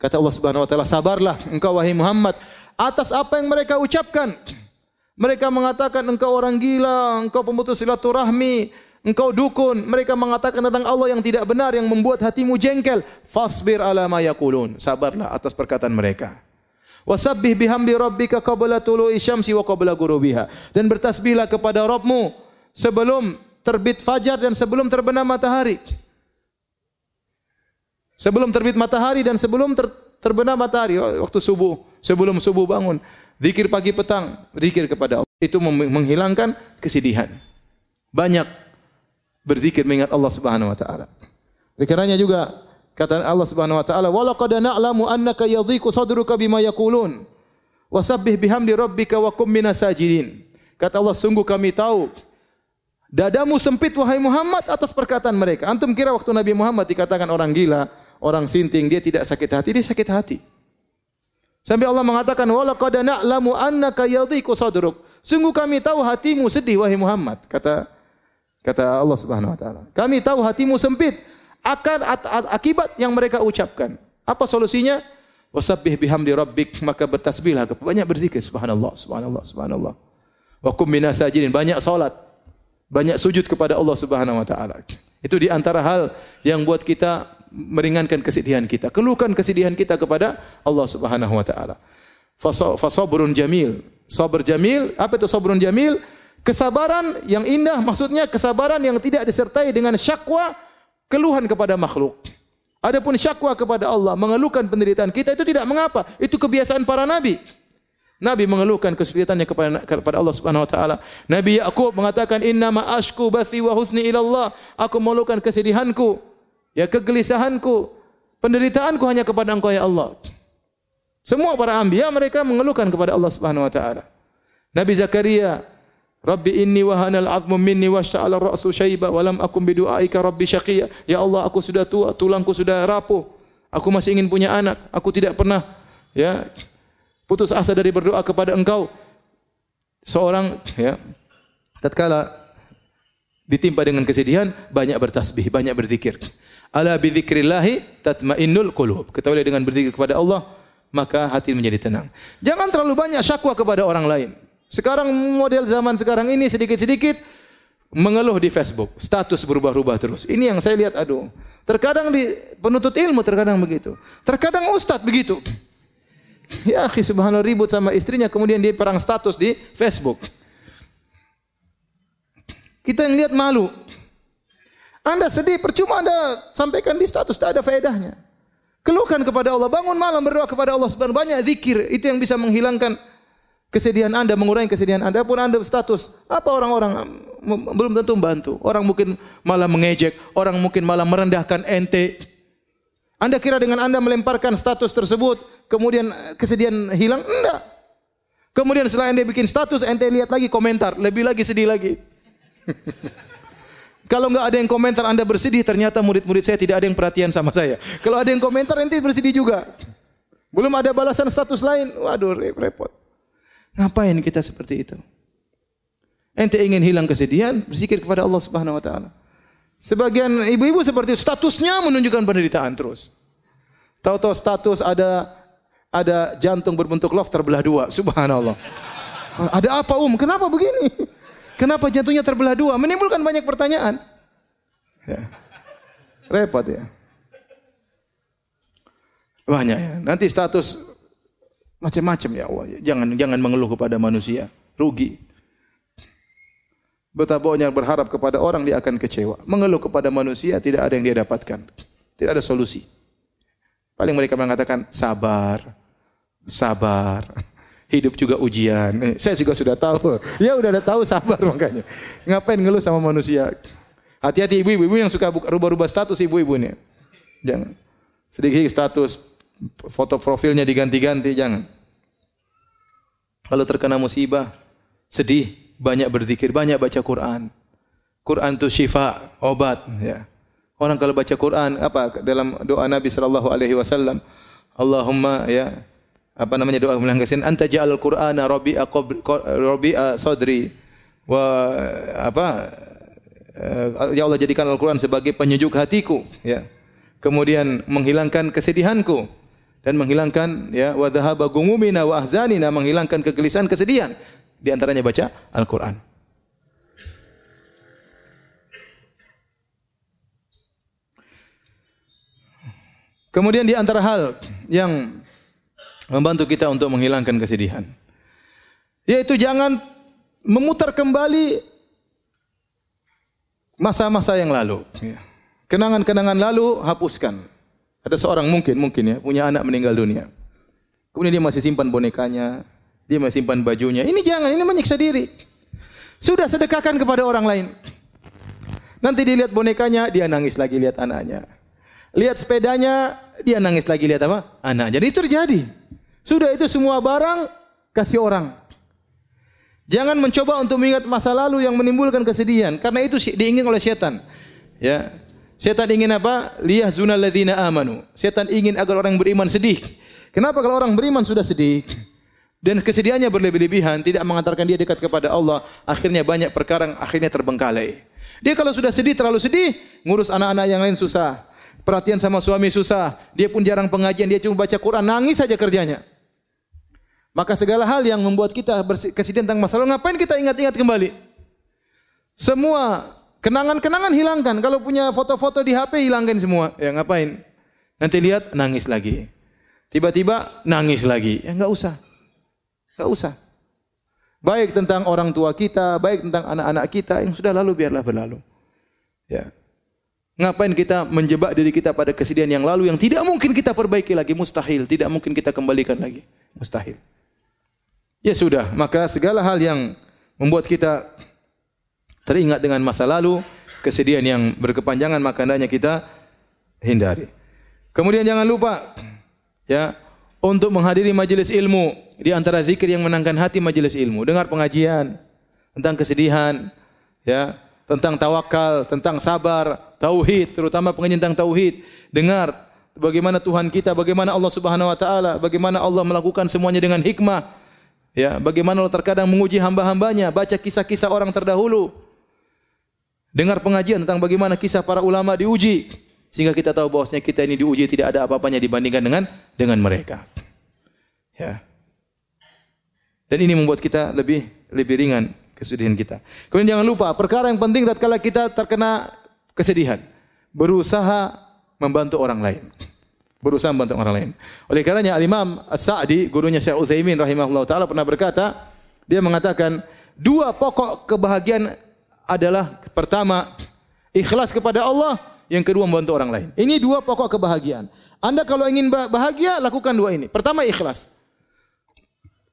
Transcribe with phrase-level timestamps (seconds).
[0.00, 2.32] Kata Allah Subhanahu wa taala, sabarlah engkau wahai Muhammad
[2.80, 4.32] atas apa yang mereka ucapkan.
[5.20, 8.72] Mereka mengatakan engkau orang gila, engkau pemutus silaturahmi,
[9.02, 9.82] engkau dukun.
[9.82, 13.02] Mereka mengatakan tentang Allah yang tidak benar yang membuat hatimu jengkel.
[13.26, 14.22] Fasbir ala ma.
[14.78, 16.38] Sabarlah atas perkataan mereka.
[17.02, 20.46] Wasabbih bihamdi rabbika qabla tulu'i syamsi wa qabla ghurubiha.
[20.70, 22.30] Dan bertasbihlah kepada Rabbmu
[22.70, 23.34] sebelum
[23.66, 25.82] terbit fajar dan sebelum terbenam matahari.
[28.14, 29.90] Sebelum terbit matahari dan sebelum ter,
[30.22, 33.02] terbenam matahari, waktu subuh, sebelum subuh bangun,
[33.42, 35.30] zikir pagi petang, zikir kepada Allah.
[35.42, 37.26] Itu menghilangkan kesedihan.
[38.14, 38.46] Banyak
[39.42, 41.06] berzikir mengingat Allah Subhanahu wa taala.
[41.78, 42.50] Oleh karenanya juga
[42.94, 47.26] kata Allah Subhanahu wa taala, "Wa laqad na'lamu annaka yadhiqu sadruka bima yaqulun."
[47.92, 50.40] Wasabbih bihamdi rabbika wa kum minas sajidin.
[50.80, 52.08] Kata Allah, sungguh kami tahu
[53.12, 55.68] dadamu sempit wahai Muhammad atas perkataan mereka.
[55.68, 59.84] Antum kira waktu Nabi Muhammad dikatakan orang gila, orang sinting, dia tidak sakit hati, dia
[59.84, 60.36] sakit hati.
[61.62, 66.96] Sampai Allah mengatakan, "Wala qad na'lamu annaka yadhiqu sadruk." Sungguh kami tahu hatimu sedih wahai
[66.96, 67.86] Muhammad, kata
[68.62, 69.82] kata Allah Subhanahu wa taala.
[69.92, 71.18] Kami tahu hatimu sempit
[71.62, 72.02] akan
[72.50, 73.98] akibat yang mereka ucapkan.
[74.22, 75.02] Apa solusinya?
[75.52, 79.94] Wasabbih bihamdi rabbik, maka bertasbihlah, banyak berzikir subhanallah, subhanallah, subhanallah.
[80.64, 82.16] Wa kum minasajidin, banyak salat,
[82.88, 84.80] banyak sujud kepada Allah Subhanahu wa taala.
[85.20, 88.88] Itu di antara hal yang buat kita meringankan kesedihan kita.
[88.88, 91.76] Keluhkan kesedihan kita kepada Allah Subhanahu wa taala.
[92.80, 93.84] Fasabrun jamil.
[94.08, 96.00] Sabar jamil, apa itu sabrun jamil?
[96.42, 100.58] Kesabaran yang indah maksudnya kesabaran yang tidak disertai dengan syakwa,
[101.06, 102.18] keluhan kepada makhluk.
[102.82, 106.02] Adapun syakwa kepada Allah, mengeluhkan penderitaan kita itu tidak mengapa.
[106.18, 107.38] Itu kebiasaan para nabi.
[108.18, 110.96] Nabi mengeluhkan kesulitannya kepada kepada Allah Subhanahu wa taala.
[111.30, 114.46] Nabi Yakub mengatakan inna ma ashku bathi wa husni ila Allah.
[114.78, 116.22] Aku mengeluhkan kesedihanku,
[116.74, 117.90] ya kegelisahanku,
[118.42, 120.18] penderitaanku hanya kepada Engkau ya Allah.
[121.22, 124.02] Semua para anbiya mereka mengeluhkan kepada Allah Subhanahu wa taala.
[124.74, 125.62] Nabi Zakaria
[126.22, 130.86] Rabbi inni wahana al-'azmu minni washta'ala ar-ra'su syaiba wa lam akum bi du'aika rabbi syaqiyya.
[131.10, 133.26] Ya Allah, aku sudah tua, tulangku sudah rapuh.
[133.74, 134.78] Aku masih ingin punya anak.
[134.94, 135.66] Aku tidak pernah
[136.14, 136.46] ya
[137.26, 138.86] putus asa dari berdoa kepada Engkau.
[140.06, 140.94] Seorang ya
[141.82, 142.30] tatkala
[143.50, 146.22] ditimpa dengan kesedihan, banyak bertasbih, banyak berzikir.
[146.70, 147.66] Ala bi dzikrillah
[148.06, 149.10] tatmainnul qulub.
[149.10, 150.46] Ketahuilah dengan berzikir kepada Allah,
[150.94, 152.06] maka hati menjadi tenang.
[152.38, 154.30] Jangan terlalu banyak syakwa kepada orang lain.
[154.72, 155.04] Sekarang
[155.36, 157.20] model zaman sekarang ini sedikit-sedikit
[157.92, 160.24] mengeluh di Facebook, status berubah-ubah terus.
[160.24, 161.28] Ini yang saya lihat, aduh.
[161.68, 162.24] Terkadang di
[162.56, 164.00] penuntut ilmu terkadang begitu.
[164.24, 165.36] Terkadang ustadz begitu.
[166.64, 170.24] Ya, akhi subhanallah ribut sama istrinya kemudian dia perang status di Facebook.
[172.80, 173.68] Kita yang lihat malu.
[175.04, 176.16] Anda sedih, percuma Anda
[176.56, 178.16] sampaikan di status, tidak ada faedahnya.
[178.82, 182.98] Keluhkan kepada Allah, bangun malam berdoa kepada Allah subhanahu banyak zikir, itu yang bisa menghilangkan
[183.72, 186.28] kesedihan Anda, mengurangi kesedihan Anda pun Anda status.
[186.28, 187.08] Apa orang-orang
[187.72, 188.52] belum tentu membantu.
[188.60, 192.20] Orang mungkin malah mengejek, orang mungkin malah merendahkan ente.
[193.16, 197.24] Anda kira dengan Anda melemparkan status tersebut, kemudian kesedihan hilang?
[197.24, 197.60] Enggak.
[198.52, 201.96] Kemudian setelah Anda bikin status, ente lihat lagi komentar, lebih lagi sedih lagi.
[204.12, 207.48] Kalau enggak ada yang komentar Anda bersedih, ternyata murid-murid saya tidak ada yang perhatian sama
[207.48, 207.80] saya.
[208.04, 209.64] Kalau ada yang komentar, ente bersedih juga.
[210.52, 213.01] Belum ada balasan status lain, waduh repot.
[213.76, 214.96] Ngapain kita seperti itu?
[216.32, 219.08] Ente ingin hilang kesedihan, berzikir kepada Allah Subhanahu wa taala.
[219.76, 223.12] Sebagian ibu-ibu seperti itu, statusnya menunjukkan penderitaan terus.
[224.00, 225.28] Tahu-tahu status ada
[225.92, 227.84] ada jantung berbentuk love terbelah dua.
[227.92, 228.56] Subhanallah.
[229.52, 230.16] Ada apa um?
[230.16, 230.88] Kenapa begini?
[231.60, 232.74] Kenapa jantungnya terbelah dua?
[232.80, 234.00] Menimbulkan banyak pertanyaan.
[235.04, 235.20] Ya.
[236.32, 236.88] Repot ya.
[239.44, 239.94] Banyak ya.
[240.00, 240.91] Nanti status
[241.82, 242.64] Macam-macam ya Allah.
[242.78, 244.46] Jangan jangan mengeluh kepada manusia.
[244.78, 245.18] Rugi.
[247.12, 249.42] Betapa banyak berharap kepada orang dia akan kecewa.
[249.44, 251.58] Mengeluh kepada manusia tidak ada yang dia dapatkan.
[252.16, 252.86] Tidak ada solusi.
[253.98, 255.74] Paling mereka mengatakan sabar.
[256.46, 257.28] Sabar.
[257.90, 258.96] Hidup juga ujian.
[259.02, 260.22] Eh, saya juga sudah tahu.
[260.40, 261.84] Ya udah ada tahu sabar makanya.
[262.24, 263.52] Ngapain ngeluh sama manusia?
[264.22, 266.78] Hati-hati ibu-ibu yang suka rubah-rubah status ibu-ibunya.
[267.42, 267.74] Jangan.
[268.32, 269.31] Sedikit status
[269.90, 271.62] foto profilnya diganti-ganti, jangan.
[273.46, 274.50] Kalau terkena musibah,
[275.06, 277.52] sedih, banyak berzikir, banyak baca Quran.
[278.22, 280.24] Quran itu syifa, obat, ya.
[280.78, 284.18] Orang kalau baca Quran apa dalam doa Nabi sallallahu alaihi wasallam,
[284.74, 285.84] Allahumma ya
[286.32, 290.72] apa namanya doa melangkasin anta ja'al qur'ana rabi'a rabi'a sadri
[291.28, 291.76] wa
[292.16, 292.72] apa
[293.52, 296.64] eh, ya Allah jadikan Al-Qur'an sebagai penyejuk hatiku ya
[297.20, 299.28] kemudian menghilangkan kesedihanku
[299.82, 304.14] dan menghilangkan ya wa dhahaba gumumina wa ahzanina menghilangkan kegelisahan kesedihan
[304.62, 305.98] di antaranya baca Al-Qur'an.
[313.32, 314.36] Kemudian di antara hal
[314.68, 315.24] yang
[316.06, 317.82] membantu kita untuk menghilangkan kesedihan
[319.08, 319.82] yaitu jangan
[320.46, 321.58] memutar kembali
[323.82, 324.86] masa-masa yang lalu.
[325.02, 325.18] Ya.
[325.66, 327.42] Kenangan-kenangan lalu hapuskan.
[328.02, 330.26] Ada seorang mungkin mungkin ya punya anak meninggal dunia.
[331.14, 332.66] Kemudian dia masih simpan bonekanya,
[333.06, 334.02] dia masih simpan bajunya.
[334.02, 335.28] Ini jangan, ini menyiksa diri.
[336.18, 337.66] Sudah sedekahkan kepada orang lain.
[339.02, 341.44] Nanti dilihat bonekanya, dia nangis lagi lihat anaknya.
[342.14, 344.46] Lihat sepedanya, dia nangis lagi lihat apa?
[344.62, 344.94] Anak.
[344.94, 345.60] Jadi itu terjadi.
[346.22, 347.50] Sudah itu semua barang
[347.92, 348.54] kasih orang.
[349.90, 354.22] Jangan mencoba untuk mengingat masa lalu yang menimbulkan kesedihan karena itu diingin oleh setan.
[354.78, 355.10] Ya.
[355.62, 356.58] Setan ingin apa?
[356.58, 358.02] Liyah zunal ladzina amanu.
[358.18, 359.78] Setan ingin agar orang beriman sedih.
[360.34, 361.86] Kenapa kalau orang beriman sudah sedih?
[362.58, 368.02] Dan kesedihannya berlebih-lebihan, tidak mengantarkan dia dekat kepada Allah, akhirnya banyak perkara akhirnya terbengkalai.
[368.42, 371.46] Dia kalau sudah sedih, terlalu sedih, ngurus anak-anak yang lain susah.
[371.86, 373.14] Perhatian sama suami susah.
[373.30, 376.02] Dia pun jarang pengajian, dia cuma baca Quran, nangis saja kerjanya.
[377.30, 378.82] Maka segala hal yang membuat kita
[379.14, 381.14] kesedihan tentang masa lalu, ngapain kita ingat-ingat kembali?
[382.34, 384.56] Semua kenangan-kenangan hilangkan.
[384.62, 386.72] Kalau punya foto-foto di HP hilangkan semua.
[386.78, 387.42] Ya ngapain?
[387.98, 389.28] Nanti lihat nangis lagi.
[389.92, 391.42] Tiba-tiba nangis lagi.
[391.44, 391.94] Ya enggak usah.
[392.96, 393.32] Enggak usah.
[394.42, 398.42] Baik tentang orang tua kita, baik tentang anak-anak kita yang sudah lalu biarlah berlalu.
[399.30, 399.54] Ya.
[400.34, 404.34] Ngapain kita menjebak diri kita pada kesedihan yang lalu yang tidak mungkin kita perbaiki lagi,
[404.34, 406.26] mustahil, tidak mungkin kita kembalikan lagi,
[406.56, 406.98] mustahil.
[408.18, 409.94] Ya sudah, maka segala hal yang
[410.34, 411.06] membuat kita
[412.22, 413.42] teringat dengan masa lalu,
[413.82, 416.02] kesedihan yang berkepanjangan maka hendaknya kita
[416.82, 417.30] hindari.
[417.92, 418.80] Kemudian jangan lupa
[419.68, 419.92] ya
[420.42, 424.26] untuk menghadiri majelis ilmu di antara zikir yang menangkan hati majelis ilmu.
[424.26, 425.18] Dengar pengajian
[425.76, 426.68] tentang kesedihan
[427.22, 427.54] ya
[427.86, 431.86] tentang tawakal tentang sabar tauhid terutama pengajian tentang tauhid.
[432.10, 432.52] Dengar
[432.98, 437.46] bagaimana Tuhan kita bagaimana Allah Subhanahu wa taala bagaimana Allah melakukan semuanya dengan hikmah
[438.12, 440.34] ya bagaimana Allah terkadang menguji hamba-hambanya.
[440.34, 442.01] Baca kisah-kisah orang terdahulu
[443.32, 445.88] dengar pengajian tentang bagaimana kisah para ulama diuji
[446.28, 449.22] sehingga kita tahu bahwasanya kita ini diuji tidak ada apa-apanya dibandingkan dengan
[449.56, 450.24] dengan mereka.
[451.36, 451.64] Ya.
[453.28, 456.20] Dan ini membuat kita lebih lebih ringan kesedihan kita.
[456.52, 459.08] Kemudian jangan lupa perkara yang penting tatkala kita terkena
[459.56, 460.00] kesedihan,
[460.52, 461.32] berusaha
[461.80, 462.62] membantu orang lain.
[463.42, 464.30] Berusaha membantu orang lain.
[464.70, 468.70] Oleh karenanya Al-Imam As-Sa'di, gurunya Syekh Utsaimin rahimahullah taala pernah berkata,
[469.04, 469.82] dia mengatakan
[470.14, 471.74] dua pokok kebahagiaan
[472.34, 473.48] adalah pertama
[474.12, 475.20] ikhlas kepada Allah
[475.52, 476.48] yang kedua membantu orang lain.
[476.56, 477.88] Ini dua pokok kebahagiaan.
[478.22, 480.30] Anda kalau ingin bahagia, lakukan dua ini.
[480.30, 481.10] Pertama ikhlas.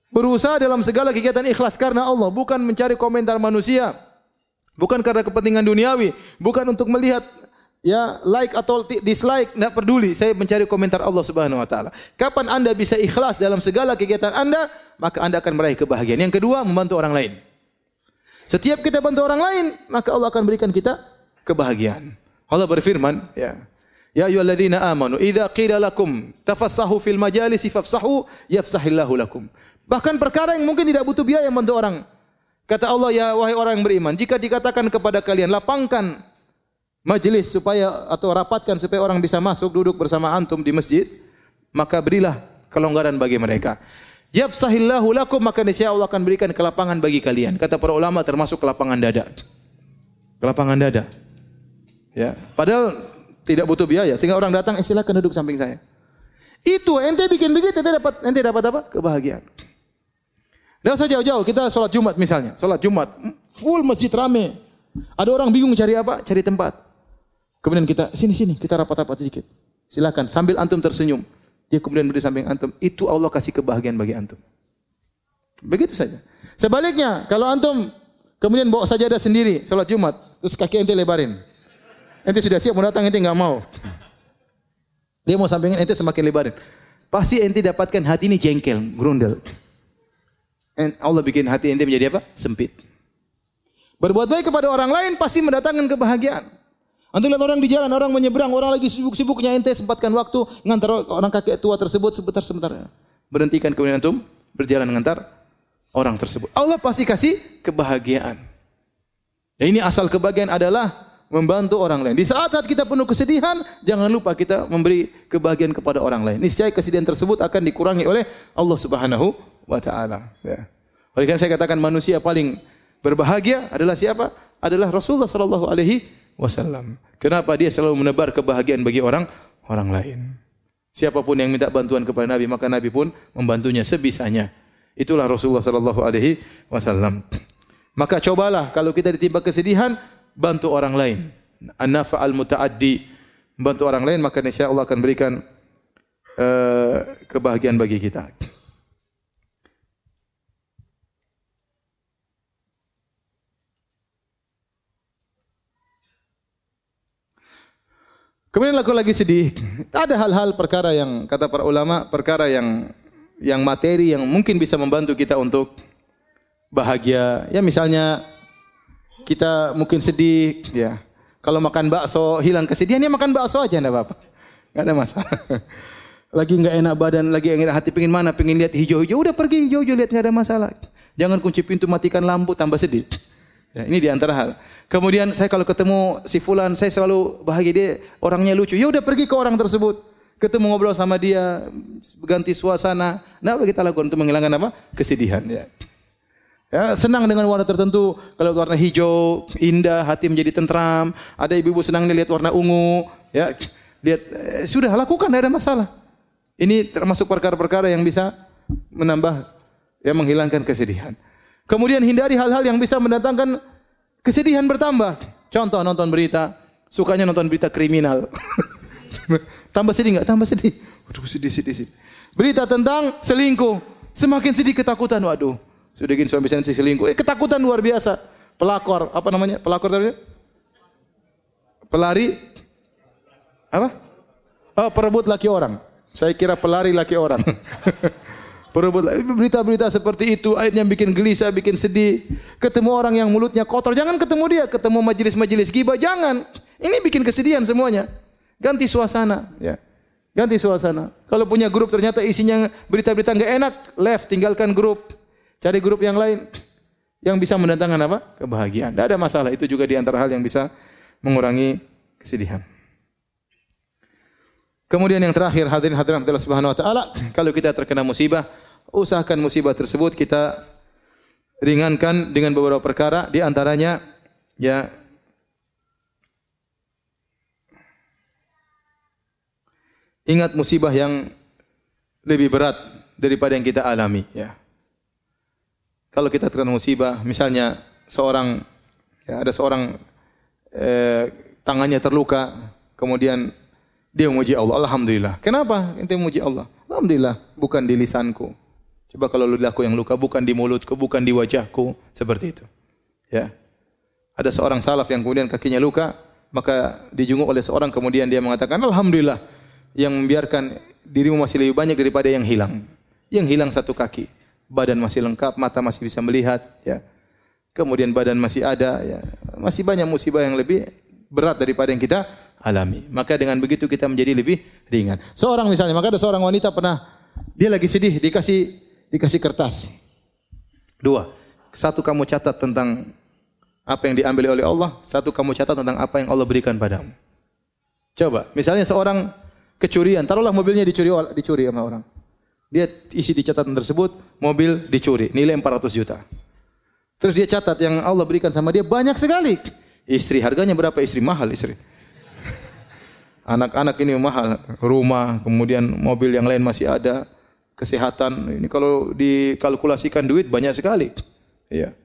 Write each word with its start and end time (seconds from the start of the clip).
Berusaha 0.09 0.57
dalam 0.57 0.81
segala 0.81 1.13
kegiatan 1.13 1.45
ikhlas 1.45 1.77
karena 1.77 2.09
Allah, 2.09 2.33
bukan 2.33 2.57
mencari 2.57 2.97
komentar 2.97 3.37
manusia. 3.37 3.93
Bukan 4.73 5.05
karena 5.05 5.21
kepentingan 5.21 5.61
duniawi, 5.61 6.15
bukan 6.41 6.63
untuk 6.73 6.89
melihat 6.89 7.21
ya 7.85 8.17
like 8.25 8.55
atau 8.55 8.81
dislike, 9.03 9.53
tidak 9.53 9.75
peduli. 9.75 10.15
Saya 10.17 10.33
mencari 10.33 10.65
komentar 10.65 11.03
Allah 11.03 11.21
Subhanahu 11.21 11.61
wa 11.61 11.67
taala. 11.67 11.93
Kapan 12.17 12.47
Anda 12.49 12.71
bisa 12.73 12.95
ikhlas 12.95 13.37
dalam 13.37 13.61
segala 13.61 13.93
kegiatan 13.93 14.33
Anda, 14.33 14.71
maka 14.97 15.21
Anda 15.21 15.43
akan 15.43 15.53
meraih 15.53 15.77
kebahagiaan. 15.77 16.19
Yang 16.23 16.41
kedua, 16.41 16.63
membantu 16.65 16.97
orang 16.97 17.13
lain. 17.13 17.31
Setiap 18.49 18.81
kita 18.81 18.97
bantu 18.97 19.21
orang 19.21 19.37
lain, 19.37 19.65
maka 19.93 20.09
Allah 20.09 20.33
akan 20.33 20.41
berikan 20.41 20.73
kita 20.73 20.97
kebahagiaan. 21.45 22.17
Allah 22.49 22.65
berfirman, 22.65 23.29
ya. 23.37 23.61
Ya 24.09 24.25
ayyuhalladzina 24.25 24.81
amanu, 24.89 25.21
idza 25.21 25.45
qila 25.53 25.77
lakum 25.77 26.33
tafassahu 26.41 26.97
fil 26.97 27.21
majalisi 27.21 27.69
fafsahu 27.69 28.25
yafsahillahu 28.49 29.21
lakum. 29.21 29.45
Bahkan 29.85 30.17
perkara 30.17 30.57
yang 30.57 30.65
mungkin 30.65 30.81
tidak 30.89 31.05
butuh 31.05 31.21
biaya 31.21 31.45
membantu 31.53 31.77
orang. 31.77 31.95
Kata 32.65 32.89
Allah, 32.89 33.13
ya 33.13 33.27
wahai 33.37 33.53
orang 33.53 33.77
yang 33.77 33.85
beriman, 33.85 34.13
jika 34.17 34.41
dikatakan 34.41 34.89
kepada 34.89 35.21
kalian 35.21 35.53
lapangkan 35.53 36.17
majelis 37.05 37.53
supaya 37.53 38.09
atau 38.09 38.33
rapatkan 38.33 38.81
supaya 38.81 38.97
orang 39.05 39.21
bisa 39.21 39.37
masuk 39.37 39.69
duduk 39.69 39.93
bersama 39.93 40.33
antum 40.33 40.65
di 40.65 40.73
masjid, 40.73 41.05
maka 41.69 42.01
berilah 42.01 42.33
kelonggaran 42.73 43.13
bagi 43.21 43.37
mereka. 43.37 43.77
Yafsahillahu 44.29 45.09
lakum 45.09 45.41
maka 45.41 45.65
niscaya 45.65 45.89
Allah 45.89 46.05
akan 46.05 46.21
berikan 46.21 46.49
kelapangan 46.53 47.01
bagi 47.01 47.17
kalian. 47.17 47.57
Kata 47.57 47.81
para 47.81 47.97
ulama 47.97 48.21
termasuk 48.21 48.61
kelapangan 48.61 48.97
dada. 49.01 49.25
Kelapangan 50.37 50.77
dada. 50.77 51.03
Ya, 52.13 52.37
padahal 52.53 53.09
tidak 53.41 53.65
butuh 53.65 53.89
biaya 53.89 54.13
sehingga 54.21 54.37
orang 54.37 54.53
datang 54.53 54.77
eh, 54.77 54.85
silakan 54.85 55.17
duduk 55.21 55.33
samping 55.33 55.57
saya. 55.57 55.81
Itu 56.61 57.01
ente 57.01 57.25
bikin 57.25 57.49
begitu 57.49 57.81
ente 57.81 57.89
dapat 57.89 58.13
ente 58.21 58.41
dapat 58.45 58.63
apa? 58.69 58.79
Kebahagiaan. 58.93 59.41
Tidak 60.79 60.93
usah 60.95 61.09
jauh-jauh, 61.11 61.43
kita 61.43 61.67
sholat 61.67 61.91
Jumat 61.91 62.15
misalnya, 62.15 62.55
sholat 62.55 62.79
Jumat, 62.79 63.11
full 63.51 63.83
masjid 63.83 64.07
rame. 64.13 64.55
Ada 65.17 65.29
orang 65.33 65.51
bingung 65.51 65.75
cari 65.75 65.97
apa? 65.97 66.23
Cari 66.23 66.39
tempat. 66.39 66.71
Kemudian 67.59 67.83
kita 67.83 68.15
sini 68.15 68.31
sini 68.31 68.53
kita 68.55 68.79
rapat-rapat 68.79 69.19
sedikit. 69.19 69.43
Silakan 69.89 70.29
sambil 70.31 70.55
antum 70.61 70.79
tersenyum. 70.79 71.25
Dia 71.69 71.77
kemudian 71.77 72.09
berdiri 72.09 72.25
samping 72.25 72.49
antum. 72.49 72.73
Itu 72.81 73.05
Allah 73.05 73.29
kasih 73.29 73.53
kebahagiaan 73.53 73.93
bagi 73.93 74.17
antum. 74.17 74.41
Begitu 75.61 75.93
saja. 75.93 76.17
Sebaliknya, 76.57 77.29
kalau 77.29 77.45
antum 77.45 77.93
kemudian 78.41 78.67
bawa 78.67 78.89
sajadah 78.89 79.21
sendiri 79.21 79.63
sholat 79.63 79.85
Jumat, 79.85 80.17
terus 80.41 80.57
kaki 80.57 80.81
ente 80.81 80.91
lebarin. 80.97 81.37
Ente 82.25 82.39
sudah 82.41 82.59
siap 82.59 82.73
mau 82.73 82.83
datang, 82.83 83.05
ente 83.05 83.21
nggak 83.21 83.37
mau. 83.37 83.61
Dia 85.23 85.37
mau 85.37 85.45
sampingin, 85.45 85.77
ente 85.77 85.93
semakin 85.93 86.23
lebarin. 86.25 86.55
Pasti 87.13 87.37
ente 87.41 87.61
dapatkan 87.61 88.01
hati 88.05 88.25
ini 88.25 88.41
jengkel, 88.41 88.81
grundel. 88.97 89.37
Allah 90.99 91.21
bikin 91.21 91.45
hati 91.45 91.69
ente 91.69 91.85
menjadi 91.85 92.09
apa? 92.09 92.25
Sempit. 92.33 92.71
Berbuat 93.99 94.31
baik 94.31 94.47
kepada 94.47 94.71
orang 94.71 94.89
lain 94.89 95.11
pasti 95.19 95.43
mendatangkan 95.43 95.91
kebahagiaan. 95.91 96.47
Antum 97.09 97.33
lihat 97.33 97.41
orang 97.41 97.57
di 97.57 97.65
jalan, 97.73 97.89
orang 97.89 98.13
menyeberang, 98.13 98.53
orang 98.53 98.77
lagi 98.77 98.85
sibuk-sibuknya 98.85 99.57
ente 99.57 99.73
sempatkan 99.73 100.13
waktu 100.13 100.45
ngantar 100.61 101.09
orang 101.09 101.33
kakek 101.33 101.57
tua 101.57 101.73
tersebut 101.73 102.13
sebentar-sebentar. 102.13 102.85
Berhentikan 103.33 103.73
kemudian 103.73 103.97
antum 103.97 104.21
berjalan 104.53 104.85
mengantar 104.85 105.25
orang 105.89 106.21
tersebut. 106.21 106.53
Allah 106.53 106.77
pasti 106.77 107.09
kasih 107.09 107.41
kebahagiaan. 107.65 108.37
Ya, 109.57 109.65
ini 109.65 109.81
asal 109.81 110.05
kebahagiaan 110.05 110.53
adalah 110.53 111.09
membantu 111.33 111.81
orang 111.81 112.05
lain. 112.05 112.13
Di 112.17 112.29
saat-saat 112.29 112.69
kita 112.69 112.85
penuh 112.85 113.09
kesedihan, 113.09 113.57
jangan 113.81 114.09
lupa 114.09 114.37
kita 114.37 114.69
memberi 114.69 115.09
kebahagiaan 115.33 115.73
kepada 115.73 116.01
orang 116.05 116.21
lain. 116.21 116.37
Niscaya 116.37 116.69
kesedihan 116.69 117.05
tersebut 117.05 117.41
akan 117.41 117.61
dikurangi 117.65 118.05
oleh 118.05 118.21
Allah 118.53 118.77
Subhanahu 118.77 119.33
wa 119.65 119.81
taala, 119.81 120.29
ya. 120.45 120.65
Oleh 121.17 121.25
karena 121.25 121.41
saya 121.41 121.57
katakan 121.57 121.81
manusia 121.81 122.21
paling 122.21 122.61
berbahagia 123.01 123.65
adalah 123.73 123.97
siapa? 123.97 124.29
Adalah 124.61 124.93
Rasulullah 124.93 125.29
sallallahu 125.29 125.69
alaihi 125.69 126.18
wasallam. 126.39 126.95
Kenapa 127.19 127.51
dia 127.59 127.67
selalu 127.67 127.99
menebar 127.99 128.31
kebahagiaan 128.31 128.79
bagi 128.79 129.03
orang 129.03 129.27
orang 129.67 129.89
lain? 129.91 130.19
Siapa 130.95 131.19
pun 131.21 131.35
yang 131.35 131.51
minta 131.51 131.67
bantuan 131.67 132.07
kepada 132.07 132.25
Nabi, 132.25 132.47
maka 132.47 132.71
Nabi 132.71 132.87
pun 132.87 133.11
membantunya 133.35 133.83
sebisanya. 133.83 134.49
Itulah 134.95 135.27
Rasulullah 135.27 135.61
sallallahu 135.61 136.01
alaihi 136.01 136.39
wasallam. 136.71 137.21
Maka 137.93 138.23
cobalah 138.23 138.71
kalau 138.71 138.95
kita 138.95 139.11
ditimpa 139.11 139.43
kesedihan, 139.43 139.99
bantu 140.31 140.71
orang 140.71 140.95
lain. 140.95 141.17
An-nafa 141.75 142.23
al-mutaaddi 142.23 143.03
membantu 143.59 143.83
orang 143.91 144.07
lain 144.07 144.19
maka 144.23 144.39
insya 144.39 144.71
Allah 144.71 144.87
akan 144.87 144.99
berikan 145.03 145.43
uh, 146.39 147.03
kebahagiaan 147.27 147.75
bagi 147.75 147.99
kita. 147.99 148.31
Kemudian 158.49 158.73
aku 158.81 158.89
lagi 158.97 159.13
sedih. 159.13 159.53
Ada 159.93 160.17
hal-hal 160.17 160.57
perkara 160.57 160.89
yang 160.89 161.29
kata 161.29 161.45
para 161.45 161.61
ulama, 161.61 162.09
perkara 162.09 162.49
yang 162.49 162.89
yang 163.37 163.61
materi 163.61 164.17
yang 164.17 164.25
mungkin 164.25 164.57
bisa 164.57 164.73
membantu 164.73 165.13
kita 165.13 165.37
untuk 165.37 165.77
bahagia. 166.73 167.45
Ya 167.53 167.61
misalnya 167.61 168.25
kita 169.29 169.77
mungkin 169.77 170.01
sedih, 170.01 170.65
ya. 170.73 170.97
Kalau 171.45 171.61
makan 171.61 171.93
bakso 171.93 172.41
hilang 172.41 172.65
kesedihan, 172.65 172.97
ya 172.97 173.07
makan 173.13 173.37
bakso 173.37 173.61
aja 173.61 173.77
enggak 173.77 173.93
apa-apa. 173.93 174.15
Enggak 174.73 174.83
ada 174.83 174.93
masalah. 174.97 175.39
Lagi 176.41 176.53
enggak 176.57 176.75
enak 176.77 176.93
badan, 176.93 177.25
lagi 177.33 177.49
enggak 177.49 177.65
enak 177.65 177.75
hati 177.81 177.89
pengin 177.89 178.13
mana, 178.13 178.29
pengin 178.29 178.53
lihat 178.61 178.69
hijau-hijau, 178.69 179.17
udah 179.17 179.33
pergi 179.33 179.65
hijau-hijau 179.65 179.97
lihat 179.97 180.13
enggak 180.13 180.29
ada 180.29 180.33
masalah. 180.33 180.69
Jangan 181.17 181.41
kunci 181.41 181.65
pintu, 181.65 181.89
matikan 181.89 182.21
lampu, 182.21 182.53
tambah 182.53 182.77
sedih. 182.77 183.01
Ya, 183.73 183.89
ini 183.89 183.97
di 183.97 184.09
antara 184.13 184.37
hal. 184.37 184.49
Kemudian 184.89 185.29
saya 185.37 185.45
kalau 185.45 185.61
ketemu 185.61 186.17
si 186.25 186.41
fulan, 186.41 186.73
saya 186.73 186.89
selalu 186.89 187.45
bahagia 187.45 187.73
dia 187.77 187.89
orangnya 188.17 188.57
lucu. 188.57 188.73
Ya 188.73 188.89
udah 188.89 189.05
pergi 189.05 189.29
ke 189.29 189.35
orang 189.37 189.53
tersebut. 189.53 190.01
Ketemu 190.41 190.65
ngobrol 190.71 190.97
sama 190.97 191.19
dia, 191.21 191.61
ganti 192.25 192.57
suasana. 192.57 193.21
Nah, 193.37 193.53
apa 193.53 193.69
kita 193.69 193.85
lakukan 193.85 194.09
untuk 194.09 194.17
menghilangkan 194.17 194.49
apa? 194.57 194.73
Kesedihan 194.97 195.45
ya. 195.45 195.69
Ya, 196.73 196.97
senang 196.97 197.29
dengan 197.29 197.45
warna 197.45 197.69
tertentu. 197.69 198.17
Kalau 198.33 198.53
warna 198.57 198.73
hijau, 198.73 199.45
indah, 199.61 200.01
hati 200.05 200.25
menjadi 200.25 200.57
tentram. 200.57 201.13
Ada 201.37 201.53
ibu-ibu 201.61 201.85
senang 201.85 202.09
lihat 202.09 202.29
warna 202.33 202.49
ungu, 202.49 203.05
ya. 203.29 203.53
Lihat 204.01 204.21
eh, 204.31 204.63
sudah 204.65 204.89
lakukan 204.95 205.29
tidak 205.29 205.45
ada 205.45 205.51
masalah. 205.53 205.87
Ini 206.57 206.89
termasuk 206.89 207.29
perkara-perkara 207.29 207.93
yang 207.93 208.01
bisa 208.01 208.33
menambah 208.89 209.47
ya 210.01 210.17
menghilangkan 210.17 210.65
kesedihan. 210.65 211.13
Kemudian 211.69 212.01
hindari 212.01 212.33
hal-hal 212.33 212.65
yang 212.65 212.81
bisa 212.81 212.97
mendatangkan 212.97 213.61
kesedihan 214.23 214.65
bertambah. 214.65 215.17
Contoh 215.49 215.81
nonton 215.81 216.07
berita, 216.13 216.53
sukanya 216.87 217.25
nonton 217.25 217.49
berita 217.49 217.67
kriminal. 217.73 218.29
tambah 219.75 219.93
sedih 219.97 220.17
enggak? 220.17 220.27
Tambah 220.29 220.45
sedih. 220.45 220.73
Waduh, 221.09 221.25
sedih, 221.25 221.49
sedih, 221.49 221.73
sedih. 221.73 221.95
Berita 222.37 222.69
tentang 222.69 223.17
selingkuh, 223.25 223.81
semakin 224.13 224.53
sedih 224.53 224.77
ketakutan. 224.77 225.17
Waduh, 225.25 225.57
sudah 225.97 226.13
gini 226.13 226.29
suami 226.29 226.45
istri 226.45 226.77
selingkuh. 226.77 227.09
Eh, 227.09 227.17
ketakutan 227.17 227.57
luar 227.57 227.81
biasa. 227.81 228.21
Pelakor, 228.59 229.09
apa 229.15 229.29
namanya? 229.33 229.57
Pelakor 229.57 229.89
tadi? 229.89 230.11
Pelari 231.89 232.37
apa? 233.73 233.89
Oh, 234.77 234.89
perebut 234.93 235.25
laki 235.25 235.49
orang. 235.49 235.81
Saya 236.05 236.33
kira 236.37 236.53
pelari 236.53 236.93
laki 236.93 237.17
orang. 237.17 237.41
perebut 238.71 239.03
berita-berita 239.35 239.89
seperti 239.89 240.39
itu 240.39 240.53
akhirnya 240.55 240.85
bikin 240.85 241.11
gelisah, 241.11 241.49
bikin 241.49 241.73
sedih. 241.75 242.25
Ketemu 242.61 242.89
orang 242.93 243.13
yang 243.17 243.29
mulutnya 243.29 243.65
kotor, 243.65 243.93
jangan 243.93 244.17
ketemu 244.17 244.45
dia. 244.49 244.63
Ketemu 244.69 244.99
majelis-majelis 245.01 245.69
gibah, 245.73 245.97
jangan. 245.97 246.45
Ini 246.79 247.03
bikin 247.03 247.25
kesedihan 247.27 247.61
semuanya. 247.65 248.07
Ganti 248.59 248.87
suasana, 248.87 249.49
ya. 249.59 249.79
Ganti 250.35 250.55
suasana. 250.55 251.11
Kalau 251.27 251.43
punya 251.49 251.67
grup 251.67 251.91
ternyata 251.91 252.23
isinya 252.23 252.69
berita-berita 252.87 253.35
nggak 253.35 253.51
enak, 253.59 253.73
left, 253.99 254.25
tinggalkan 254.31 254.71
grup. 254.71 255.11
Cari 255.59 255.83
grup 255.83 255.99
yang 255.99 256.15
lain 256.15 256.47
yang 257.19 257.35
bisa 257.35 257.59
mendatangkan 257.59 257.99
apa? 257.99 258.17
Kebahagiaan. 258.39 258.95
Tidak 258.95 259.05
ada 259.11 259.17
masalah. 259.19 259.51
Itu 259.51 259.67
juga 259.67 259.83
di 259.83 259.99
antara 259.99 260.15
hal 260.23 260.31
yang 260.31 260.39
bisa 260.39 260.71
mengurangi 261.19 261.83
kesedihan. 262.15 262.63
Kemudian 264.89 265.21
yang 265.21 265.29
terakhir 265.29 265.69
hadirin 265.69 265.93
hadirin 265.93 266.25
Allah 266.25 266.41
Subhanahu 266.41 266.73
wa 266.73 266.77
taala, 266.77 267.03
kalau 267.37 267.53
kita 267.53 267.69
terkena 267.77 268.01
musibah, 268.01 268.41
usahakan 268.89 269.37
musibah 269.37 269.77
tersebut 269.77 270.17
kita 270.17 270.57
ringankan 271.61 272.33
dengan 272.33 272.57
beberapa 272.57 272.81
perkara 272.81 273.29
di 273.29 273.37
antaranya 273.37 274.01
ya 274.57 274.89
ingat 280.25 280.57
musibah 280.57 280.89
yang 280.89 281.29
lebih 282.25 282.49
berat 282.49 282.73
daripada 283.13 283.53
yang 283.53 283.65
kita 283.65 283.85
alami 283.85 284.25
ya. 284.33 284.57
Kalau 286.09 286.33
kita 286.33 286.49
terkena 286.49 286.73
musibah, 286.73 287.21
misalnya 287.21 287.77
seorang 288.09 288.65
ya, 289.29 289.45
ada 289.45 289.53
seorang 289.53 290.01
eh, 290.73 291.29
tangannya 291.61 292.01
terluka, 292.01 292.73
kemudian 292.97 293.53
dia 294.09 294.27
memuji 294.27 294.57
Allah, 294.57 294.75
alhamdulillah. 294.85 295.37
Kenapa? 295.41 295.93
Ente 295.97 296.17
memuji 296.17 296.41
Allah. 296.41 296.65
Alhamdulillah, 296.89 297.37
bukan 297.53 297.85
di 297.85 297.93
lisanku. 297.93 298.53
Coba 299.09 299.29
kalau 299.29 299.45
lidahku 299.49 299.81
yang 299.85 299.93
luka, 299.97 300.13
bukan 300.17 300.41
di 300.41 300.53
mulutku, 300.53 300.93
bukan 300.93 301.21
di 301.21 301.33
wajahku, 301.33 301.93
seperti 302.13 302.53
itu. 302.53 302.65
Ya. 303.29 303.53
Ada 304.37 304.53
seorang 304.53 304.81
salaf 304.81 305.09
yang 305.09 305.21
kemudian 305.21 305.49
kakinya 305.49 305.81
luka, 305.81 306.13
maka 306.49 306.97
dijunguk 307.13 307.49
oleh 307.49 307.61
seorang 307.61 307.89
kemudian 307.93 308.29
dia 308.29 308.41
mengatakan, 308.41 308.81
Alhamdulillah, 308.81 309.41
yang 309.97 310.13
membiarkan 310.13 310.77
dirimu 311.05 311.41
masih 311.41 311.61
lebih 311.61 311.77
banyak 311.77 311.97
daripada 311.97 312.29
yang 312.29 312.45
hilang. 312.45 312.85
Yang 313.29 313.45
hilang 313.49 313.69
satu 313.69 313.93
kaki 313.93 314.29
badan 314.69 315.01
masih 315.01 315.25
lengkap, 315.25 315.57
mata 315.57 315.81
masih 315.81 316.05
bisa 316.05 316.21
melihat, 316.21 316.61
ya. 316.85 317.01
Kemudian 317.73 318.13
badan 318.13 318.37
masih 318.37 318.61
ada, 318.61 319.01
ya. 319.01 319.19
Masih 319.57 319.81
banyak 319.81 320.05
musibah 320.05 320.45
yang 320.45 320.53
lebih 320.53 320.85
berat 321.29 321.57
daripada 321.57 321.89
yang 321.89 322.01
kita 322.01 322.25
alami. 322.63 323.07
Maka 323.09 323.39
dengan 323.39 323.57
begitu 323.59 323.87
kita 323.87 324.05
menjadi 324.07 324.35
lebih 324.35 324.59
ringan. 324.91 325.19
Seorang 325.35 325.67
misalnya, 325.71 325.95
maka 325.95 326.11
ada 326.11 326.19
seorang 326.19 326.43
wanita 326.43 326.71
pernah 326.75 327.19
dia 327.55 327.71
lagi 327.71 327.87
sedih 327.87 328.19
dikasih 328.19 328.75
dikasih 329.11 329.39
kertas. 329.39 329.87
Dua. 330.99 331.31
Satu 331.69 332.01
kamu 332.01 332.25
catat 332.25 332.57
tentang 332.57 333.13
apa 333.85 334.03
yang 334.09 334.15
diambil 334.17 334.53
oleh 334.53 334.65
Allah, 334.65 334.97
satu 335.05 335.29
kamu 335.29 335.53
catat 335.53 335.77
tentang 335.77 335.97
apa 335.97 336.21
yang 336.21 336.29
Allah 336.29 336.45
berikan 336.45 336.77
padamu. 336.77 337.13
Coba, 338.17 338.49
misalnya 338.57 338.83
seorang 338.83 339.29
kecurian, 339.77 340.25
taruhlah 340.25 340.51
mobilnya 340.51 340.81
dicuri 340.83 341.09
dicuri 341.37 341.69
sama 341.69 341.81
orang. 341.85 342.03
Dia 342.69 342.85
isi 343.13 343.33
di 343.33 343.41
catatan 343.41 343.73
tersebut, 343.73 344.37
mobil 344.37 344.85
dicuri, 344.89 345.33
nilai 345.33 345.57
400 345.57 345.89
juta. 345.89 346.21
Terus 347.17 347.33
dia 347.33 347.47
catat 347.49 347.77
yang 347.81 348.01
Allah 348.05 348.23
berikan 348.29 348.53
sama 348.53 348.69
dia 348.69 348.85
banyak 348.85 349.17
sekali. 349.17 349.57
Istri 350.09 350.41
harganya 350.41 350.73
berapa 350.77 350.97
istri? 351.01 351.21
Mahal 351.21 351.49
istri. 351.53 351.73
Anak-anak 353.49 353.97
ini 353.97 354.13
mahal, 354.13 354.61
rumah, 354.77 355.41
kemudian 355.41 355.81
mobil 355.81 356.29
yang 356.37 356.45
lain 356.45 356.61
masih 356.61 356.85
ada, 356.85 357.25
kesehatan. 357.73 358.61
Ini 358.61 358.67
kalau 358.69 359.09
dikalkulasikan 359.17 360.21
duit 360.29 360.45
banyak 360.45 360.69
sekali. 360.77 361.09
Iya. 361.65 361.97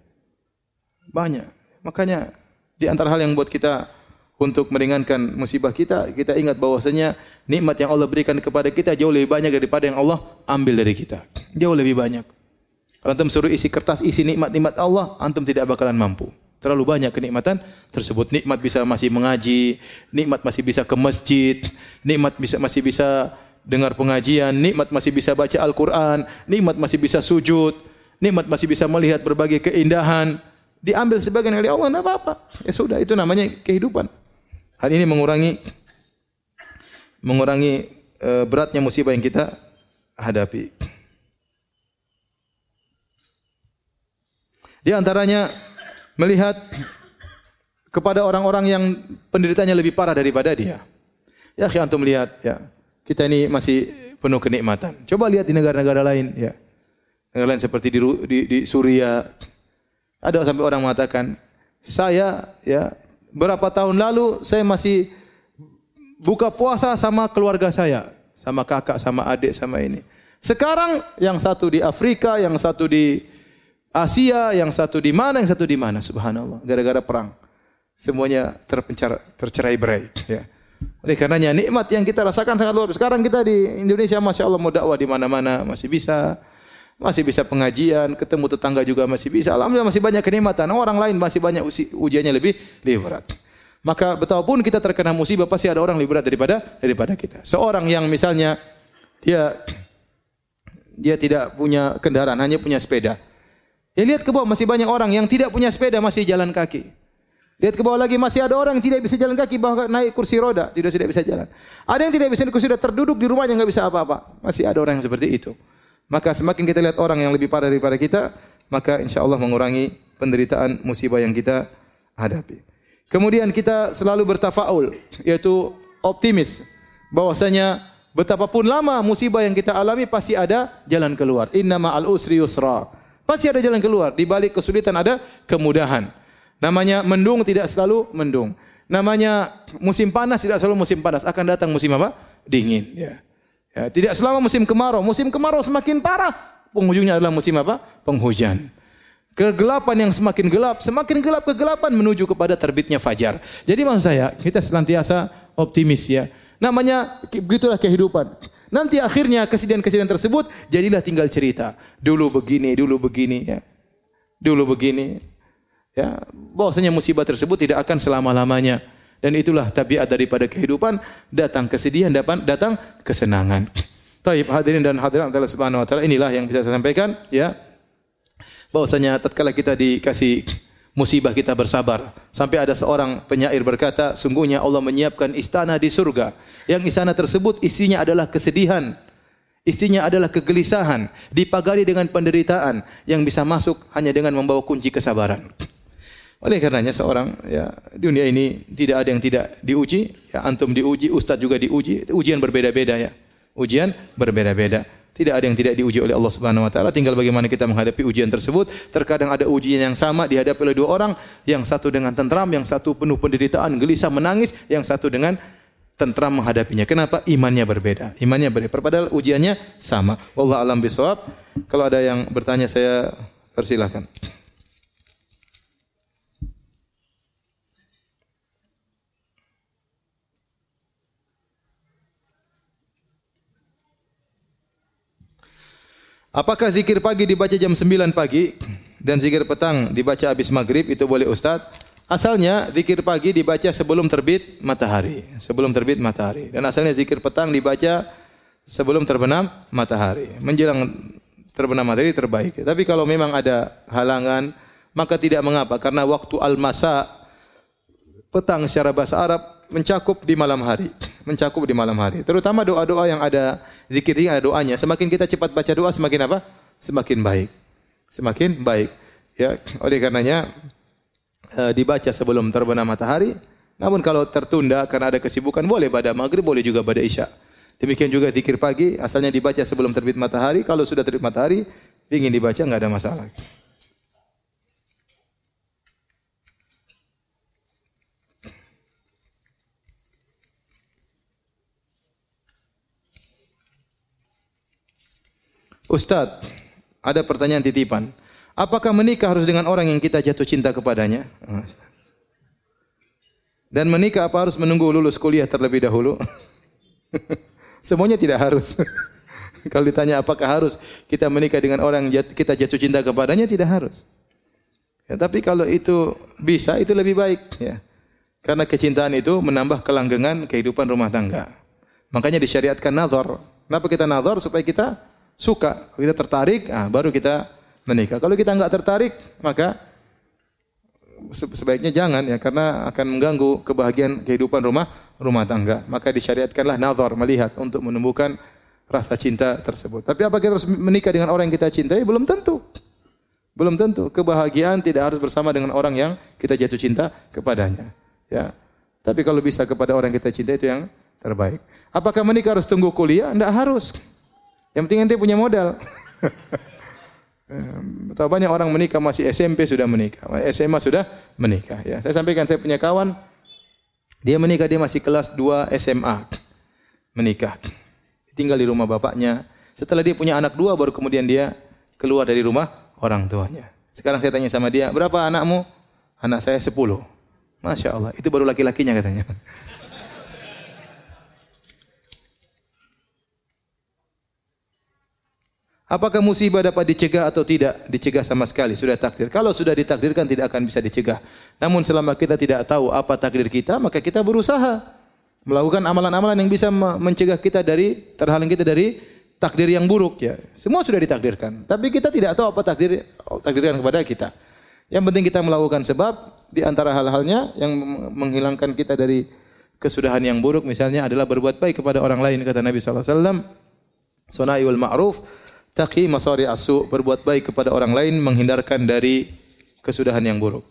Banyak. 1.13 1.45
Makanya 1.85 2.33
di 2.81 2.89
antara 2.89 3.13
hal 3.13 3.21
yang 3.21 3.37
buat 3.37 3.53
kita 3.53 3.93
untuk 4.41 4.73
meringankan 4.73 5.37
musibah 5.37 5.71
kita, 5.71 6.11
kita 6.17 6.33
ingat 6.35 6.57
bahwasanya 6.57 7.13
nikmat 7.45 7.77
yang 7.77 7.93
Allah 7.93 8.09
berikan 8.09 8.41
kepada 8.41 8.73
kita 8.73 8.97
jauh 8.97 9.13
lebih 9.13 9.29
banyak 9.29 9.53
daripada 9.53 9.85
yang 9.85 10.01
Allah 10.01 10.25
ambil 10.49 10.81
dari 10.81 10.97
kita. 10.97 11.29
Jauh 11.53 11.77
lebih 11.77 11.93
banyak. 11.93 12.25
Kalau 13.05 13.13
antum 13.13 13.29
suruh 13.29 13.53
isi 13.53 13.69
kertas 13.69 14.01
isi 14.01 14.25
nikmat-nikmat 14.25 14.81
Allah, 14.81 15.13
antum 15.21 15.45
tidak 15.45 15.69
bakalan 15.69 15.93
mampu. 15.93 16.33
Terlalu 16.63 16.85
banyak 16.97 17.13
kenikmatan 17.13 17.61
tersebut. 17.93 18.33
Nikmat 18.33 18.59
bisa 18.59 18.81
masih 18.83 19.13
mengaji, 19.13 19.79
nikmat 20.09 20.41
masih 20.41 20.63
bisa 20.65 20.83
ke 20.83 20.97
masjid, 20.97 21.59
nikmat 22.01 22.35
bisa 22.41 22.57
masih 22.57 22.81
bisa 22.81 23.37
dengar 23.65 23.97
pengajian, 23.97 24.53
nikmat 24.53 24.93
masih 24.93 25.13
bisa 25.13 25.33
baca 25.33 25.57
Al-Qur'an, 25.61 26.29
nikmat 26.45 26.77
masih 26.77 27.01
bisa 27.01 27.21
sujud, 27.25 27.73
nikmat 28.21 28.49
masih 28.49 28.69
bisa 28.69 28.85
melihat 28.89 29.21
berbagai 29.25 29.61
keindahan. 29.61 30.41
Diambil 30.85 31.17
sebagian 31.17 31.57
oleh 31.57 31.73
Allah, 31.73 31.89
enggak 31.89 32.05
apa-apa. 32.05 32.33
Ya 32.61 32.73
sudah, 32.77 33.01
itu 33.01 33.17
namanya 33.17 33.49
kehidupan. 33.65 34.05
Hal 34.77 34.93
ini 34.93 35.09
mengurangi 35.09 35.57
mengurangi 37.25 37.89
e, 38.21 38.31
beratnya 38.45 38.85
musibah 38.85 39.17
yang 39.17 39.25
kita 39.25 39.49
hadapi. 40.21 40.69
Di 44.85 44.93
antaranya 44.93 45.49
melihat 46.15 46.55
kepada 47.95 48.27
orang-orang 48.27 48.65
yang 48.67 48.83
penderitanya 49.31 49.75
lebih 49.75 49.95
parah 49.95 50.15
daripada 50.15 50.51
dia. 50.55 50.83
Ya, 51.55 51.71
antum 51.79 52.03
melihat 52.03 52.31
ya. 52.43 52.59
Kita 53.07 53.29
ini 53.31 53.47
masih 53.47 53.93
penuh 54.19 54.41
kenikmatan. 54.43 54.97
Coba 55.07 55.31
lihat 55.31 55.47
di 55.47 55.55
negara-negara 55.55 56.03
lain 56.03 56.35
ya. 56.35 56.53
Negara 57.31 57.55
lain 57.55 57.63
seperti 57.63 57.95
di, 57.95 57.99
di, 58.27 58.39
di 58.49 58.59
Suria. 58.67 59.23
Ada 60.25 60.43
sampai 60.43 60.65
orang 60.65 60.81
mengatakan, 60.81 61.37
saya 61.85 62.49
ya 62.65 62.97
berapa 63.29 63.69
tahun 63.69 64.01
lalu 64.01 64.41
saya 64.41 64.65
masih 64.65 65.13
buka 66.17 66.49
puasa 66.49 66.97
sama 66.97 67.29
keluarga 67.29 67.69
saya, 67.69 68.09
sama 68.33 68.65
kakak, 68.65 68.97
sama 68.97 69.29
adik, 69.29 69.53
sama 69.53 69.85
ini. 69.85 70.01
Sekarang 70.41 71.05
yang 71.21 71.37
satu 71.37 71.69
di 71.69 71.85
Afrika, 71.85 72.41
yang 72.41 72.57
satu 72.57 72.89
di 72.89 73.21
Asia, 73.95 74.51
yang 74.51 74.75
satu 74.75 74.99
di 74.99 75.15
mana, 75.15 75.39
yang 75.39 75.47
satu 75.47 75.63
di 75.63 75.79
mana. 75.79 76.03
Subhanallah, 76.03 76.59
gara-gara 76.67 76.99
perang. 76.99 77.31
Semuanya 77.95 78.59
terpencar, 78.67 79.23
tercerai 79.39 79.79
berai. 79.79 80.11
Ya. 80.27 80.51
Oleh 81.07 81.15
karenanya 81.15 81.55
nikmat 81.55 81.87
yang 81.95 82.03
kita 82.03 82.27
rasakan 82.27 82.59
sangat 82.59 82.75
luar. 82.75 82.91
Sekarang 82.91 83.23
kita 83.23 83.47
di 83.47 83.87
Indonesia 83.87 84.19
Masya 84.19 84.51
Allah 84.51 84.61
mau 84.61 84.75
dakwah 84.75 84.99
di 84.99 85.07
mana-mana 85.07 85.63
masih 85.63 85.87
bisa. 85.87 86.43
Masih 86.95 87.27
bisa 87.27 87.43
pengajian, 87.43 88.15
ketemu 88.15 88.47
tetangga 88.55 88.87
juga 88.87 89.03
masih 89.11 89.27
bisa. 89.27 89.51
Alhamdulillah 89.51 89.91
masih 89.91 89.99
banyak 89.99 90.23
kenikmatan. 90.23 90.71
Orang 90.71 90.95
lain 90.95 91.19
masih 91.19 91.43
banyak 91.43 91.67
usi, 91.67 91.91
ujiannya 91.91 92.31
lebih 92.31 92.55
lebih 92.87 93.03
berat. 93.03 93.27
Maka 93.83 94.15
betapapun 94.15 94.63
kita 94.63 94.79
terkena 94.79 95.11
musibah 95.11 95.51
pasti 95.51 95.67
ada 95.67 95.83
orang 95.83 95.99
lebih 95.99 96.15
berat 96.15 96.25
daripada 96.25 96.63
daripada 96.79 97.19
kita. 97.19 97.43
Seorang 97.43 97.91
yang 97.91 98.07
misalnya 98.07 98.63
dia 99.19 99.59
dia 100.95 101.19
tidak 101.19 101.59
punya 101.59 101.99
kendaraan, 101.99 102.39
hanya 102.39 102.63
punya 102.63 102.79
sepeda. 102.79 103.19
Ya 103.95 104.03
lihat 104.03 104.27
ke 104.27 104.31
bawah 104.35 104.47
masih 104.47 104.67
banyak 104.67 104.91
orang 104.91 105.11
yang 105.15 105.27
tidak 105.31 105.55
punya 105.55 105.71
sepeda 105.71 106.03
masih 106.03 106.27
jalan 106.27 106.51
kaki. 106.51 106.91
Lihat 107.63 107.79
ke 107.79 107.83
bawah 107.87 107.95
lagi 107.95 108.19
masih 108.19 108.43
ada 108.43 108.59
orang 108.59 108.75
yang 108.75 108.85
tidak 108.85 109.01
bisa 109.07 109.15
jalan 109.15 109.39
kaki 109.39 109.63
bahkan 109.63 109.87
naik 109.87 110.11
kursi 110.11 110.43
roda 110.43 110.75
tidak 110.75 110.91
tidak 110.91 111.15
bisa 111.15 111.23
jalan. 111.23 111.47
Ada 111.87 112.03
yang 112.03 112.15
tidak 112.15 112.29
bisa 112.35 112.43
kursi 112.51 112.67
roda 112.67 112.83
terduduk 112.83 113.15
di 113.15 113.27
rumahnya 113.31 113.55
nggak 113.55 113.71
bisa 113.71 113.87
apa-apa. 113.87 114.43
Masih 114.43 114.67
ada 114.67 114.83
orang 114.83 114.99
yang 114.99 115.07
seperti 115.07 115.27
itu. 115.31 115.55
Maka 116.11 116.35
semakin 116.35 116.67
kita 116.67 116.83
lihat 116.83 116.99
orang 116.99 117.23
yang 117.23 117.33
lebih 117.33 117.47
parah 117.47 117.71
daripada 117.71 117.95
kita, 117.95 118.35
maka 118.69 119.01
insya 119.01 119.23
Allah 119.23 119.39
mengurangi 119.39 119.95
penderitaan 120.19 120.83
musibah 120.83 121.23
yang 121.23 121.33
kita 121.33 121.71
hadapi. 122.19 122.61
Kemudian 123.09 123.49
kita 123.55 123.95
selalu 123.95 124.27
bertafaul, 124.37 124.91
yaitu 125.23 125.71
optimis 126.03 126.67
bahwasanya 127.15 127.95
betapapun 128.11 128.67
lama 128.67 128.99
musibah 129.07 129.47
yang 129.47 129.55
kita 129.55 129.71
alami 129.71 130.05
pasti 130.05 130.35
ada 130.35 130.83
jalan 130.91 131.15
keluar. 131.15 131.47
Inna 131.55 131.79
ma'al 131.79 132.11
usri 132.11 132.43
yusra. 132.43 132.91
Pasti 133.25 133.49
ada 133.49 133.61
jalan 133.61 133.81
keluar. 133.81 134.13
Di 134.13 134.29
balik 134.29 134.57
kesulitan 134.57 134.93
ada 134.97 135.21
kemudahan. 135.49 136.13
Namanya 136.61 137.01
mendung 137.05 137.41
tidak 137.45 137.69
selalu 137.73 138.09
mendung. 138.13 138.53
Namanya 138.85 139.49
musim 139.81 140.13
panas 140.13 140.45
tidak 140.45 140.61
selalu 140.61 140.85
musim 140.85 141.01
panas. 141.01 141.25
Akan 141.25 141.49
datang 141.49 141.73
musim 141.73 141.89
apa? 141.97 142.13
Dingin. 142.45 142.93
Ya. 142.93 143.13
Ya, 143.75 143.91
tidak 143.91 144.13
selama 144.15 144.39
musim 144.39 144.63
kemarau. 144.63 145.03
Musim 145.03 145.33
kemarau 145.33 145.65
semakin 145.65 145.99
parah. 145.99 146.31
Penghujungnya 146.71 147.19
adalah 147.19 147.35
musim 147.35 147.57
apa? 147.59 147.83
Penghujan. 148.07 148.71
Kegelapan 149.35 150.07
yang 150.07 150.13
semakin 150.15 150.47
gelap, 150.47 150.79
semakin 150.79 151.19
gelap 151.19 151.43
kegelapan 151.43 151.91
menuju 151.91 152.23
kepada 152.23 152.55
terbitnya 152.55 153.03
fajar. 153.03 153.43
Jadi 153.67 153.83
maksud 153.83 154.07
saya, 154.07 154.31
kita 154.39 154.63
senantiasa 154.63 155.27
optimis 155.59 156.07
ya. 156.07 156.31
Namanya 156.63 157.19
begitulah 157.27 157.75
kehidupan. 157.75 158.31
Nanti 158.75 158.99
akhirnya 158.99 159.47
kesedihan-kesedihan 159.47 160.11
tersebut 160.11 160.51
jadilah 160.67 160.99
tinggal 160.99 161.31
cerita. 161.31 161.79
Dulu 162.03 162.43
begini, 162.43 162.75
dulu 162.75 162.99
begini 163.07 163.47
ya. 163.47 163.63
Dulu 164.43 164.75
begini. 164.75 165.23
Ya, 165.95 166.19
bahwasanya 166.35 166.91
musibah 166.91 167.23
tersebut 167.23 167.55
tidak 167.55 167.87
akan 167.87 168.03
selama-lamanya. 168.03 168.83
Dan 169.23 169.39
itulah 169.39 169.71
tabiat 169.71 170.11
daripada 170.11 170.51
kehidupan, 170.51 170.99
datang 171.31 171.71
kesedihan, 171.71 172.11
datang 172.43 172.75
kesenangan. 173.07 173.71
Taib 174.27 174.51
hadirin 174.51 174.83
dan 174.83 174.99
hadirat 174.99 175.31
Allah 175.31 175.49
Subhanahu 175.49 175.81
wa 175.81 175.87
taala, 175.87 176.03
inilah 176.03 176.35
yang 176.35 176.51
bisa 176.51 176.67
saya 176.67 176.75
sampaikan 176.75 177.15
ya. 177.31 177.55
Bahwasanya 178.75 179.23
tatkala 179.23 179.55
kita 179.55 179.79
dikasih 179.79 180.43
musibah 180.95 181.35
kita 181.35 181.53
bersabar. 181.53 182.15
Sampai 182.31 182.63
ada 182.63 182.73
seorang 182.73 183.27
penyair 183.27 183.61
berkata, 183.67 184.15
sungguhnya 184.15 184.63
Allah 184.63 184.81
menyiapkan 184.81 185.35
istana 185.35 185.77
di 185.77 185.91
surga. 185.91 186.33
Yang 186.71 186.95
istana 186.95 187.13
tersebut 187.13 187.61
isinya 187.61 188.01
adalah 188.01 188.31
kesedihan. 188.31 188.95
Isinya 189.65 190.05
adalah 190.05 190.29
kegelisahan, 190.29 191.09
dipagari 191.33 191.89
dengan 191.89 192.05
penderitaan 192.05 192.85
yang 193.09 193.25
bisa 193.25 193.49
masuk 193.49 193.81
hanya 193.97 194.13
dengan 194.13 194.37
membawa 194.37 194.61
kunci 194.61 194.93
kesabaran. 194.93 195.41
Oleh 196.45 196.61
karenanya 196.61 196.93
seorang 196.93 197.33
ya 197.49 197.73
dunia 197.97 198.29
ini 198.29 198.69
tidak 198.69 199.01
ada 199.01 199.09
yang 199.09 199.23
tidak 199.25 199.57
diuji, 199.65 200.13
ya 200.29 200.45
antum 200.45 200.77
diuji, 200.77 201.09
ustaz 201.09 201.41
juga 201.41 201.57
diuji, 201.57 202.13
ujian 202.13 202.37
berbeda-beda 202.37 203.01
ya. 203.01 203.11
Ujian 203.57 203.97
berbeda-beda. 204.21 204.85
Tidak 205.15 205.31
ada 205.31 205.47
yang 205.47 205.55
tidak 205.55 205.79
diuji 205.79 206.03
oleh 206.03 206.11
Allah 206.11 206.33
Subhanahu 206.35 206.67
wa 206.67 206.71
taala, 206.75 206.91
tinggal 206.91 207.15
bagaimana 207.15 207.47
kita 207.47 207.71
menghadapi 207.71 208.03
ujian 208.03 208.27
tersebut. 208.27 208.67
Terkadang 208.91 209.31
ada 209.31 209.47
ujian 209.47 209.79
yang 209.79 209.95
sama 209.95 210.27
dihadapi 210.27 210.59
oleh 210.59 210.75
dua 210.75 210.89
orang, 210.91 211.13
yang 211.47 211.63
satu 211.63 211.87
dengan 211.87 212.11
tentram, 212.11 212.51
yang 212.51 212.67
satu 212.67 212.99
penuh 212.99 213.15
penderitaan, 213.15 213.79
gelisah 213.79 214.11
menangis, 214.11 214.51
yang 214.67 214.83
satu 214.83 215.07
dengan 215.07 215.39
tentram 215.95 216.35
menghadapinya. 216.35 216.83
Kenapa? 216.83 217.23
Imannya 217.31 217.63
berbeda. 217.63 218.19
Imannya 218.19 218.51
berbeda. 218.51 218.75
Padahal 218.75 219.07
ujiannya 219.15 219.55
sama. 219.79 220.19
Wallahu 220.35 220.59
alam 220.59 220.79
bisawab. 220.83 221.23
Kalau 221.71 221.87
ada 221.87 222.03
yang 222.03 222.27
bertanya 222.35 222.67
saya 222.67 223.15
persilahkan. 223.55 224.11
Apakah 236.35 236.67
zikir 236.67 236.99
pagi 236.99 237.31
dibaca 237.31 237.55
jam 237.55 237.79
9 237.79 238.11
pagi 238.11 238.59
dan 238.99 239.23
zikir 239.23 239.47
petang 239.47 239.95
dibaca 239.95 240.27
habis 240.27 240.51
maghrib 240.51 240.83
itu 240.91 241.07
boleh 241.07 241.31
Ustaz? 241.31 241.63
Asalnya 242.11 242.75
zikir 242.75 243.07
pagi 243.07 243.31
dibaca 243.31 243.71
sebelum 243.71 244.11
terbit 244.11 244.59
matahari, 244.59 245.23
sebelum 245.39 245.71
terbit 245.71 246.03
matahari. 246.03 246.51
Dan 246.51 246.67
asalnya 246.67 246.91
zikir 246.91 247.23
petang 247.23 247.55
dibaca 247.55 248.11
sebelum 248.67 249.07
terbenam 249.07 249.47
matahari. 249.71 250.27
Menjelang 250.43 251.15
terbenam 251.55 251.87
matahari 251.87 252.11
terbaik. 252.11 252.67
Tapi 252.67 252.83
kalau 252.83 253.07
memang 253.07 253.31
ada 253.31 253.71
halangan, 253.87 254.51
maka 254.91 255.15
tidak 255.15 255.39
mengapa 255.47 255.79
karena 255.79 256.03
waktu 256.03 256.35
al-masa 256.43 257.07
petang 258.35 258.67
secara 258.67 258.91
bahasa 258.91 259.23
Arab 259.23 259.64
mencakup 259.75 260.23
di 260.23 260.39
malam 260.39 260.63
hari, 260.63 260.87
mencakup 261.27 261.67
di 261.67 261.75
malam 261.75 261.99
hari. 261.99 262.23
Terutama 262.23 262.63
doa-doa 262.63 263.11
yang 263.11 263.19
ada 263.19 263.59
zikir 263.91 264.15
yang 264.15 264.39
ada 264.39 264.47
doanya. 264.47 264.79
Semakin 264.79 265.11
kita 265.11 265.27
cepat 265.27 265.51
baca 265.51 265.73
doa 265.75 265.91
semakin 265.91 266.31
apa? 266.31 266.39
Semakin 266.79 267.19
baik. 267.27 267.51
Semakin 268.07 268.63
baik. 268.63 268.95
Ya, 269.35 269.59
oleh 269.83 269.99
karenanya 269.99 270.47
e, 271.51 271.75
dibaca 271.75 272.07
sebelum 272.15 272.55
terbenam 272.55 272.87
matahari. 272.87 273.35
Namun 273.75 273.99
kalau 273.99 274.23
tertunda 274.31 274.87
karena 274.87 275.11
ada 275.11 275.19
kesibukan 275.19 275.67
boleh 275.67 275.91
pada 275.91 276.15
maghrib, 276.15 276.47
boleh 276.47 276.63
juga 276.63 276.87
pada 276.87 277.03
isya. 277.03 277.27
Demikian 277.83 278.07
juga 278.07 278.31
zikir 278.31 278.55
pagi 278.55 278.95
asalnya 279.03 279.35
dibaca 279.35 279.59
sebelum 279.67 279.91
terbit 279.91 280.15
matahari. 280.15 280.63
Kalau 280.63 280.87
sudah 280.87 281.03
terbit 281.03 281.19
matahari, 281.19 281.67
ingin 282.07 282.31
dibaca 282.31 282.63
nggak 282.63 282.79
ada 282.79 282.87
masalah. 282.87 283.27
Ustaz, 295.89 296.41
ada 297.05 297.21
pertanyaan 297.21 297.61
titipan. 297.61 298.09
Apakah 298.55 298.95
menikah 298.95 299.35
harus 299.35 299.45
dengan 299.45 299.67
orang 299.67 299.91
yang 299.91 300.01
kita 300.01 300.23
jatuh 300.23 300.47
cinta 300.47 300.71
kepadanya? 300.71 301.27
Dan 303.69 303.91
menikah 303.91 304.31
apa 304.31 304.47
harus 304.47 304.55
menunggu 304.55 304.95
lulus 304.95 305.19
kuliah 305.19 305.51
terlebih 305.51 305.83
dahulu? 305.83 306.15
Semuanya 307.85 308.15
tidak 308.15 308.39
harus. 308.39 308.79
Kalau 309.73 309.85
ditanya 309.85 310.23
apakah 310.23 310.47
harus 310.47 310.79
kita 311.11 311.27
menikah 311.27 311.59
dengan 311.59 311.83
orang 311.83 312.07
yang 312.09 312.23
kita 312.23 312.55
jatuh 312.55 312.79
cinta 312.79 313.03
kepadanya, 313.03 313.49
tidak 313.49 313.69
harus. 313.69 314.05
Ya, 315.05 315.21
tapi 315.21 315.45
kalau 315.45 315.69
itu 315.69 316.17
bisa, 316.41 316.81
itu 316.81 316.97
lebih 316.97 317.17
baik. 317.17 317.41
Ya. 317.61 317.81
Karena 318.45 318.69
kecintaan 318.69 319.17
itu 319.17 319.37
menambah 319.41 319.85
kelanggengan 319.85 320.49
kehidupan 320.49 320.85
rumah 320.89 321.09
tangga. 321.09 321.49
Makanya 322.13 322.41
disyariatkan 322.41 322.93
nazar. 322.93 323.41
Kenapa 323.69 323.87
kita 323.89 324.05
nazar? 324.05 324.37
Supaya 324.41 324.61
kita 324.61 325.01
suka, 325.35 325.91
kita 325.99 326.15
tertarik, 326.15 326.71
ah, 326.71 326.87
baru 326.89 327.11
kita 327.11 327.47
menikah. 327.85 328.19
Kalau 328.19 328.35
kita 328.35 328.55
enggak 328.55 328.73
tertarik, 328.73 329.13
maka 329.45 329.77
sebaiknya 331.33 331.89
jangan 331.95 332.21
ya 332.27 332.37
karena 332.37 332.85
akan 332.91 333.07
mengganggu 333.17 333.65
kebahagiaan 333.65 334.25
kehidupan 334.27 334.61
rumah 334.65 334.89
rumah 335.21 335.45
tangga. 335.47 335.85
Maka 335.87 336.11
disyariatkanlah 336.11 336.77
nazar 336.77 337.13
melihat 337.17 337.55
untuk 337.61 337.81
menumbuhkan 337.85 338.37
rasa 338.89 339.17
cinta 339.17 339.57
tersebut. 339.61 340.05
Tapi 340.05 340.27
apa 340.27 340.37
kita 340.41 340.59
harus 340.59 340.69
menikah 340.69 341.13
dengan 341.15 341.33
orang 341.33 341.49
yang 341.49 341.57
kita 341.57 341.73
cintai? 341.73 342.05
Belum 342.05 342.27
tentu. 342.29 342.61
Belum 343.55 343.79
tentu. 343.79 344.11
Kebahagiaan 344.11 344.83
tidak 344.83 345.15
harus 345.15 345.19
bersama 345.23 345.55
dengan 345.55 345.71
orang 345.73 345.95
yang 345.95 346.13
kita 346.37 346.59
jatuh 346.59 346.79
cinta 346.79 347.15
kepadanya. 347.31 347.95
Ya. 348.29 348.51
Tapi 349.05 349.21
kalau 349.23 349.39
bisa 349.45 349.63
kepada 349.69 349.95
orang 349.95 350.11
yang 350.11 350.19
kita 350.19 350.33
cintai 350.35 350.57
itu 350.59 350.67
yang 350.67 350.91
terbaik. 351.23 351.61
Apakah 351.95 352.27
menikah 352.27 352.59
harus 352.59 352.67
tunggu 352.67 352.91
kuliah? 352.91 353.31
Tidak 353.31 353.53
harus. 353.53 353.95
Yang 354.75 354.83
penting 354.91 355.07
ente 355.07 355.15
punya 355.15 355.39
modal. 355.39 355.79
Betapa 358.11 358.27
banyak 358.27 358.51
orang 358.51 358.67
menikah 358.75 358.99
masih 358.99 359.31
SMP 359.31 359.63
sudah 359.69 359.87
menikah, 359.87 360.27
SMA 360.51 360.79
sudah 360.83 361.07
menikah. 361.39 361.79
Ya, 361.87 362.03
saya 362.03 362.17
sampaikan 362.17 362.49
saya 362.49 362.59
punya 362.59 362.81
kawan, 362.81 363.15
dia 364.25 364.41
menikah 364.41 364.67
dia 364.67 364.81
masih 364.81 364.99
kelas 364.99 365.39
2 365.39 365.71
SMA, 365.79 366.27
menikah, 367.15 367.55
tinggal 368.35 368.59
di 368.59 368.67
rumah 368.67 368.91
bapaknya. 368.91 369.47
Setelah 369.75 370.07
dia 370.07 370.15
punya 370.15 370.39
anak 370.39 370.55
dua, 370.55 370.79
baru 370.79 370.95
kemudian 370.95 371.27
dia 371.27 371.51
keluar 371.99 372.27
dari 372.27 372.43
rumah 372.43 372.71
orang 373.03 373.27
tuanya. 373.27 373.71
Sekarang 373.91 374.23
saya 374.23 374.35
tanya 374.35 374.51
sama 374.51 374.71
dia, 374.71 374.91
berapa 374.91 375.27
anakmu? 375.27 375.67
Anak 376.23 376.41
saya 376.43 376.59
10. 376.59 376.71
Masya 377.61 377.91
Allah, 377.93 378.11
itu 378.15 378.27
baru 378.31 378.47
laki-lakinya 378.47 378.95
katanya. 378.95 379.27
Apakah 385.95 386.19
musibah 386.19 386.59
dapat 386.59 386.91
dicegah 386.91 387.31
atau 387.31 387.47
tidak? 387.47 387.87
Dicegah 387.87 388.27
sama 388.27 388.51
sekali, 388.51 388.75
sudah 388.75 388.99
takdir. 388.99 389.31
Kalau 389.31 389.55
sudah 389.55 389.71
ditakdirkan 389.79 390.27
tidak 390.27 390.51
akan 390.51 390.67
bisa 390.67 390.83
dicegah. 390.83 391.23
Namun 391.63 391.87
selama 391.87 392.19
kita 392.19 392.35
tidak 392.35 392.67
tahu 392.67 392.91
apa 392.91 393.15
takdir 393.15 393.47
kita, 393.47 393.79
maka 393.79 394.03
kita 394.03 394.19
berusaha 394.27 394.83
melakukan 395.47 395.79
amalan-amalan 395.87 396.35
yang 396.43 396.51
bisa 396.51 396.67
mencegah 396.99 397.39
kita 397.39 397.63
dari 397.63 398.11
terhalang 398.19 398.51
kita 398.51 398.67
dari 398.67 398.99
takdir 399.39 399.71
yang 399.71 399.87
buruk 399.87 400.19
ya. 400.19 400.35
Semua 400.51 400.83
sudah 400.83 400.99
ditakdirkan, 400.99 401.63
tapi 401.63 401.95
kita 401.95 402.11
tidak 402.11 402.35
tahu 402.35 402.51
apa 402.51 402.61
takdir 402.67 403.07
takdirkan 403.47 403.79
kepada 403.79 404.03
kita. 404.03 404.29
Yang 404.91 405.03
penting 405.15 405.25
kita 405.31 405.47
melakukan 405.47 405.87
sebab 405.87 406.15
di 406.51 406.67
antara 406.67 406.91
hal-halnya 406.91 407.55
yang 407.55 407.71
menghilangkan 408.11 408.75
kita 408.75 408.99
dari 408.99 409.31
kesudahan 409.79 410.27
yang 410.27 410.43
buruk 410.43 410.67
misalnya 410.67 411.07
adalah 411.07 411.23
berbuat 411.23 411.63
baik 411.63 411.79
kepada 411.79 412.03
orang 412.03 412.19
lain 412.19 412.43
kata 412.43 412.67
Nabi 412.67 412.83
sallallahu 412.83 413.07
alaihi 413.07 413.15
wasallam. 413.15 413.39
Sunai 414.33 414.65
ma'ruf 414.67 415.44
taqi 415.75 416.07
masari 416.07 416.47
asu 416.47 416.87
berbuat 416.87 417.27
baik 417.27 417.51
kepada 417.51 417.75
orang 417.75 417.91
lain 417.91 418.23
menghindarkan 418.23 418.87
dari 418.87 419.35
kesudahan 419.83 420.23
yang 420.23 420.39
buruk. 420.39 420.63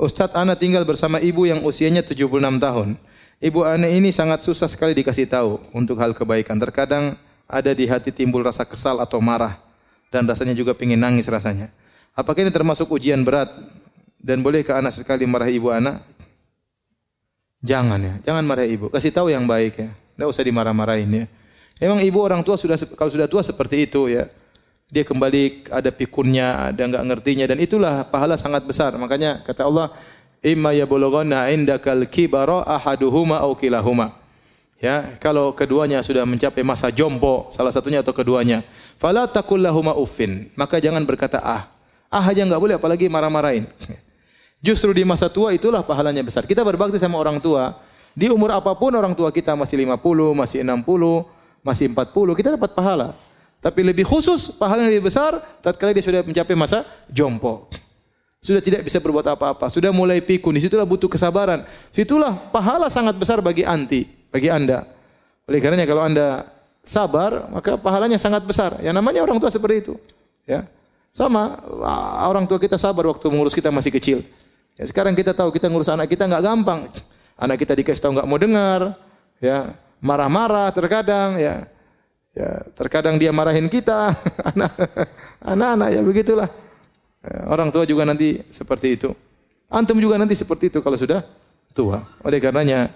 Ustadz 0.00 0.32
Ana 0.32 0.56
tinggal 0.56 0.88
bersama 0.88 1.20
ibu 1.20 1.44
yang 1.44 1.60
usianya 1.60 2.00
76 2.00 2.24
tahun. 2.56 2.96
Ibu 3.40 3.64
Ana 3.64 3.88
ini 3.88 4.12
sangat 4.12 4.44
susah 4.44 4.68
sekali 4.68 4.92
dikasih 4.92 5.24
tahu 5.24 5.56
untuk 5.72 5.96
hal 5.96 6.12
kebaikan. 6.12 6.60
Terkadang 6.60 7.16
ada 7.48 7.72
di 7.72 7.88
hati 7.88 8.12
timbul 8.12 8.44
rasa 8.44 8.68
kesal 8.68 9.00
atau 9.00 9.16
marah 9.16 9.56
dan 10.12 10.28
rasanya 10.28 10.52
juga 10.52 10.76
ingin 10.76 11.00
nangis 11.00 11.24
rasanya. 11.24 11.72
Apakah 12.12 12.44
ini 12.44 12.52
termasuk 12.52 12.92
ujian 12.92 13.24
berat 13.24 13.48
dan 14.20 14.44
bolehkah 14.44 14.76
anak 14.76 14.92
sekali 14.92 15.24
marah 15.24 15.48
ibu 15.48 15.72
anak? 15.72 16.04
Jangan 17.64 17.96
ya, 17.96 18.14
jangan 18.28 18.44
marah 18.44 18.68
ibu. 18.68 18.92
Kasih 18.92 19.08
tahu 19.08 19.32
yang 19.32 19.48
baik 19.48 19.72
ya. 19.80 19.88
Tidak 19.88 20.28
usah 20.28 20.44
dimarah-marahin 20.44 21.24
ya. 21.24 21.26
Memang 21.80 22.04
ibu 22.04 22.20
orang 22.20 22.44
tua 22.44 22.60
sudah 22.60 22.76
kalau 22.92 23.08
sudah 23.08 23.24
tua 23.24 23.40
seperti 23.40 23.88
itu 23.88 24.12
ya 24.12 24.28
dia 24.90 25.06
kembali 25.06 25.70
ada 25.70 25.90
pikunnya, 25.94 26.74
ada 26.74 26.82
enggak 26.82 27.04
ngertinya 27.06 27.46
dan 27.46 27.62
itulah 27.62 28.02
pahala 28.10 28.34
sangat 28.34 28.66
besar. 28.66 28.90
Makanya 28.98 29.40
kata 29.46 29.62
Allah, 29.62 29.94
"Imma 30.40 30.72
yablughanna 30.72 31.48
indakal 31.52 32.04
kibara 32.08 32.64
ahaduhuma 32.64 33.40
aw 33.40 33.52
kilahuma." 33.56 34.20
Ya, 34.80 35.12
kalau 35.20 35.52
keduanya 35.52 36.00
sudah 36.00 36.24
mencapai 36.24 36.64
masa 36.64 36.88
jompo, 36.88 37.52
salah 37.52 37.68
satunya 37.68 38.00
atau 38.00 38.16
keduanya, 38.16 38.64
fala 38.96 39.28
taqul 39.28 39.60
uffin. 40.00 40.48
Maka 40.56 40.80
jangan 40.80 41.04
berkata 41.04 41.36
ah. 41.36 41.68
Ah 42.08 42.24
aja 42.24 42.42
enggak 42.42 42.58
boleh 42.58 42.74
apalagi 42.80 43.06
marah-marahin. 43.12 43.68
Justru 44.66 44.96
di 44.96 45.04
masa 45.04 45.28
tua 45.28 45.52
itulah 45.52 45.84
pahalanya 45.84 46.24
besar. 46.24 46.48
Kita 46.48 46.64
berbakti 46.64 46.96
sama 46.96 47.20
orang 47.20 47.40
tua, 47.44 47.76
di 48.16 48.32
umur 48.32 48.56
apa 48.56 48.72
pun 48.72 48.90
orang 48.96 49.12
tua 49.12 49.28
kita 49.28 49.52
masih 49.52 49.84
50, 49.84 50.00
masih 50.32 50.58
60, 50.64 51.28
masih 51.60 51.86
40, 51.92 52.38
kita 52.40 52.48
dapat 52.56 52.70
pahala. 52.72 53.12
Tapi 53.60 53.84
lebih 53.84 54.08
khusus, 54.08 54.48
pahala 54.56 54.88
yang 54.88 54.96
lebih 54.96 55.12
besar 55.12 55.36
tatkala 55.60 55.92
dia 55.92 56.00
sudah 56.00 56.24
mencapai 56.24 56.56
masa 56.56 56.88
jompo. 57.12 57.68
Sudah 58.40 58.64
tidak 58.64 58.88
bisa 58.88 58.96
berbuat 59.04 59.36
apa-apa, 59.36 59.68
sudah 59.68 59.92
mulai 59.92 60.24
pikun, 60.24 60.56
di 60.56 60.64
situlah 60.64 60.88
butuh 60.88 61.12
kesabaran. 61.12 61.60
Situlah 61.92 62.32
pahala 62.48 62.88
sangat 62.88 63.12
besar 63.20 63.44
bagi 63.44 63.68
anti, 63.68 64.08
bagi 64.32 64.48
Anda. 64.48 64.88
Oleh 65.44 65.60
karenanya 65.60 65.84
kalau 65.84 66.00
Anda 66.00 66.48
sabar, 66.80 67.52
maka 67.52 67.76
pahalanya 67.76 68.16
sangat 68.16 68.40
besar. 68.48 68.80
Yang 68.80 68.96
namanya 68.96 69.20
orang 69.20 69.36
tua 69.36 69.52
seperti 69.52 69.84
itu. 69.84 69.94
Ya. 70.48 70.64
Sama 71.12 71.60
orang 72.24 72.48
tua 72.48 72.56
kita 72.56 72.80
sabar 72.80 73.12
waktu 73.12 73.28
mengurus 73.28 73.52
kita 73.52 73.68
masih 73.68 73.92
kecil. 73.92 74.18
Ya, 74.80 74.88
sekarang 74.88 75.12
kita 75.12 75.36
tahu 75.36 75.52
kita 75.52 75.68
ngurus 75.68 75.92
anak 75.92 76.08
kita 76.08 76.24
nggak 76.24 76.40
gampang. 76.40 76.88
Anak 77.36 77.60
kita 77.60 77.76
dikasih 77.76 78.00
tahu 78.00 78.12
nggak 78.16 78.28
mau 78.28 78.40
dengar, 78.40 78.96
ya 79.36 79.76
marah-marah 80.00 80.72
terkadang, 80.72 81.36
ya 81.36 81.68
Ya, 82.30 82.62
terkadang 82.78 83.18
dia 83.18 83.34
marahin 83.34 83.66
kita, 83.66 84.14
anak-anak 85.50 85.88
ya 85.90 86.00
begitulah. 86.00 86.48
Ya, 87.20 87.44
orang 87.52 87.68
tua 87.68 87.84
juga 87.84 88.08
nanti 88.08 88.40
seperti 88.48 88.96
itu. 88.96 89.12
Antum 89.68 90.00
juga 90.00 90.16
nanti 90.16 90.32
seperti 90.32 90.72
itu 90.72 90.80
kalau 90.80 90.96
sudah 90.96 91.20
tua. 91.76 92.00
Oleh 92.24 92.40
karenanya 92.40 92.88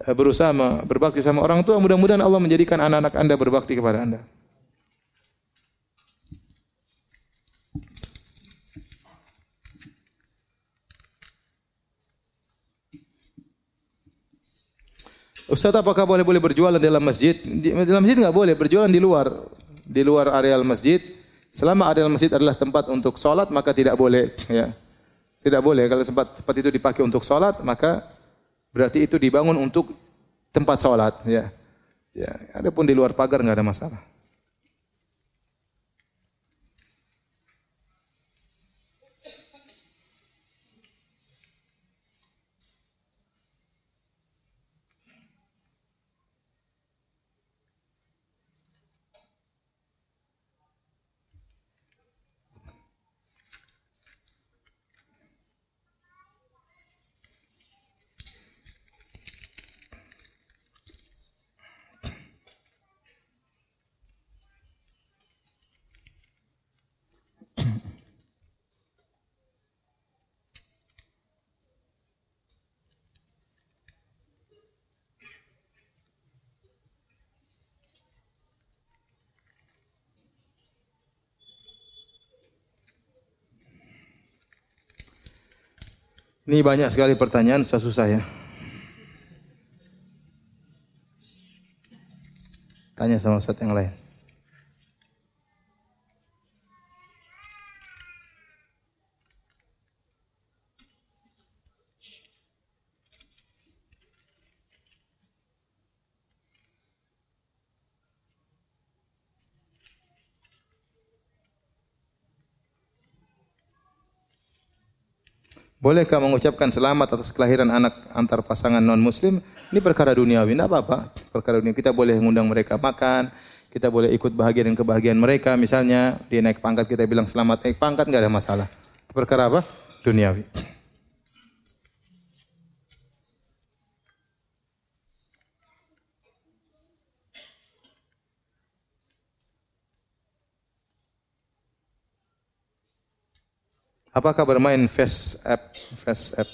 eh, 0.00 0.14
berusaha 0.16 0.50
berbakti 0.88 1.20
sama 1.20 1.44
orang 1.44 1.60
tua, 1.60 1.76
mudah-mudahan 1.76 2.24
Allah 2.24 2.40
menjadikan 2.40 2.80
anak-anak 2.80 3.14
Anda 3.20 3.34
berbakti 3.36 3.76
kepada 3.76 4.00
Anda. 4.00 4.20
Ustaz 15.50 15.74
apakah 15.74 16.06
boleh 16.06 16.22
boleh 16.22 16.38
berjualan 16.38 16.78
dalam 16.78 17.02
masjid? 17.02 17.34
Di, 17.34 17.74
dalam 17.74 18.06
masjid 18.06 18.22
enggak 18.22 18.38
boleh, 18.38 18.54
berjualan 18.54 18.86
di 18.86 19.02
luar. 19.02 19.26
Di 19.82 20.06
luar 20.06 20.30
areal 20.30 20.62
masjid. 20.62 21.02
Selama 21.50 21.90
areal 21.90 22.06
masjid 22.06 22.30
adalah 22.30 22.54
tempat 22.54 22.86
untuk 22.86 23.18
sholat, 23.18 23.50
maka 23.50 23.74
tidak 23.74 23.98
boleh. 23.98 24.30
Ya. 24.46 24.70
Tidak 25.40 25.62
boleh. 25.64 25.90
Kalau 25.90 26.04
tempat, 26.04 26.26
tempat 26.42 26.54
itu 26.62 26.70
dipakai 26.70 27.02
untuk 27.02 27.26
sholat, 27.26 27.58
maka 27.66 28.06
berarti 28.70 29.08
itu 29.08 29.18
dibangun 29.18 29.58
untuk 29.58 29.90
tempat 30.54 30.78
sholat. 30.78 31.14
Ya. 31.26 31.50
Ya. 32.14 32.32
Adapun 32.54 32.86
di 32.86 32.94
luar 32.94 33.16
pagar 33.18 33.42
enggak 33.42 33.58
ada 33.58 33.66
masalah. 33.66 34.00
Ini 86.50 86.66
banyak 86.66 86.90
sekali 86.90 87.14
pertanyaan, 87.14 87.62
susah-susah 87.62 88.06
ya. 88.10 88.18
Tanya 92.98 93.22
sama 93.22 93.38
Ustaz 93.38 93.54
yang 93.62 93.70
lain. 93.70 94.09
Bolehkah 115.80 116.20
mengucapkan 116.20 116.68
selamat 116.68 117.16
atas 117.16 117.32
kelahiran 117.32 117.72
anak 117.72 117.96
antar 118.12 118.44
pasangan 118.44 118.84
non 118.84 119.00
muslim? 119.00 119.40
Ini 119.72 119.80
perkara 119.80 120.12
duniawi, 120.12 120.52
tidak 120.52 120.68
apa-apa. 120.68 121.08
Perkara 121.32 121.56
dunia 121.56 121.72
kita 121.72 121.88
boleh 121.88 122.20
mengundang 122.20 122.44
mereka 122.52 122.76
makan, 122.76 123.32
kita 123.72 123.88
boleh 123.88 124.12
ikut 124.12 124.28
bahagia 124.36 124.68
dan 124.68 124.76
kebahagiaan 124.76 125.16
mereka. 125.16 125.56
Misalnya 125.56 126.20
dia 126.28 126.44
naik 126.44 126.60
pangkat 126.60 126.84
kita 126.84 127.08
bilang 127.08 127.24
selamat 127.24 127.64
naik 127.64 127.80
pangkat 127.80 128.12
nggak 128.12 128.20
ada 128.20 128.28
masalah. 128.28 128.68
Perkara 129.08 129.48
apa? 129.48 129.64
Duniawi. 130.04 130.44
Apakah 144.10 144.42
bermain 144.42 144.80
face 144.90 145.38
app, 145.46 145.74
face 145.94 146.34
app 146.34 146.50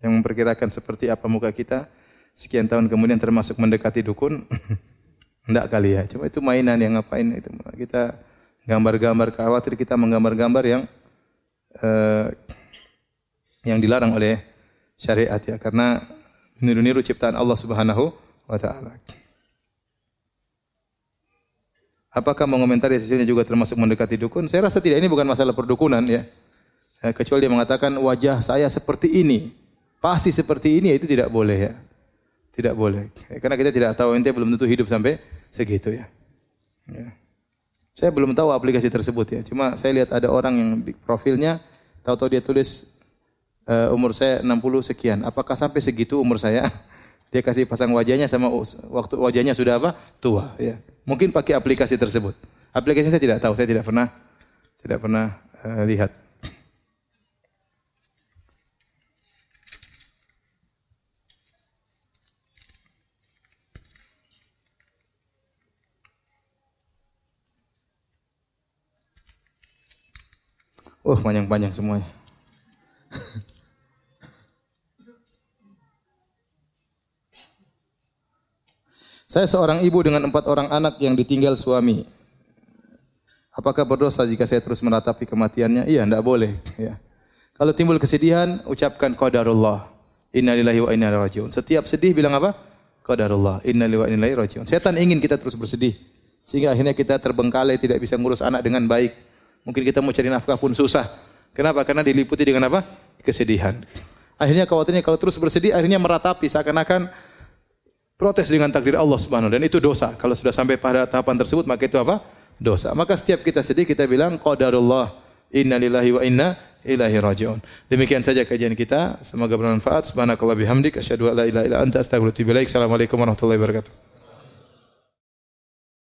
yang 0.00 0.16
memperkirakan 0.16 0.72
seperti 0.72 1.12
apa 1.12 1.28
muka 1.28 1.52
kita? 1.52 1.88
sekian 2.34 2.66
tahun 2.66 2.90
kemudian 2.90 3.16
termasuk 3.16 3.56
mendekati 3.56 4.02
dukun? 4.02 4.42
Enggak 5.48 5.70
kali 5.70 5.94
ya. 5.94 6.02
Cuma 6.10 6.26
itu 6.26 6.42
mainan 6.42 6.76
yang 6.76 6.98
ngapain 6.98 7.24
itu. 7.30 7.48
Kita 7.78 8.18
gambar-gambar 8.66 9.30
khawatir 9.32 9.78
kita 9.78 9.94
menggambar-gambar 9.94 10.64
yang 10.66 10.82
eh, 11.78 12.26
yang 13.64 13.78
dilarang 13.78 14.12
oleh 14.12 14.42
syariat 14.98 15.40
ya 15.40 15.56
karena 15.56 16.02
meniru-niru 16.60 17.00
ciptaan 17.00 17.38
Allah 17.38 17.56
Subhanahu 17.56 18.12
wa 18.50 18.58
taala. 18.58 18.98
Apakah 22.14 22.46
mengomentari 22.46 22.94
hasilnya 22.94 23.26
juga 23.26 23.42
termasuk 23.42 23.74
mendekati 23.74 24.14
dukun? 24.14 24.46
Saya 24.46 24.70
rasa 24.70 24.78
tidak. 24.78 25.02
Ini 25.02 25.10
bukan 25.10 25.26
masalah 25.26 25.50
perdukunan 25.50 26.02
ya. 26.06 26.22
Ya 27.04 27.12
kecuali 27.12 27.44
dia 27.44 27.52
mengatakan 27.52 27.92
wajah 28.00 28.40
saya 28.40 28.64
seperti 28.72 29.20
ini, 29.20 29.52
pasti 30.00 30.32
seperti 30.32 30.80
ini, 30.80 30.96
itu 30.96 31.04
tidak 31.04 31.28
boleh 31.28 31.58
ya. 31.68 31.72
Tidak 32.54 32.72
boleh. 32.72 33.10
Ya, 33.28 33.42
karena 33.42 33.58
kita 33.58 33.70
tidak 33.74 33.90
tahu 33.98 34.14
ente 34.14 34.30
belum 34.30 34.54
tentu 34.56 34.64
hidup 34.64 34.86
sampai 34.86 35.18
segitu 35.50 35.90
ya. 35.90 36.06
ya. 36.86 37.12
Saya 37.92 38.14
belum 38.14 38.30
tahu 38.32 38.54
aplikasi 38.54 38.86
tersebut 38.88 39.26
ya. 39.26 39.40
Cuma 39.42 39.74
saya 39.74 39.90
lihat 39.90 40.14
ada 40.14 40.30
orang 40.30 40.54
yang 40.54 40.70
profilnya 41.02 41.58
tahu-tahu 42.06 42.30
dia 42.30 42.42
tulis 42.42 42.94
uh, 43.66 43.90
umur 43.90 44.14
saya 44.14 44.38
60 44.42 44.54
sekian. 44.86 45.18
Apakah 45.26 45.58
sampai 45.58 45.82
segitu 45.82 46.22
umur 46.22 46.38
saya? 46.38 46.70
Dia 47.34 47.42
kasih 47.42 47.66
pasang 47.66 47.90
wajahnya 47.90 48.30
sama 48.30 48.46
waktu 48.94 49.18
wajahnya 49.18 49.58
sudah 49.58 49.82
apa? 49.82 49.98
Tua 50.22 50.54
ya. 50.54 50.78
Mungkin 51.02 51.34
pakai 51.34 51.58
aplikasi 51.58 51.98
tersebut. 51.98 52.38
Aplikasi 52.70 53.10
saya 53.10 53.18
tidak 53.18 53.42
tahu, 53.42 53.58
saya 53.58 53.66
tidak 53.66 53.82
pernah 53.82 54.06
tidak 54.78 55.02
pernah 55.02 55.42
uh, 55.66 55.82
lihat. 55.82 56.14
Oh, 71.04 71.12
panjang-panjang 71.20 71.68
semuanya. 71.76 72.08
Saya 79.28 79.44
seorang 79.44 79.84
ibu 79.84 80.00
dengan 80.00 80.24
empat 80.24 80.48
orang 80.48 80.72
anak 80.72 80.96
yang 81.04 81.12
ditinggal 81.12 81.60
suami. 81.60 82.08
Apakah 83.52 83.84
berdosa 83.84 84.24
jika 84.24 84.48
saya 84.48 84.64
terus 84.64 84.80
meratapi 84.80 85.28
kematiannya? 85.28 85.84
Iya, 85.92 86.08
tidak 86.08 86.24
boleh. 86.24 86.56
Ya. 86.80 86.96
Kalau 87.52 87.76
timbul 87.76 88.00
kesedihan, 88.00 88.64
ucapkan 88.64 89.12
qadarullah. 89.12 89.84
Innalillahi 90.32 90.80
wa 90.82 90.90
inna 90.90 91.06
ilaihi 91.12 91.22
rajiun. 91.28 91.48
Setiap 91.52 91.84
sedih 91.86 92.16
bilang 92.16 92.34
apa? 92.34 92.56
Qadarullah. 93.04 93.60
Innalillahi 93.62 94.00
wa 94.00 94.06
inna 94.08 94.18
ilaihi 94.24 94.38
rajiun. 94.40 94.64
Setan 94.66 94.96
ingin 94.96 95.20
kita 95.20 95.36
terus 95.36 95.54
bersedih. 95.54 95.94
Sehingga 96.48 96.72
akhirnya 96.72 96.96
kita 96.96 97.20
terbengkalai, 97.20 97.76
tidak 97.76 98.00
bisa 98.00 98.16
ngurus 98.16 98.40
anak 98.40 98.64
dengan 98.64 98.88
baik. 98.88 99.33
Mungkin 99.64 99.82
kita 99.82 100.04
mau 100.04 100.12
cari 100.12 100.28
nafkah 100.28 100.60
pun 100.60 100.76
susah. 100.76 101.08
Kenapa? 101.56 101.80
Karena 101.88 102.04
diliputi 102.04 102.44
dengan 102.44 102.68
apa? 102.68 102.84
Kesedihan. 103.24 103.80
Akhirnya 104.36 104.68
khawatirnya 104.68 105.00
kalau 105.00 105.16
terus 105.16 105.40
bersedih, 105.40 105.72
akhirnya 105.72 105.96
meratapi 105.96 106.44
seakan-akan 106.44 107.08
protes 108.20 108.52
dengan 108.52 108.68
takdir 108.68 108.94
Allah 109.00 109.16
Subhanahu 109.16 109.48
dan 109.48 109.64
itu 109.64 109.80
dosa. 109.80 110.12
Kalau 110.20 110.36
sudah 110.36 110.52
sampai 110.52 110.76
pada 110.76 111.08
tahapan 111.08 111.40
tersebut, 111.40 111.64
maka 111.64 111.88
itu 111.88 111.96
apa? 111.96 112.20
Dosa. 112.60 112.92
Maka 112.92 113.16
setiap 113.16 113.40
kita 113.40 113.64
sedih 113.64 113.88
kita 113.88 114.04
bilang 114.04 114.36
qadarullah 114.36 115.16
inna 115.50 115.80
lillahi 115.80 116.10
wa 116.12 116.22
inna 116.22 116.48
ilaihi 116.84 117.18
rajiun. 117.18 117.58
Demikian 117.88 118.20
saja 118.20 118.44
kajian 118.44 118.76
kita. 118.76 119.18
Semoga 119.24 119.56
bermanfaat. 119.56 120.12
Subhanakallah 120.12 120.54
bihamdik 120.54 121.00
asyhadu 121.00 121.32
an 121.32 121.40
la 121.40 121.44
ilaha 121.48 121.64
illa 121.64 121.78
anta 121.80 122.04
ilaik. 122.04 122.68
Assalamualaikum 122.68 123.16
warahmatullahi 123.16 123.58
wabarakatuh. 123.58 124.13